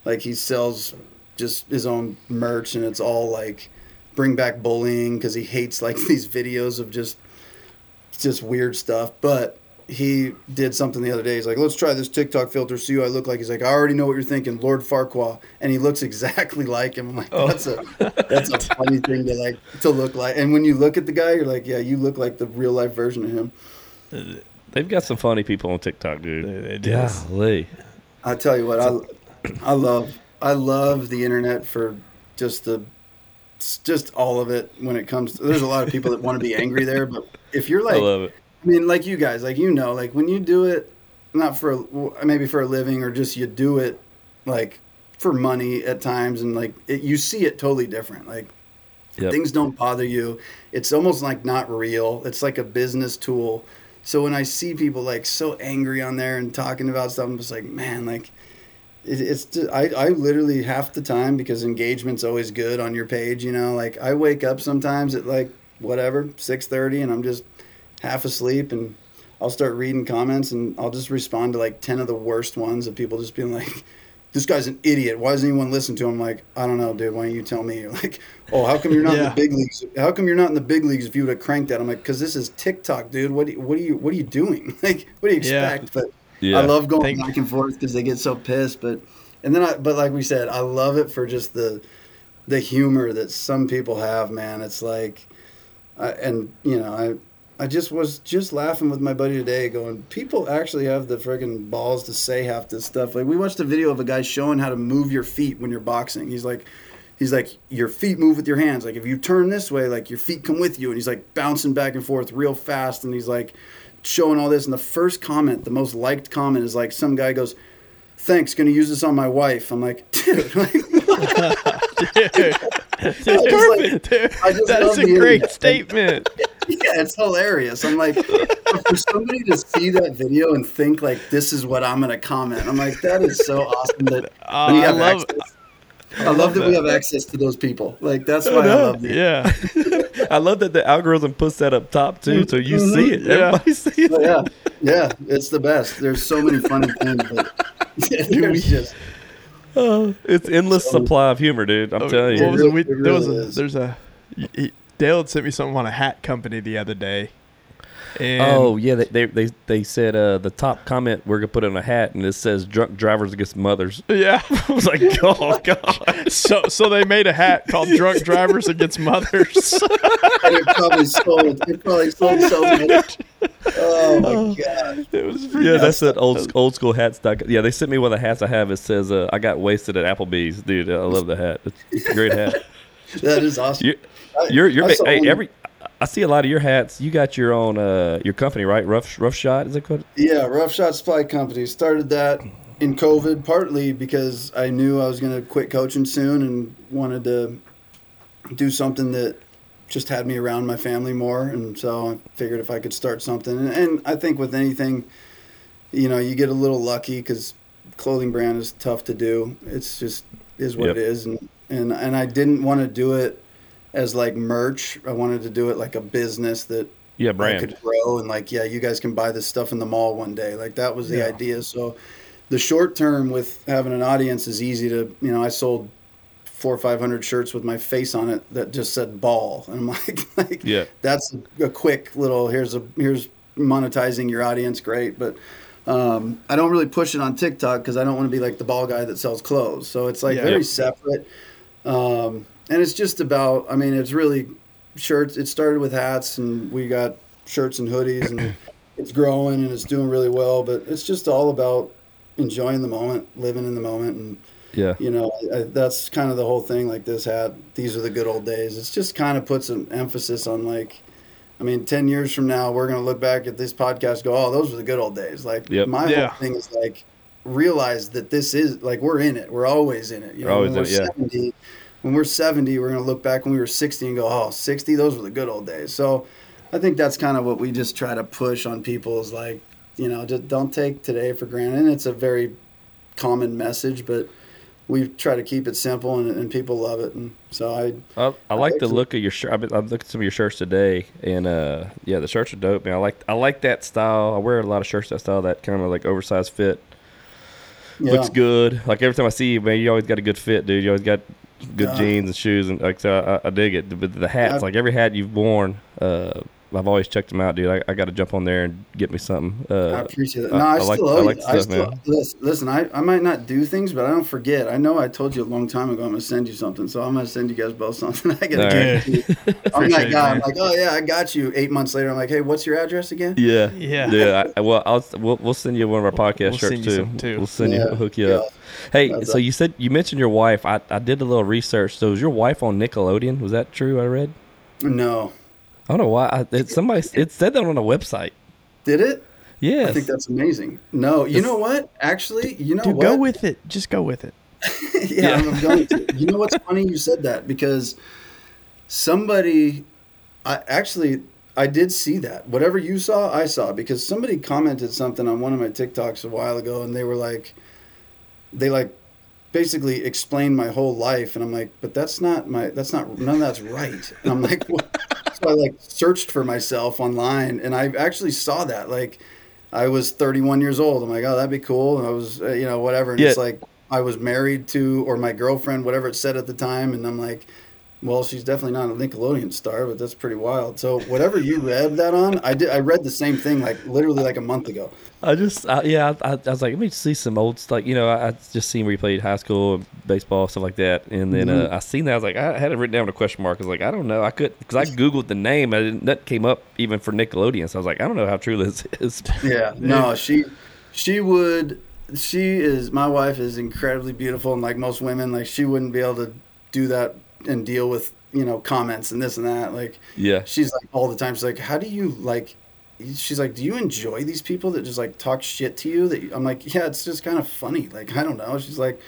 [0.03, 0.93] like he sells
[1.37, 3.69] just his own merch and it's all like
[4.15, 7.17] bring back bullying because he hates like these videos of just
[8.17, 9.11] just weird stuff.
[9.21, 11.35] But he did something the other day.
[11.35, 13.39] He's like, let's try this TikTok filter, see what I look like.
[13.39, 16.95] He's like, I already know what you're thinking, Lord Farquaad, and he looks exactly like
[16.95, 17.09] him.
[17.09, 17.47] I'm like, oh.
[17.47, 17.83] that's a
[18.29, 20.37] that's a funny thing to like to look like.
[20.37, 22.71] And when you look at the guy, you're like, yeah, you look like the real
[22.71, 24.41] life version of him.
[24.71, 26.45] they've got some funny people on TikTok, dude.
[26.45, 26.91] They- they do.
[26.91, 27.67] Golly.
[28.23, 28.97] I tell you what, I
[29.61, 31.95] I love I love the internet for
[32.35, 32.83] just the
[33.83, 36.39] just all of it when it comes to, there's a lot of people that want
[36.39, 38.35] to be angry there, but if you're I like love it.
[38.65, 40.91] I mean, like you guys, like you know, like when you do it,
[41.33, 41.85] not for
[42.23, 43.99] maybe for a living or just you do it
[44.45, 44.79] like
[45.19, 48.27] for money at times, and like it, you see it totally different.
[48.27, 48.49] Like
[49.17, 49.31] Yep.
[49.31, 50.39] things don't bother you.
[50.71, 52.23] It's almost like not real.
[52.25, 53.65] It's like a business tool.
[54.03, 57.37] So when I see people like so angry on there and talking about stuff, I'm
[57.37, 58.31] just like, man, like
[59.03, 63.05] it, it's just, I, I literally half the time because engagement's always good on your
[63.05, 65.49] page you know like i wake up sometimes at like
[65.79, 67.43] whatever 6.30 and i'm just
[68.05, 68.95] half asleep and
[69.41, 72.87] i'll start reading comments and i'll just respond to like 10 of the worst ones
[72.87, 73.83] of people just being like
[74.33, 75.17] this guy's an idiot.
[75.17, 76.15] Why doesn't anyone listen to him?
[76.15, 77.13] I'm like i don't know dude.
[77.13, 77.79] Why don't you tell me?
[77.79, 78.19] You're like
[78.51, 79.85] oh how come you're not in the big leagues?
[79.95, 81.79] How come you're not in the big leagues if you would have cranked that?
[81.79, 83.31] I'm like because this is tiktok dude.
[83.31, 84.75] What do you, what are you what are you doing?
[84.83, 85.69] Like what do you Yeah.
[85.75, 85.93] expect?
[85.93, 86.05] But
[86.41, 86.59] Yeah.
[86.59, 88.81] I love going Thank- back and forth because they get so pissed.
[88.81, 88.99] But
[89.41, 91.81] and then I, but like we said, I love it for just the
[92.45, 94.31] the humor that some people have.
[94.31, 95.25] Man, it's like,
[95.97, 97.15] I, and you know, I
[97.57, 101.69] I just was just laughing with my buddy today, going, people actually have the friggin'
[101.69, 103.15] balls to say half this stuff.
[103.15, 105.71] Like we watched a video of a guy showing how to move your feet when
[105.71, 106.27] you're boxing.
[106.27, 106.65] He's like.
[107.17, 108.83] He's like, your feet move with your hands.
[108.83, 110.89] Like, if you turn this way, like, your feet come with you.
[110.89, 113.05] And he's like bouncing back and forth real fast.
[113.05, 113.53] And he's like,
[114.05, 114.65] showing all this.
[114.65, 117.55] And the first comment, the most liked comment, is like some guy goes,
[118.17, 120.73] "Thanks, gonna use this on my wife." I'm like, dude, like,
[121.97, 124.31] It's just perfect, dude.
[124.43, 125.51] I just That is a great internet.
[125.51, 126.29] statement.
[126.67, 127.83] yeah, it's hilarious.
[127.83, 131.99] I'm like, for somebody to see that video and think like this is what I'm
[132.01, 135.21] gonna comment, I'm like, that is so awesome that Uh, when you I have love-
[135.29, 135.51] access.
[136.17, 137.97] I, love that, we have access to those people.
[137.99, 139.51] Like that's why I, love the Yeah.
[140.31, 142.93] I love that the algorithm puts that up top too, so you Mm-hmm.
[142.93, 143.21] see it.
[143.23, 143.33] Yeah.
[143.47, 144.21] Everybody sees it.
[144.21, 144.43] Yeah,
[144.81, 145.99] yeah, it's the best.
[145.99, 147.21] There's so many funny things.
[147.29, 147.51] But
[148.29, 148.95] there's just
[149.75, 151.93] Oh, it's endless supply of humor, dude.
[151.93, 152.51] I'm telling What you.
[152.51, 152.71] was it?
[152.73, 153.97] We, there was a, there's a
[154.97, 157.29] Dale had sent me something on a hat company the other day.
[158.19, 161.63] And Oh yeah, they, they they they said uh, the top comment we're gonna put
[161.63, 164.01] on a hat and it says drunk drivers against mothers.
[164.09, 164.41] yeah.
[164.69, 166.31] I was like, oh god.
[166.31, 169.73] so so they made a hat called "Drunk Drivers Against Mothers."
[170.43, 171.69] and it probably sold.
[171.69, 172.89] It probably sold so many.
[173.77, 175.07] Oh my god!
[175.11, 177.19] it was Yeah, that's that old old school hats.
[177.19, 178.71] dot- Yeah, they sent me one of the hats I have.
[178.71, 180.89] It says uh, I got wasted at Applebee's, dude.
[180.89, 181.61] I love the hat.
[181.65, 182.63] It's, it's a great hat.
[183.21, 183.87] That is awesome.
[183.87, 183.95] You,
[184.49, 185.49] you're you're I saw hey every.
[186.05, 187.01] I see a lot of your hats.
[187.01, 188.85] You got your own uh your company, right?
[188.85, 190.03] Rough Rough Shot is it called?
[190.15, 192.41] Yeah, Rough Shot Supply Company started that
[192.79, 197.23] in COVID, partly because I knew I was going to quit coaching soon and wanted
[197.23, 197.59] to
[198.53, 199.39] do something that
[199.87, 203.23] just had me around my family more, and so I figured if I could start
[203.23, 205.05] something, and, and I think with anything,
[205.91, 207.55] you know, you get a little lucky because
[207.97, 209.57] clothing brand is tough to do.
[209.65, 210.23] It's just
[210.59, 210.97] is what Yep.
[210.97, 213.43] it is, and and and I didn't want to do it
[213.95, 214.99] as like merch.
[215.07, 218.51] I wanted to do it like a business that Yeah, I could grow and like
[218.51, 220.55] yeah, you guys can buy this stuff in the mall one day.
[220.55, 221.25] Like that was the Yeah.
[221.27, 221.63] idea.
[221.63, 221.95] So
[222.49, 225.89] the short term with having an audience is easy to you know I sold
[226.45, 229.79] four or five hundred shirts with my face on it that just said ball and
[229.79, 230.85] I'm like like Yeah.
[231.01, 233.27] that's a, a quick little here's a here's
[233.57, 235.37] monetizing your audience great but
[235.87, 238.57] um, I don't really push it on TikTok because I don't want to be like
[238.57, 240.43] the ball guy that sells clothes so it's like Yeah.
[240.43, 241.27] very separate
[241.85, 244.47] um, and it's just about I mean it's really
[244.95, 248.55] shirts it started with hats and we got shirts and hoodies and
[248.97, 251.91] it's growing and it's doing really well but it's just all about
[252.37, 254.37] enjoying the moment living in the moment and
[254.73, 254.93] Yeah.
[254.99, 258.09] you know I, that's kind of the whole thing like this hat these are the
[258.09, 261.01] good old days it's just kind of puts an emphasis on like
[261.59, 264.33] i mean 10 years from now we're going to look back at this podcast go
[264.35, 265.87] oh those were the good old days like Yep.
[265.89, 266.27] my Yeah.
[266.27, 267.03] whole thing is like
[267.45, 270.71] realize that this is like we're in it we're always in it you We're always
[270.71, 271.05] when we're it, yeah.
[271.15, 271.53] 70
[272.01, 274.49] when we're 70 we're going to look back when we were 60 and go oh
[274.49, 276.25] 60 those were the good old days so
[276.73, 279.61] i think that's kind of what we just try to push on people is like
[279.95, 282.55] you know just don't take today for granted and it's a very
[283.15, 284.27] common message but
[284.87, 287.73] we try to keep it simple and, and people love it and so
[288.17, 289.53] i I, I like the look of your shirt.
[289.53, 292.53] I've, been- I've looked at some of your shirts today, and uh, yeah, the shirts
[292.53, 292.85] are dope.
[292.85, 294.33] Man, I like I like that style.
[294.35, 296.83] I wear a lot of shirts that style, that kind of like oversized fit.
[297.99, 298.11] Yeah.
[298.13, 298.81] Looks good.
[298.85, 300.83] Like every time I see you, man, you always got a good fit, dude.
[300.83, 301.19] You always got
[301.75, 303.99] good jeans and shoes, and like so, I, I dig it.
[303.99, 306.41] But the hats, I've- like every hat you've worn, uh,
[306.77, 307.67] I've always checked them out, dude.
[307.69, 309.65] I, I got to jump on there and get me something.
[309.69, 310.53] I Uh, appreciate it.
[310.53, 311.41] I- No, I, I like- still I owe like you.
[311.43, 311.99] the I stuff, still man.
[312.05, 312.39] listen.
[312.41, 314.67] listen I, I might not do things, but I don't forget.
[314.67, 317.01] I know I told you a long time ago I'm gonna send you something, so
[317.01, 318.31] I'm gonna send you guys both something.
[318.41, 318.75] I gotta All right.
[318.75, 319.23] it you.
[319.47, 320.29] I'm Appreciate that it, guy.
[320.31, 321.51] I'm like, oh yeah, I got you.
[321.55, 323.35] Eight months later, I'm like, hey, what's your address again?
[323.37, 324.11] yeah, Yeah.
[324.11, 324.43] yeah.
[324.57, 327.05] I, well, I'll we'll, we'll send you one of our podcast We'll shirts send you
[327.05, 327.17] too.
[327.17, 327.37] too.
[327.37, 328.35] We'll send you, Yeah, we'll hook you yeah.
[328.35, 328.53] up.
[328.91, 329.43] Hey, That's so up.
[329.43, 330.65] you said you mentioned your wife.
[330.65, 331.97] I, I did a little research.
[331.97, 333.39] So is your wife on Nickelodeon?
[333.39, 333.99] Was that true?
[334.01, 334.31] I read.
[334.83, 335.31] No,
[335.87, 336.27] I don't know why.
[336.27, 338.31] I, it, somebody it said that on a website.
[338.83, 339.23] did it?
[339.59, 339.87] Yeah.
[339.87, 340.79] I think that's amazing.
[340.91, 341.89] No, you know what?
[342.01, 343.03] Actually, you know Dude, what?
[343.03, 343.57] go with it.
[343.67, 344.33] Just go with it.
[344.93, 345.35] yeah, Yeah.
[345.35, 346.13] I'm going to.
[346.15, 346.83] You know what's funny?
[346.83, 347.95] You said that because
[348.87, 349.85] somebody,
[350.45, 351.21] I actually,
[351.55, 352.47] I did see that.
[352.49, 356.29] Whatever you saw, I saw because somebody commented something on one of my TikToks a
[356.29, 357.53] while ago, and they were like,
[358.51, 358.95] they like
[359.51, 363.35] basically explained my whole life, and I'm like, but that's not my, that's not none
[363.35, 364.13] of that's right.
[364.23, 364.95] And I'm like, what?
[365.41, 369.19] So I like searched for myself online, and I actually saw that like.
[369.73, 371.03] I was 31 years old.
[371.03, 371.97] I'm like, oh, that'd be cool.
[371.97, 373.11] And I was, uh, you know, whatever.
[373.11, 376.53] And it's like, I was married to, or my girlfriend, whatever it said at the
[376.53, 376.93] time.
[376.93, 377.45] And I'm like,
[378.05, 380.79] well, she's definitely not a Nickelodeon star, but that's pretty wild.
[380.79, 382.69] So whatever you read that on, I did.
[382.69, 384.91] I read the same thing like literally like a month ago.
[385.23, 387.85] I just, I, yeah, I, I was like, let me see some old stuff.
[387.85, 391.07] You know, I, I just seen where you played high school, baseball, stuff like that.
[391.07, 391.73] And then Mm-hmm.
[391.73, 392.11] uh, I seen that.
[392.11, 393.57] I was like, I had it written down with a question mark.
[393.57, 394.23] I was like, I don't know.
[394.23, 395.73] I could, because I Googled the name.
[395.73, 397.69] I didn't, that came up even for Nickelodeon.
[397.69, 399.23] So I was like, I don't know how true this is.
[399.43, 399.73] Yeah.
[399.79, 400.43] No, she,
[400.91, 401.81] she would.
[402.13, 402.91] She is.
[402.91, 406.33] My wife is incredibly beautiful, and like most women, like she wouldn't be able to
[406.71, 407.15] do that
[407.47, 409.73] and deal with you know comments and this and that.
[409.73, 410.43] Like Yeah.
[410.45, 411.35] she's like all the time.
[411.35, 412.55] She's like, how do you like?
[413.15, 416.07] She's like, do you enjoy these people that just like talk shit to you?
[416.07, 417.87] That you, I'm like, yeah, it's just kind of funny.
[417.89, 418.57] Like I don't know.
[418.57, 418.99] She's like,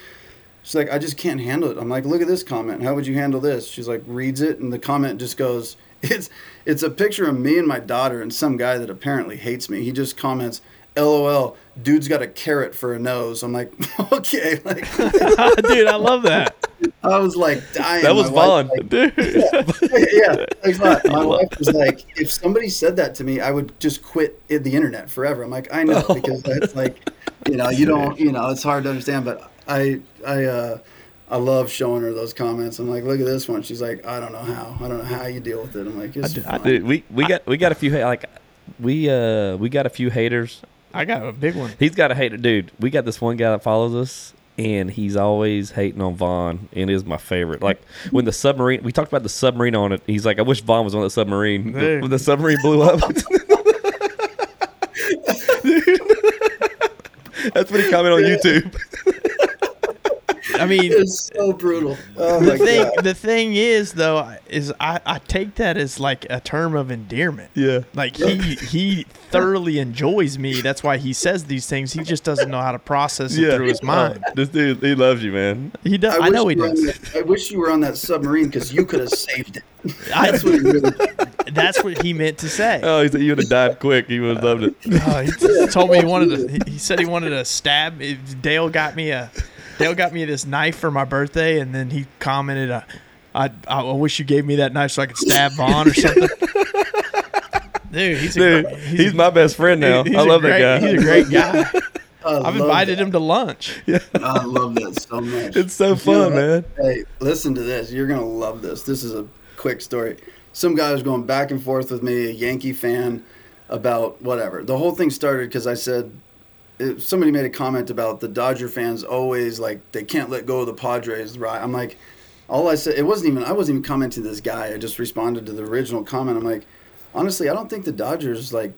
[0.63, 1.77] she's like, I just can't handle it.
[1.77, 2.83] I'm like, look at this comment.
[2.83, 3.67] How would you handle this?
[3.67, 6.29] She's like, reads it, and the comment just goes, it's
[6.65, 9.83] it's a picture of me and my daughter and some guy that apparently hates me.
[9.83, 10.61] He just comments.
[10.97, 13.43] LOL, dude's got a carrot for a nose.
[13.43, 13.71] I'm like,
[14.11, 16.55] okay, like Dude, I love that.
[17.03, 18.03] I was like dying.
[18.03, 19.13] That was fun, like, dude.
[19.17, 21.05] yeah, thanks a lot.
[21.05, 24.73] My wife was like, if somebody said that to me, I would just quit the
[24.73, 25.43] internet forever.
[25.43, 27.09] I'm like, I know because that's like,
[27.47, 29.25] you know, you don't, you know, it's hard to understand.
[29.25, 30.79] But I, I, uh,
[31.29, 32.79] I love showing her those comments.
[32.79, 33.61] I'm like, look at this one.
[33.61, 34.77] She's like, I don't know how.
[34.79, 35.81] I don't know how you deal with it.
[35.81, 36.57] I'm like, it's I do- I.
[36.57, 38.25] Dude, we, we got we got a few like
[38.79, 40.61] we uh we got a few haters.
[40.97, 41.71] I got a big one.
[41.77, 42.71] He's got a hater, dude.
[42.79, 46.89] We got this one guy that follows us, and he's always hating on Von, and
[46.89, 47.61] is my favorite.
[47.61, 47.79] Like
[48.09, 50.01] when the submarine, we talked about the submarine on it.
[50.07, 52.01] He's like, I wish Von was on the submarine Dude.
[52.01, 52.99] when the submarine blew up.
[57.53, 58.75] That's what he commented on YouTube.
[60.59, 61.97] I mean, It's so brutal.
[62.17, 63.03] Oh the my thing god.
[63.03, 67.51] the thing is though is I, I take that as like a term of endearment.
[67.55, 67.79] Yeah.
[67.93, 70.61] Like he he thoroughly enjoys me.
[70.61, 71.93] That's why he says these things.
[71.93, 74.23] He just doesn't know how to process it through his mind.
[74.27, 75.71] Uh, this dude, he loves you, man.
[75.83, 76.15] He does.
[76.15, 76.85] I, wish know he you were on does.
[76.99, 79.63] that- I wish you were on that submarine because you could have saved it.
[80.13, 80.91] I- That's what he really.
[81.53, 82.81] That's what he meant to say.
[82.83, 84.07] Oh, he said you would have died quick.
[84.07, 84.75] He would have loved it.
[85.07, 86.47] Oh, he t- told me he wanted to.
[86.65, 88.01] he- He said he wanted to stab.
[88.41, 89.31] Dale got me a.
[89.77, 92.81] Dale got me this knife for my birthday, and then he commented, uh,
[93.35, 96.27] "I I wish you gave me that knife so I could stab Von or something."
[97.91, 100.03] Dude, he's a, Dude, great- he's, a- my best friend now.
[100.03, 100.87] he's I a love great- that guy.
[100.91, 101.65] He's a great guy.
[102.25, 103.03] I've invited that.
[103.03, 103.79] him to lunch.
[103.87, 105.55] I love that so much.
[105.55, 106.33] It's so You fun, what?
[106.33, 106.65] man.
[106.75, 107.89] Hey, listen to this.
[107.89, 108.83] You're gonna love this.
[108.83, 109.25] This is a
[109.55, 110.17] quick story.
[110.51, 113.23] Some guy was going back and forth with me, a Yankee fan,
[113.69, 114.61] about whatever.
[114.63, 116.11] The whole thing started because I said
[116.79, 120.61] it, somebody made a comment about the Dodger fans always like they can't let go
[120.61, 121.37] of the Padres.
[121.37, 121.61] Right?
[121.61, 121.97] I'm like,
[122.49, 124.73] all I said it wasn't even I wasn't even commenting this guy.
[124.73, 126.37] I just responded to the original comment.
[126.37, 126.65] I'm like,
[127.13, 128.73] honestly, I don't think the Dodgers like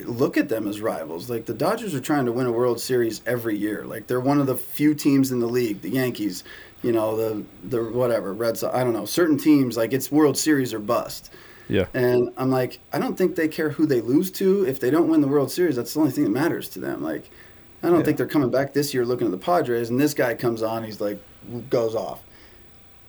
[0.00, 1.28] look at them as rivals.
[1.30, 3.84] Like the Dodgers are trying to win a World Series every year.
[3.84, 5.80] Like they're one of the few teams in the league.
[5.82, 6.44] The Yankees,
[6.82, 8.74] you know, the the whatever Red Sox.
[8.74, 9.04] I don't know.
[9.04, 11.30] Certain teams like it's World Series or bust.
[11.72, 11.86] Yeah.
[11.94, 14.66] And I'm like, I don't think they care who they lose to.
[14.66, 17.02] If they don't win the World Series, that's the only thing that matters to them.
[17.02, 17.30] Like,
[17.82, 18.04] I don't Yeah.
[18.04, 19.90] think they're coming back this year looking at the Padres.
[19.90, 21.18] And this guy comes on, he's like,
[21.70, 22.20] goes off.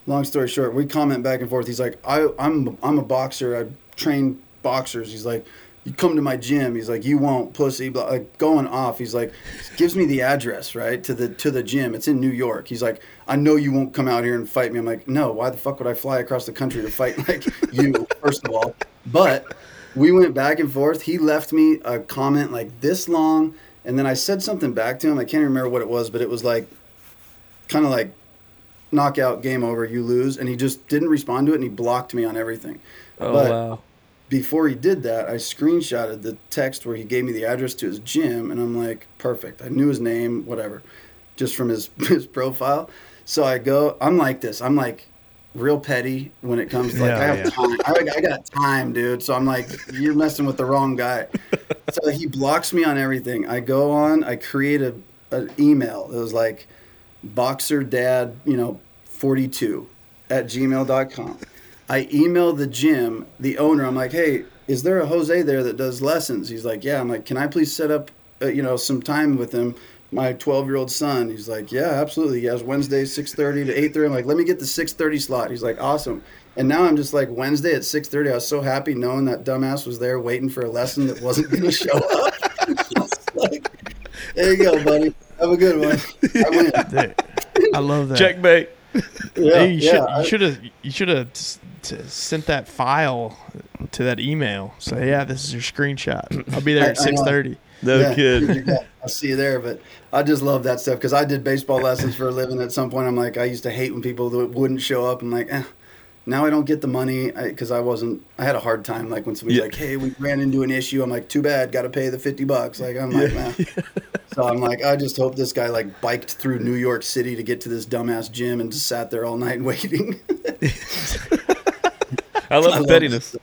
[0.08, 1.68] Long story short, we comment back and forth.
[1.68, 3.56] He's like, I, I'm, I'm a boxer.
[3.56, 5.12] I train boxers.
[5.12, 5.46] He's like,
[5.86, 6.76] you come to my gym.
[6.76, 7.90] He's like, you won't, pussy.
[7.90, 8.98] Like going off.
[9.00, 9.34] He's like,
[9.76, 11.94] gives me the address right to the to the gym.
[11.94, 12.68] It's in New York.
[12.68, 14.80] He's like, I know you won't come out here and fight me.
[14.80, 15.32] I'm like, no.
[15.34, 18.08] Why the fuck would I fly across the country to fight like you?
[18.22, 18.76] First of all,
[19.08, 19.54] but
[19.96, 21.02] we went back and forth.
[21.02, 23.54] He left me a comment like this long,
[23.84, 25.20] and then I said something back to him.
[25.20, 26.68] I can't remember what it was, but it was like,
[27.68, 28.12] kind of like,
[28.92, 30.38] knockout, game over, you lose.
[30.38, 32.80] And he just didn't respond to it, and he blocked me on everything.
[33.20, 33.80] Oh But- wow.
[34.34, 37.86] Before he did that, I screenshotted the text where he gave me the address to
[37.86, 39.62] his gym, and I'm like, perfect.
[39.62, 40.82] I knew his name, whatever,
[41.36, 42.90] just from his his profile.
[43.26, 44.60] So I go, I'm like this.
[44.60, 45.08] I'm like
[45.54, 47.50] real petty when it comes to like Yeah, I have yeah.
[47.52, 47.78] time.
[47.86, 49.22] I, I got time, dude.
[49.22, 51.28] So I'm like, you're messing with the wrong guy.
[51.92, 53.48] So he blocks me on everything.
[53.48, 54.96] I go on, I create a
[55.30, 56.10] an email.
[56.12, 56.66] It was like
[57.24, 59.88] boxer dad, you know, 42
[60.32, 61.38] at gmail.com.
[61.90, 63.86] I email the gym, the owner.
[63.86, 66.50] I'm like, hey, is there a Jose there that does lessons?
[66.50, 67.00] He's like, yeah.
[67.00, 68.12] I'm like, can I please set up,
[68.42, 69.76] uh, you know, some time with him?
[70.12, 71.30] My 12 year old son.
[71.30, 72.42] He's like, yeah, absolutely.
[72.42, 74.06] He has Wednesday 6:30 to 8:30.
[74.06, 75.50] I'm like, let me get the 6:30 slot.
[75.50, 76.24] He's like, awesome.
[76.56, 78.32] And now I'm just like Wednesday at 6:30.
[78.32, 81.50] I was so happy knowing that dumbass was there waiting for a lesson that wasn't
[81.50, 82.34] going to show up.
[83.36, 83.68] Like,
[84.36, 85.14] there you go, buddy.
[85.40, 86.00] Have a good one.
[86.46, 87.16] I win.
[87.74, 88.18] I love that.
[88.18, 88.70] Checkmate.
[88.94, 89.02] Yeah,
[89.36, 91.30] Hey, you yeah, you should have you should have
[91.86, 93.38] sent that file
[93.92, 94.74] to that email.
[94.80, 96.54] Say, yeah, this is your screenshot.
[96.54, 97.58] I'll be there at six thirty.
[97.82, 98.66] No Yeah, kid.
[98.68, 99.60] yeah, I'll see you there.
[99.60, 99.82] But
[100.12, 102.62] I just love that stuff because I did baseball lessons for a living.
[102.62, 105.22] At some point, I'm like, I used to hate when people wouldn't show up.
[105.22, 105.64] I'm like, eh.
[106.26, 108.26] Now I don't get the money because I, wasn't.
[108.38, 109.10] I had a hard time.
[109.10, 109.66] Like when somebody's Yeah.
[109.66, 111.74] like, "Hey, we ran into an issue." I'm like, "Too bad.
[111.74, 113.54] Got to pay the fifty bucks." Like I'm like, man.
[114.34, 117.44] So I'm like, I just hope this guy like biked through New York City to
[117.44, 120.20] get to this dumbass gym and just sat there all night waiting.
[122.54, 123.36] I love I the love pettiness.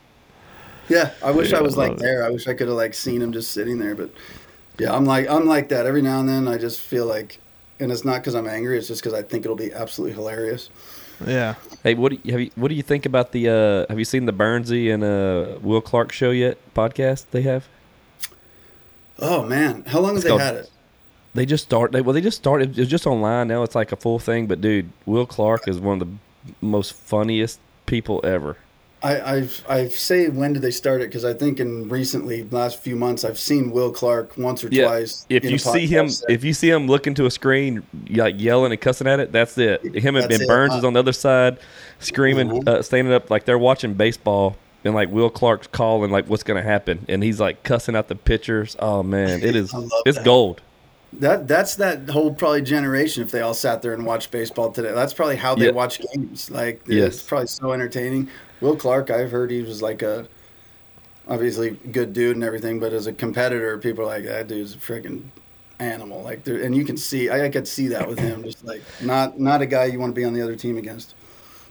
[0.89, 1.99] Yeah, I wish Yeah, I was I like it.
[1.99, 2.23] there.
[2.25, 3.95] I wish I could have like seen him just sitting there.
[3.95, 4.09] But
[4.79, 6.47] yeah, I'm like I'm like that every now and then.
[6.47, 7.39] I just feel like,
[7.79, 8.77] and it's not because I'm angry.
[8.77, 10.69] It's just because I think it'll be absolutely hilarious.
[11.25, 11.55] Yeah.
[11.83, 14.05] Hey, what do you, have you what do you think about the uh have you
[14.05, 17.67] seen the Burnsy and uh Will Clark show yet podcast they have?
[19.19, 20.69] Oh man, how long have they called- had it?
[21.33, 23.95] They just start they well they just started it's just online now it's like a
[23.95, 26.13] full thing but dude, Will Clark is one of the
[26.59, 28.57] most funniest people ever.
[29.03, 31.09] I I've, I say when did they start it?
[31.09, 34.83] Because I think in recently last few months I've seen Will Clark once or Yeah,
[34.85, 35.25] twice.
[35.29, 36.29] If you see him, podcast set.
[36.29, 39.57] if you see him looking to a screen, like yelling and cussing at it, that's
[39.57, 39.81] it.
[39.83, 40.47] Him and, That's and it.
[40.47, 41.57] Burns Uh, is on the other side,
[41.99, 42.67] screaming, Mhm.
[42.67, 44.55] uh, standing up like they're watching baseball,
[44.85, 48.15] and like Will Clark's calling like what's gonna happen, and he's like cussing out the
[48.15, 48.75] pitchers.
[48.79, 49.73] Oh man, it is
[50.05, 50.25] it's that.
[50.25, 50.61] gold.
[51.13, 53.21] That that's that whole probably generation.
[53.23, 55.71] If they all sat there and watched baseball today, that's probably how they Yeah.
[55.71, 56.49] watch games.
[56.49, 57.15] Like Yes.
[57.15, 58.29] it's probably so entertaining.
[58.61, 60.27] Will Clark, I've heard he was like a
[61.27, 64.77] obviously good dude and everything, but as a competitor, people are like that dude's a
[64.77, 65.23] freaking
[65.79, 66.21] animal.
[66.21, 68.43] Like, and you can see, I, I could see that with him.
[68.43, 71.13] Just like not not a guy you want to be on the other team against.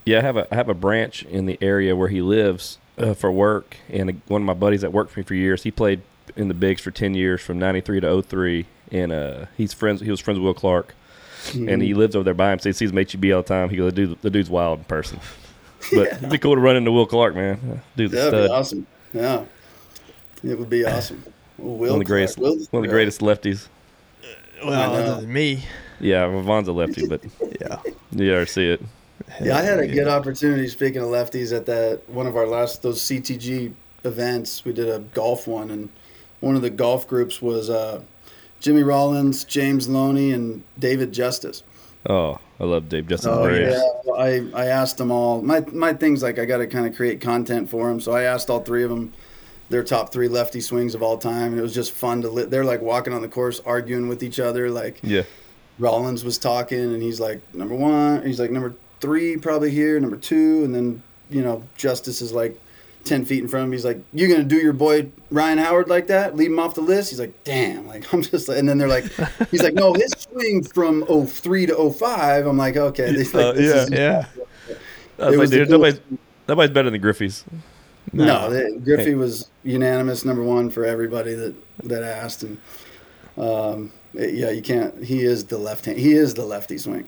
[0.05, 3.13] Yeah, I have a I have a branch in the area where he lives uh,
[3.15, 5.71] for work, and a, one of my buddies that worked for me for years, he
[5.71, 6.01] played
[6.35, 10.01] in the bigs for ten years, from '93 to 03, and uh, he's friends.
[10.01, 10.93] He was friends with Will Clark,
[11.53, 11.81] and Mm-hmm.
[11.81, 12.59] he lives over there by him.
[12.59, 13.69] So he sees him at HEB all the time.
[13.69, 15.19] He goes, "The, dude, the dude's wild in person."
[15.93, 17.81] But it'd be cool to run into Will Clark, man.
[17.95, 18.47] Dude's a That'd stud.
[18.49, 18.87] be awesome.
[19.13, 19.43] Yeah,
[20.43, 21.23] it would be awesome.
[21.57, 23.67] Will One of the greatest, Clark, Will- one of the greatest lefties.
[24.63, 25.63] Well, other than me.
[25.99, 27.21] Yeah, Von's a lefty, but
[27.59, 27.77] Yeah.
[28.11, 28.81] you ever see it?
[29.41, 30.67] Yeah, I had a good opportunity.
[30.67, 33.73] Speaking of lefties, at that one of our last those CTG
[34.03, 35.89] events, we did a golf one, and
[36.39, 38.01] one of the golf groups was uh,
[38.61, 41.63] Jimmy Rollins, James Loney, and David Justice.
[42.09, 43.27] Oh, I love Dave Justice.
[43.27, 43.75] Oh Braves.
[44.07, 45.41] yeah, I I asked them all.
[45.41, 48.23] My my things like I got to kind of create content for them, so I
[48.23, 49.11] asked all three of them.
[49.69, 52.29] their top three lefty swings of all time, and it was just fun to.
[52.29, 54.69] Li- they're like walking on the course, arguing with each other.
[54.69, 55.23] Like Yeah.
[55.79, 58.25] Rollins was talking, and he's like number one.
[58.25, 59.99] He's like number three, probably here.
[59.99, 62.59] Number two, and then you know Justice is like
[63.03, 63.71] ten feet in front of him.
[63.73, 66.35] He's like, "You're gonna do your boy Ryan Howard like that?
[66.35, 68.87] Leave him off the list?" He's like, "Damn!" Like I'm just like, and then they're
[68.87, 69.05] like,
[69.51, 72.45] "He's like, no, his swing from 03 to 05.
[72.45, 73.73] I'm like, okay, this, like, Uh, yeah.
[73.83, 74.25] is- Yeah.
[75.19, 75.99] I was like, was dude, nobody's,
[76.47, 77.43] nobody's better than Griffey's.
[78.13, 81.53] No, they, Griffey was unanimous number one for everybody that
[81.83, 82.57] that asked, and
[83.37, 85.03] um, yeah, you can't.
[85.03, 85.97] He is the left hand.
[85.99, 87.07] He is the lefty swing.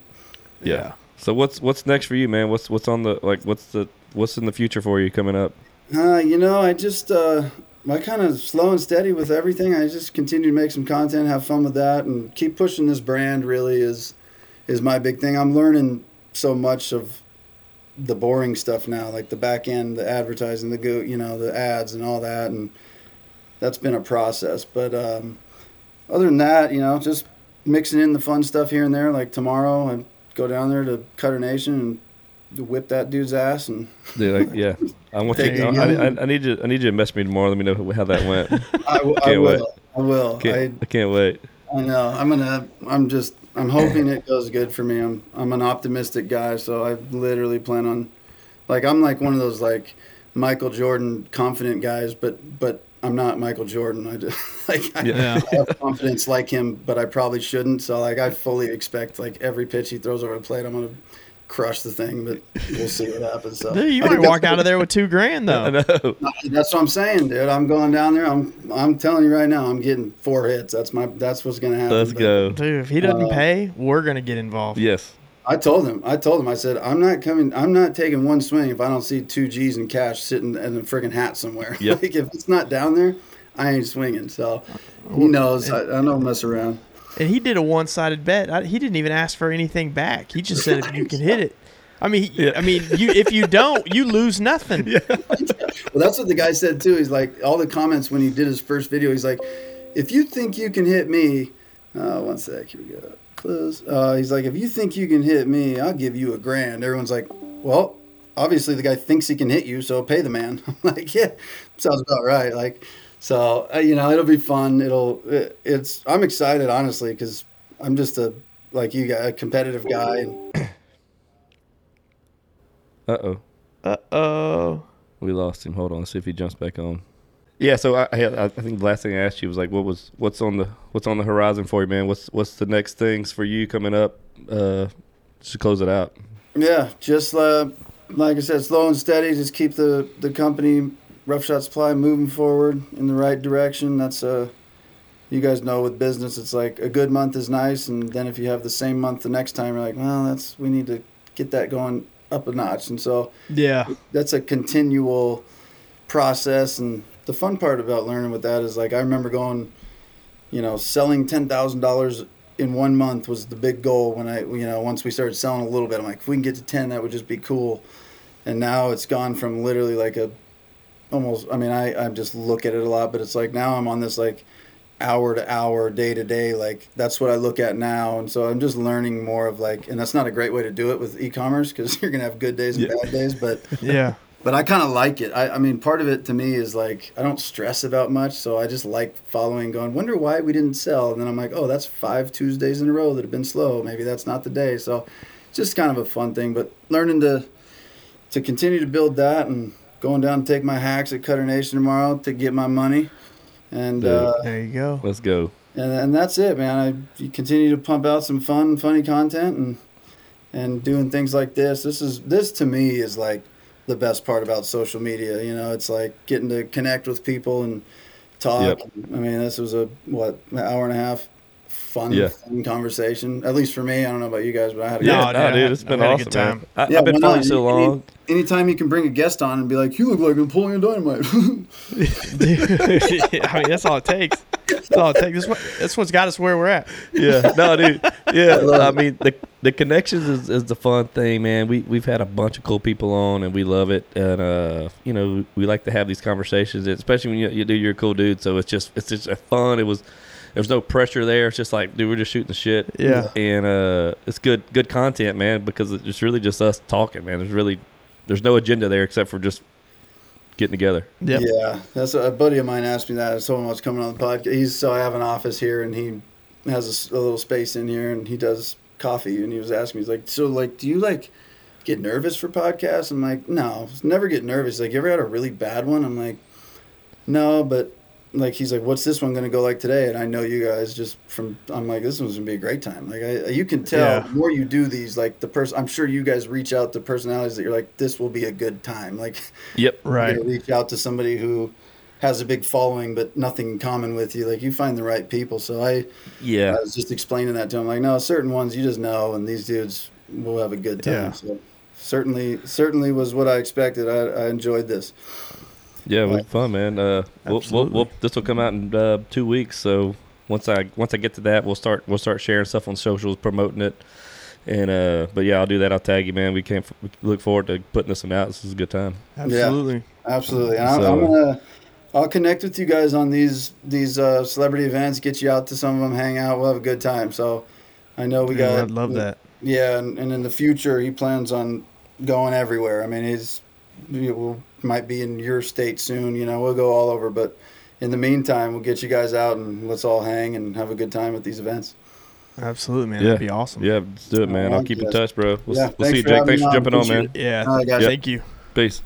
[0.62, 0.94] Yeah.
[1.18, 2.50] So what's what's next for you, man?
[2.50, 3.44] What's what's on the like?
[3.44, 5.54] What's the what's in the future for you coming up?
[5.92, 7.50] Uh, you know, I just uh,
[7.90, 9.76] I kind of slow and steady with everything.
[9.76, 13.00] I just continue to make some content, have fun with that, and keep pushing this
[13.00, 13.46] brand.
[13.46, 14.14] Really is
[14.68, 15.38] is my big thing.
[15.38, 17.22] I'm learning so much of
[17.98, 21.56] the boring stuff now, like the back end, the advertising, the go, you know, the
[21.56, 22.72] ads and all that, and
[23.60, 24.66] that's been a process.
[24.66, 25.38] But um,
[26.10, 27.26] other than that, you know, just
[27.66, 29.12] mixing in the fun stuff here and there.
[29.12, 32.00] Like tomorrow, I go down there to Cutter Nation and
[32.60, 33.88] whip that dude's ass and.
[34.18, 34.76] Dude, like, yeah,
[35.14, 35.64] I want you.
[35.66, 35.94] I.
[35.94, 36.58] I, I need you.
[36.64, 37.50] I need you to mess me tomorrow.
[37.50, 38.52] Let me know how that went.
[38.88, 39.60] I, w- I Can't wait.
[39.60, 39.76] will.
[39.96, 40.38] I will.
[40.38, 41.42] I, Can't, I can't wait.
[41.76, 42.10] I know.
[42.10, 42.68] I'm gonna.
[42.88, 43.36] I'm just.
[43.56, 45.00] I'm hoping it goes good for me.
[45.00, 45.24] I'm.
[45.36, 48.10] I'm an optimistic guy, so I literally plan on.
[48.68, 49.94] Like I'm like one of those like
[50.36, 54.08] Michael Jordan confident guys, but but I'm not Michael Jordan.
[54.08, 54.38] I just
[54.70, 55.40] like Yeah.
[55.52, 57.82] I have confidence like him, but I probably shouldn't.
[57.82, 60.90] So like I fully expect like every pitch he throws over the plate, I'm gonna
[61.54, 62.26] crush the thing.
[62.26, 63.60] But we'll see what happens.
[63.60, 65.82] So Dude, you I might walk out of there with two grand I though.
[66.04, 66.16] know.
[66.46, 67.48] That's what I'm saying, dude.
[67.48, 68.26] I'm going down there.
[68.26, 70.74] I'm I'm telling you right now, I'm getting four hits.
[70.74, 71.96] That's my that's what's gonna happen.
[71.98, 72.50] Let's But go.
[72.52, 74.80] Dude, if he doesn't Uh, pay, we're gonna get involved.
[74.80, 75.14] Yes.
[75.46, 76.02] I told him.
[76.06, 76.48] I told him.
[76.48, 77.54] I said I'm not coming.
[77.54, 80.78] I'm not taking one swing if I don't see two G's in cash sitting in
[80.78, 81.78] a freaking hat somewhere.
[81.80, 82.02] Yep.
[82.02, 83.16] like if it's not down there,
[83.58, 84.30] I ain't swinging.
[84.30, 84.64] So
[85.14, 85.70] he knows.
[85.70, 86.80] I, I don't mess around.
[87.20, 88.50] And he did a one-sided bet.
[88.50, 90.32] I, he didn't even ask for anything back.
[90.32, 91.56] He just said if you can hit it.
[92.02, 94.94] I mean, he- I mean, you if you don't, you lose nothing.
[95.94, 96.96] Well, that's what the guy said too.
[96.96, 99.12] He's like all the comments when he did his first video.
[99.12, 99.40] He's like,
[99.96, 101.52] if you think you can hit me,
[101.96, 102.70] uh, one sec.
[102.70, 103.14] Here we go.
[103.36, 103.84] Close.
[103.86, 106.84] Uh, he's like, if you think you can hit me, I'll give you a grand.
[106.84, 107.96] Everyone's like, well,
[108.36, 110.64] obviously the guy thinks he can hit you, so pay the man.
[110.68, 111.32] I'm like, yeah,
[111.78, 112.54] sounds about right.
[112.56, 112.84] Like,
[113.24, 114.82] so uh, you know, it'll be fun.
[114.82, 115.22] It'll.
[115.26, 116.04] It, it's.
[116.06, 117.46] I'm excited honestly because
[117.80, 118.34] I'm just a
[118.74, 120.18] like you guy, a competitive guy.
[120.18, 120.70] And
[123.08, 123.40] Uh oh.
[123.86, 124.84] Uh oh.
[125.22, 125.72] We lost him.
[125.72, 126.00] Hold on.
[126.00, 127.02] Let's see if he jumps back on.
[127.60, 127.78] Yeah.
[127.78, 130.12] So I, I, I think the last thing I asked you was like, what was
[130.18, 132.08] what's on the what's on the horizon for you, man?
[132.08, 134.20] What's what's the next things for you coming up?
[134.52, 134.88] Uh,
[135.40, 136.18] just to close it out.
[136.56, 137.70] Yeah, just uh,
[138.10, 139.34] like I said, slow and steady.
[139.34, 140.92] Just keep the the company
[141.26, 143.98] Rough Shot Supply moving forward in the right direction.
[143.98, 144.50] That's uh,
[145.30, 148.38] you guys know with business, it's like a good month is nice, and then if
[148.38, 151.02] you have the same month the next time, you're like, well, that's we need to
[151.36, 152.90] get that going up a notch.
[152.90, 153.88] And so Yeah.
[154.12, 155.44] that's a continual
[156.08, 159.72] process and the fun part about learning with that is like i remember going
[160.52, 162.28] you know selling $10000
[162.60, 165.66] in one month was the big goal when i you know once we started selling
[165.66, 167.38] a little bit i'm like if we can get to 10 that would just be
[167.38, 167.84] cool
[168.46, 170.30] and now it's gone from literally like a
[171.14, 173.76] almost i mean i i just look at it a lot but it's like now
[173.76, 174.44] i'm on this like
[175.02, 178.46] hour to hour day to day like that's what i look at now and so
[178.48, 181.00] i'm just learning more of like and that's not a great way to do it
[181.00, 182.96] with e-commerce because you're gonna have good days and Yeah.
[183.04, 184.14] bad days but Yeah.
[184.44, 185.32] but I kind of like it.
[185.32, 188.34] I, I mean, part of it to me is like I don't stress about much,
[188.34, 189.72] so I just like following.
[189.72, 192.90] Going, wonder why we didn't sell, and then I'm like, oh, that's five Tuesdays in
[192.90, 193.82] a row that have been slow.
[193.82, 194.78] Maybe that's not the day.
[194.78, 195.06] So,
[195.48, 196.54] it's just kind of a fun thing.
[196.54, 197.46] But learning to
[198.32, 199.72] to continue to build that and
[200.04, 203.10] going down to take my hacks at Cutter Nation tomorrow to get my money,
[203.72, 204.12] and Dude.
[204.12, 205.00] uh, There you go.
[205.02, 205.50] Let's go.
[205.76, 207.08] and and that's it, man.
[207.18, 209.78] I continue to pump out some fun, funny content and
[210.52, 211.84] and doing things like this.
[211.84, 213.44] This is this to me is like
[213.88, 215.42] the best part about social media.
[215.42, 217.82] You know, it's like getting to connect with people and
[218.42, 218.78] talk.
[218.78, 218.92] Yep.
[219.14, 221.30] I mean, this was a what an hour and a half
[221.94, 222.28] fun, Yeah.
[222.30, 223.44] fun conversation.
[223.46, 224.06] At least for me.
[224.06, 225.52] I don't know about you guys, but I had a No, Yeah, dude, no, I
[225.52, 226.66] dude, had- it's I been had a awesome, good time.
[226.76, 227.44] I, Yeah, I've been why following not?
[227.46, 228.04] you so Any- long.
[228.30, 231.24] Anytime you can bring a guest on and be like, "You look like Napoleon Dynamite,"
[231.92, 232.72] Dude,
[233.46, 234.38] I mean, that's all it takes.
[234.68, 235.40] That's all it takes.
[235.40, 236.88] This one, this one's got us where we're at.
[237.14, 238.02] yeah, no, dude.
[238.34, 241.68] Yeah, I mean the the connections is, is the fun thing, man.
[241.68, 244.06] We we've had a bunch of cool people on, and we love it.
[244.16, 247.74] And uh, you know, we like to have these conversations, especially when you, you do.
[247.74, 249.80] You're a cool dude, so it's just it's just fun.
[249.80, 250.02] It was
[250.54, 251.48] there's no pressure there.
[251.48, 252.90] It's just like, dude, we're just shooting the shit.
[253.00, 253.30] Yeah.
[253.36, 257.40] and uh, it's good good content, man, because it's really just us talking, man.
[257.40, 257.80] There's really
[258.28, 259.62] there's no agenda there except for just
[260.58, 261.08] getting together.
[261.22, 261.42] Yep.
[261.44, 263.42] Yeah, that's a, a buddy of mine asked me that.
[263.42, 264.54] Someone was coming on the podcast.
[264.54, 266.22] He's so I have an office here, and he
[266.70, 269.44] has a little space in here, and he does coffee.
[269.44, 271.32] And he was asking me, he's like, "So, like, do you like
[271.84, 275.20] get nervous for podcasts?" I'm like, "No, never get nervous." He's like, "You ever had
[275.20, 276.38] a really bad one?" I'm like,
[277.28, 277.96] "No," but
[278.34, 280.94] like, he's like, "What's this one gonna go like today?" And I know you guys
[280.94, 281.58] just from.
[281.70, 284.20] I'm like, "This one's gonna be a great time." Like, I, you can tell Yeah.
[284.28, 285.78] the more you do these, like the person.
[285.78, 288.52] I'm sure you guys reach out to personalities that you're like, "This will be a
[288.52, 289.38] good time." Like.
[289.76, 290.00] Yep.
[290.04, 290.36] Right.
[290.36, 291.72] you reach out to somebody who
[292.20, 294.48] has a big following but nothing in common with you.
[294.48, 295.60] Like you find the right people.
[295.60, 296.06] So I,
[296.42, 296.76] Yeah.
[296.78, 297.88] I was just explaining that to him.
[297.88, 301.14] Like, no, certain ones you just know, and these dudes will have a good time.
[301.14, 301.32] Yeah.
[301.34, 301.60] So
[301.98, 304.08] certainly, certainly was what I expected.
[304.08, 305.12] I, I enjoyed this.
[306.06, 307.00] Yeah, it was fun, man.
[307.00, 307.94] Uh, we'll, we'll, Absolutely.
[307.94, 309.78] we'll, this will come out in uh, two weeks.
[309.80, 310.16] So
[310.48, 313.38] once I once I get to that, we'll start we'll start sharing stuff on socials,
[313.38, 313.96] promoting it.
[314.66, 315.92] And uh, but yeah, I'll do that.
[315.92, 316.54] I'll tag you, man.
[316.54, 318.48] We can't we look forward to putting this one out.
[318.48, 319.16] This is a good time.
[319.38, 320.04] Absolutely.
[320.28, 320.78] Absolutely.
[320.78, 321.62] And I'm, So- I'm gonna.
[322.16, 325.20] I'll connect with you guys on these these uh, celebrity events.
[325.20, 326.60] Get you out to some of them, hang out.
[326.60, 327.32] We'll have a good time.
[327.32, 327.66] So,
[328.20, 328.80] I know we Yeah, got.
[328.84, 329.40] I'd love that.
[329.64, 331.84] Yeah, and, and in the future, he plans on
[332.24, 333.04] going everywhere.
[333.04, 333.62] I mean, he's
[334.12, 336.36] he will, might be in your state soon.
[336.36, 337.30] You know, we'll go all over.
[337.30, 337.58] But
[338.02, 340.96] in the meantime, we'll get you guys out and let's all hang and have a
[340.96, 341.96] good time at these events.
[342.62, 343.22] Absolutely, man.
[343.22, 343.84] yeah, That'd be awesome.
[343.84, 344.72] Yeah, let's do it, man.
[344.72, 345.58] I'll like keep in touch, bro.
[345.66, 346.46] We'll, Yeah, we'll see you, Jake.
[346.46, 347.44] Thanks for jumping on, Appreciate man.
[347.44, 347.66] Yeah.
[347.68, 348.06] All right, guys.
[348.06, 348.44] Thank you.
[348.76, 349.02] Peace.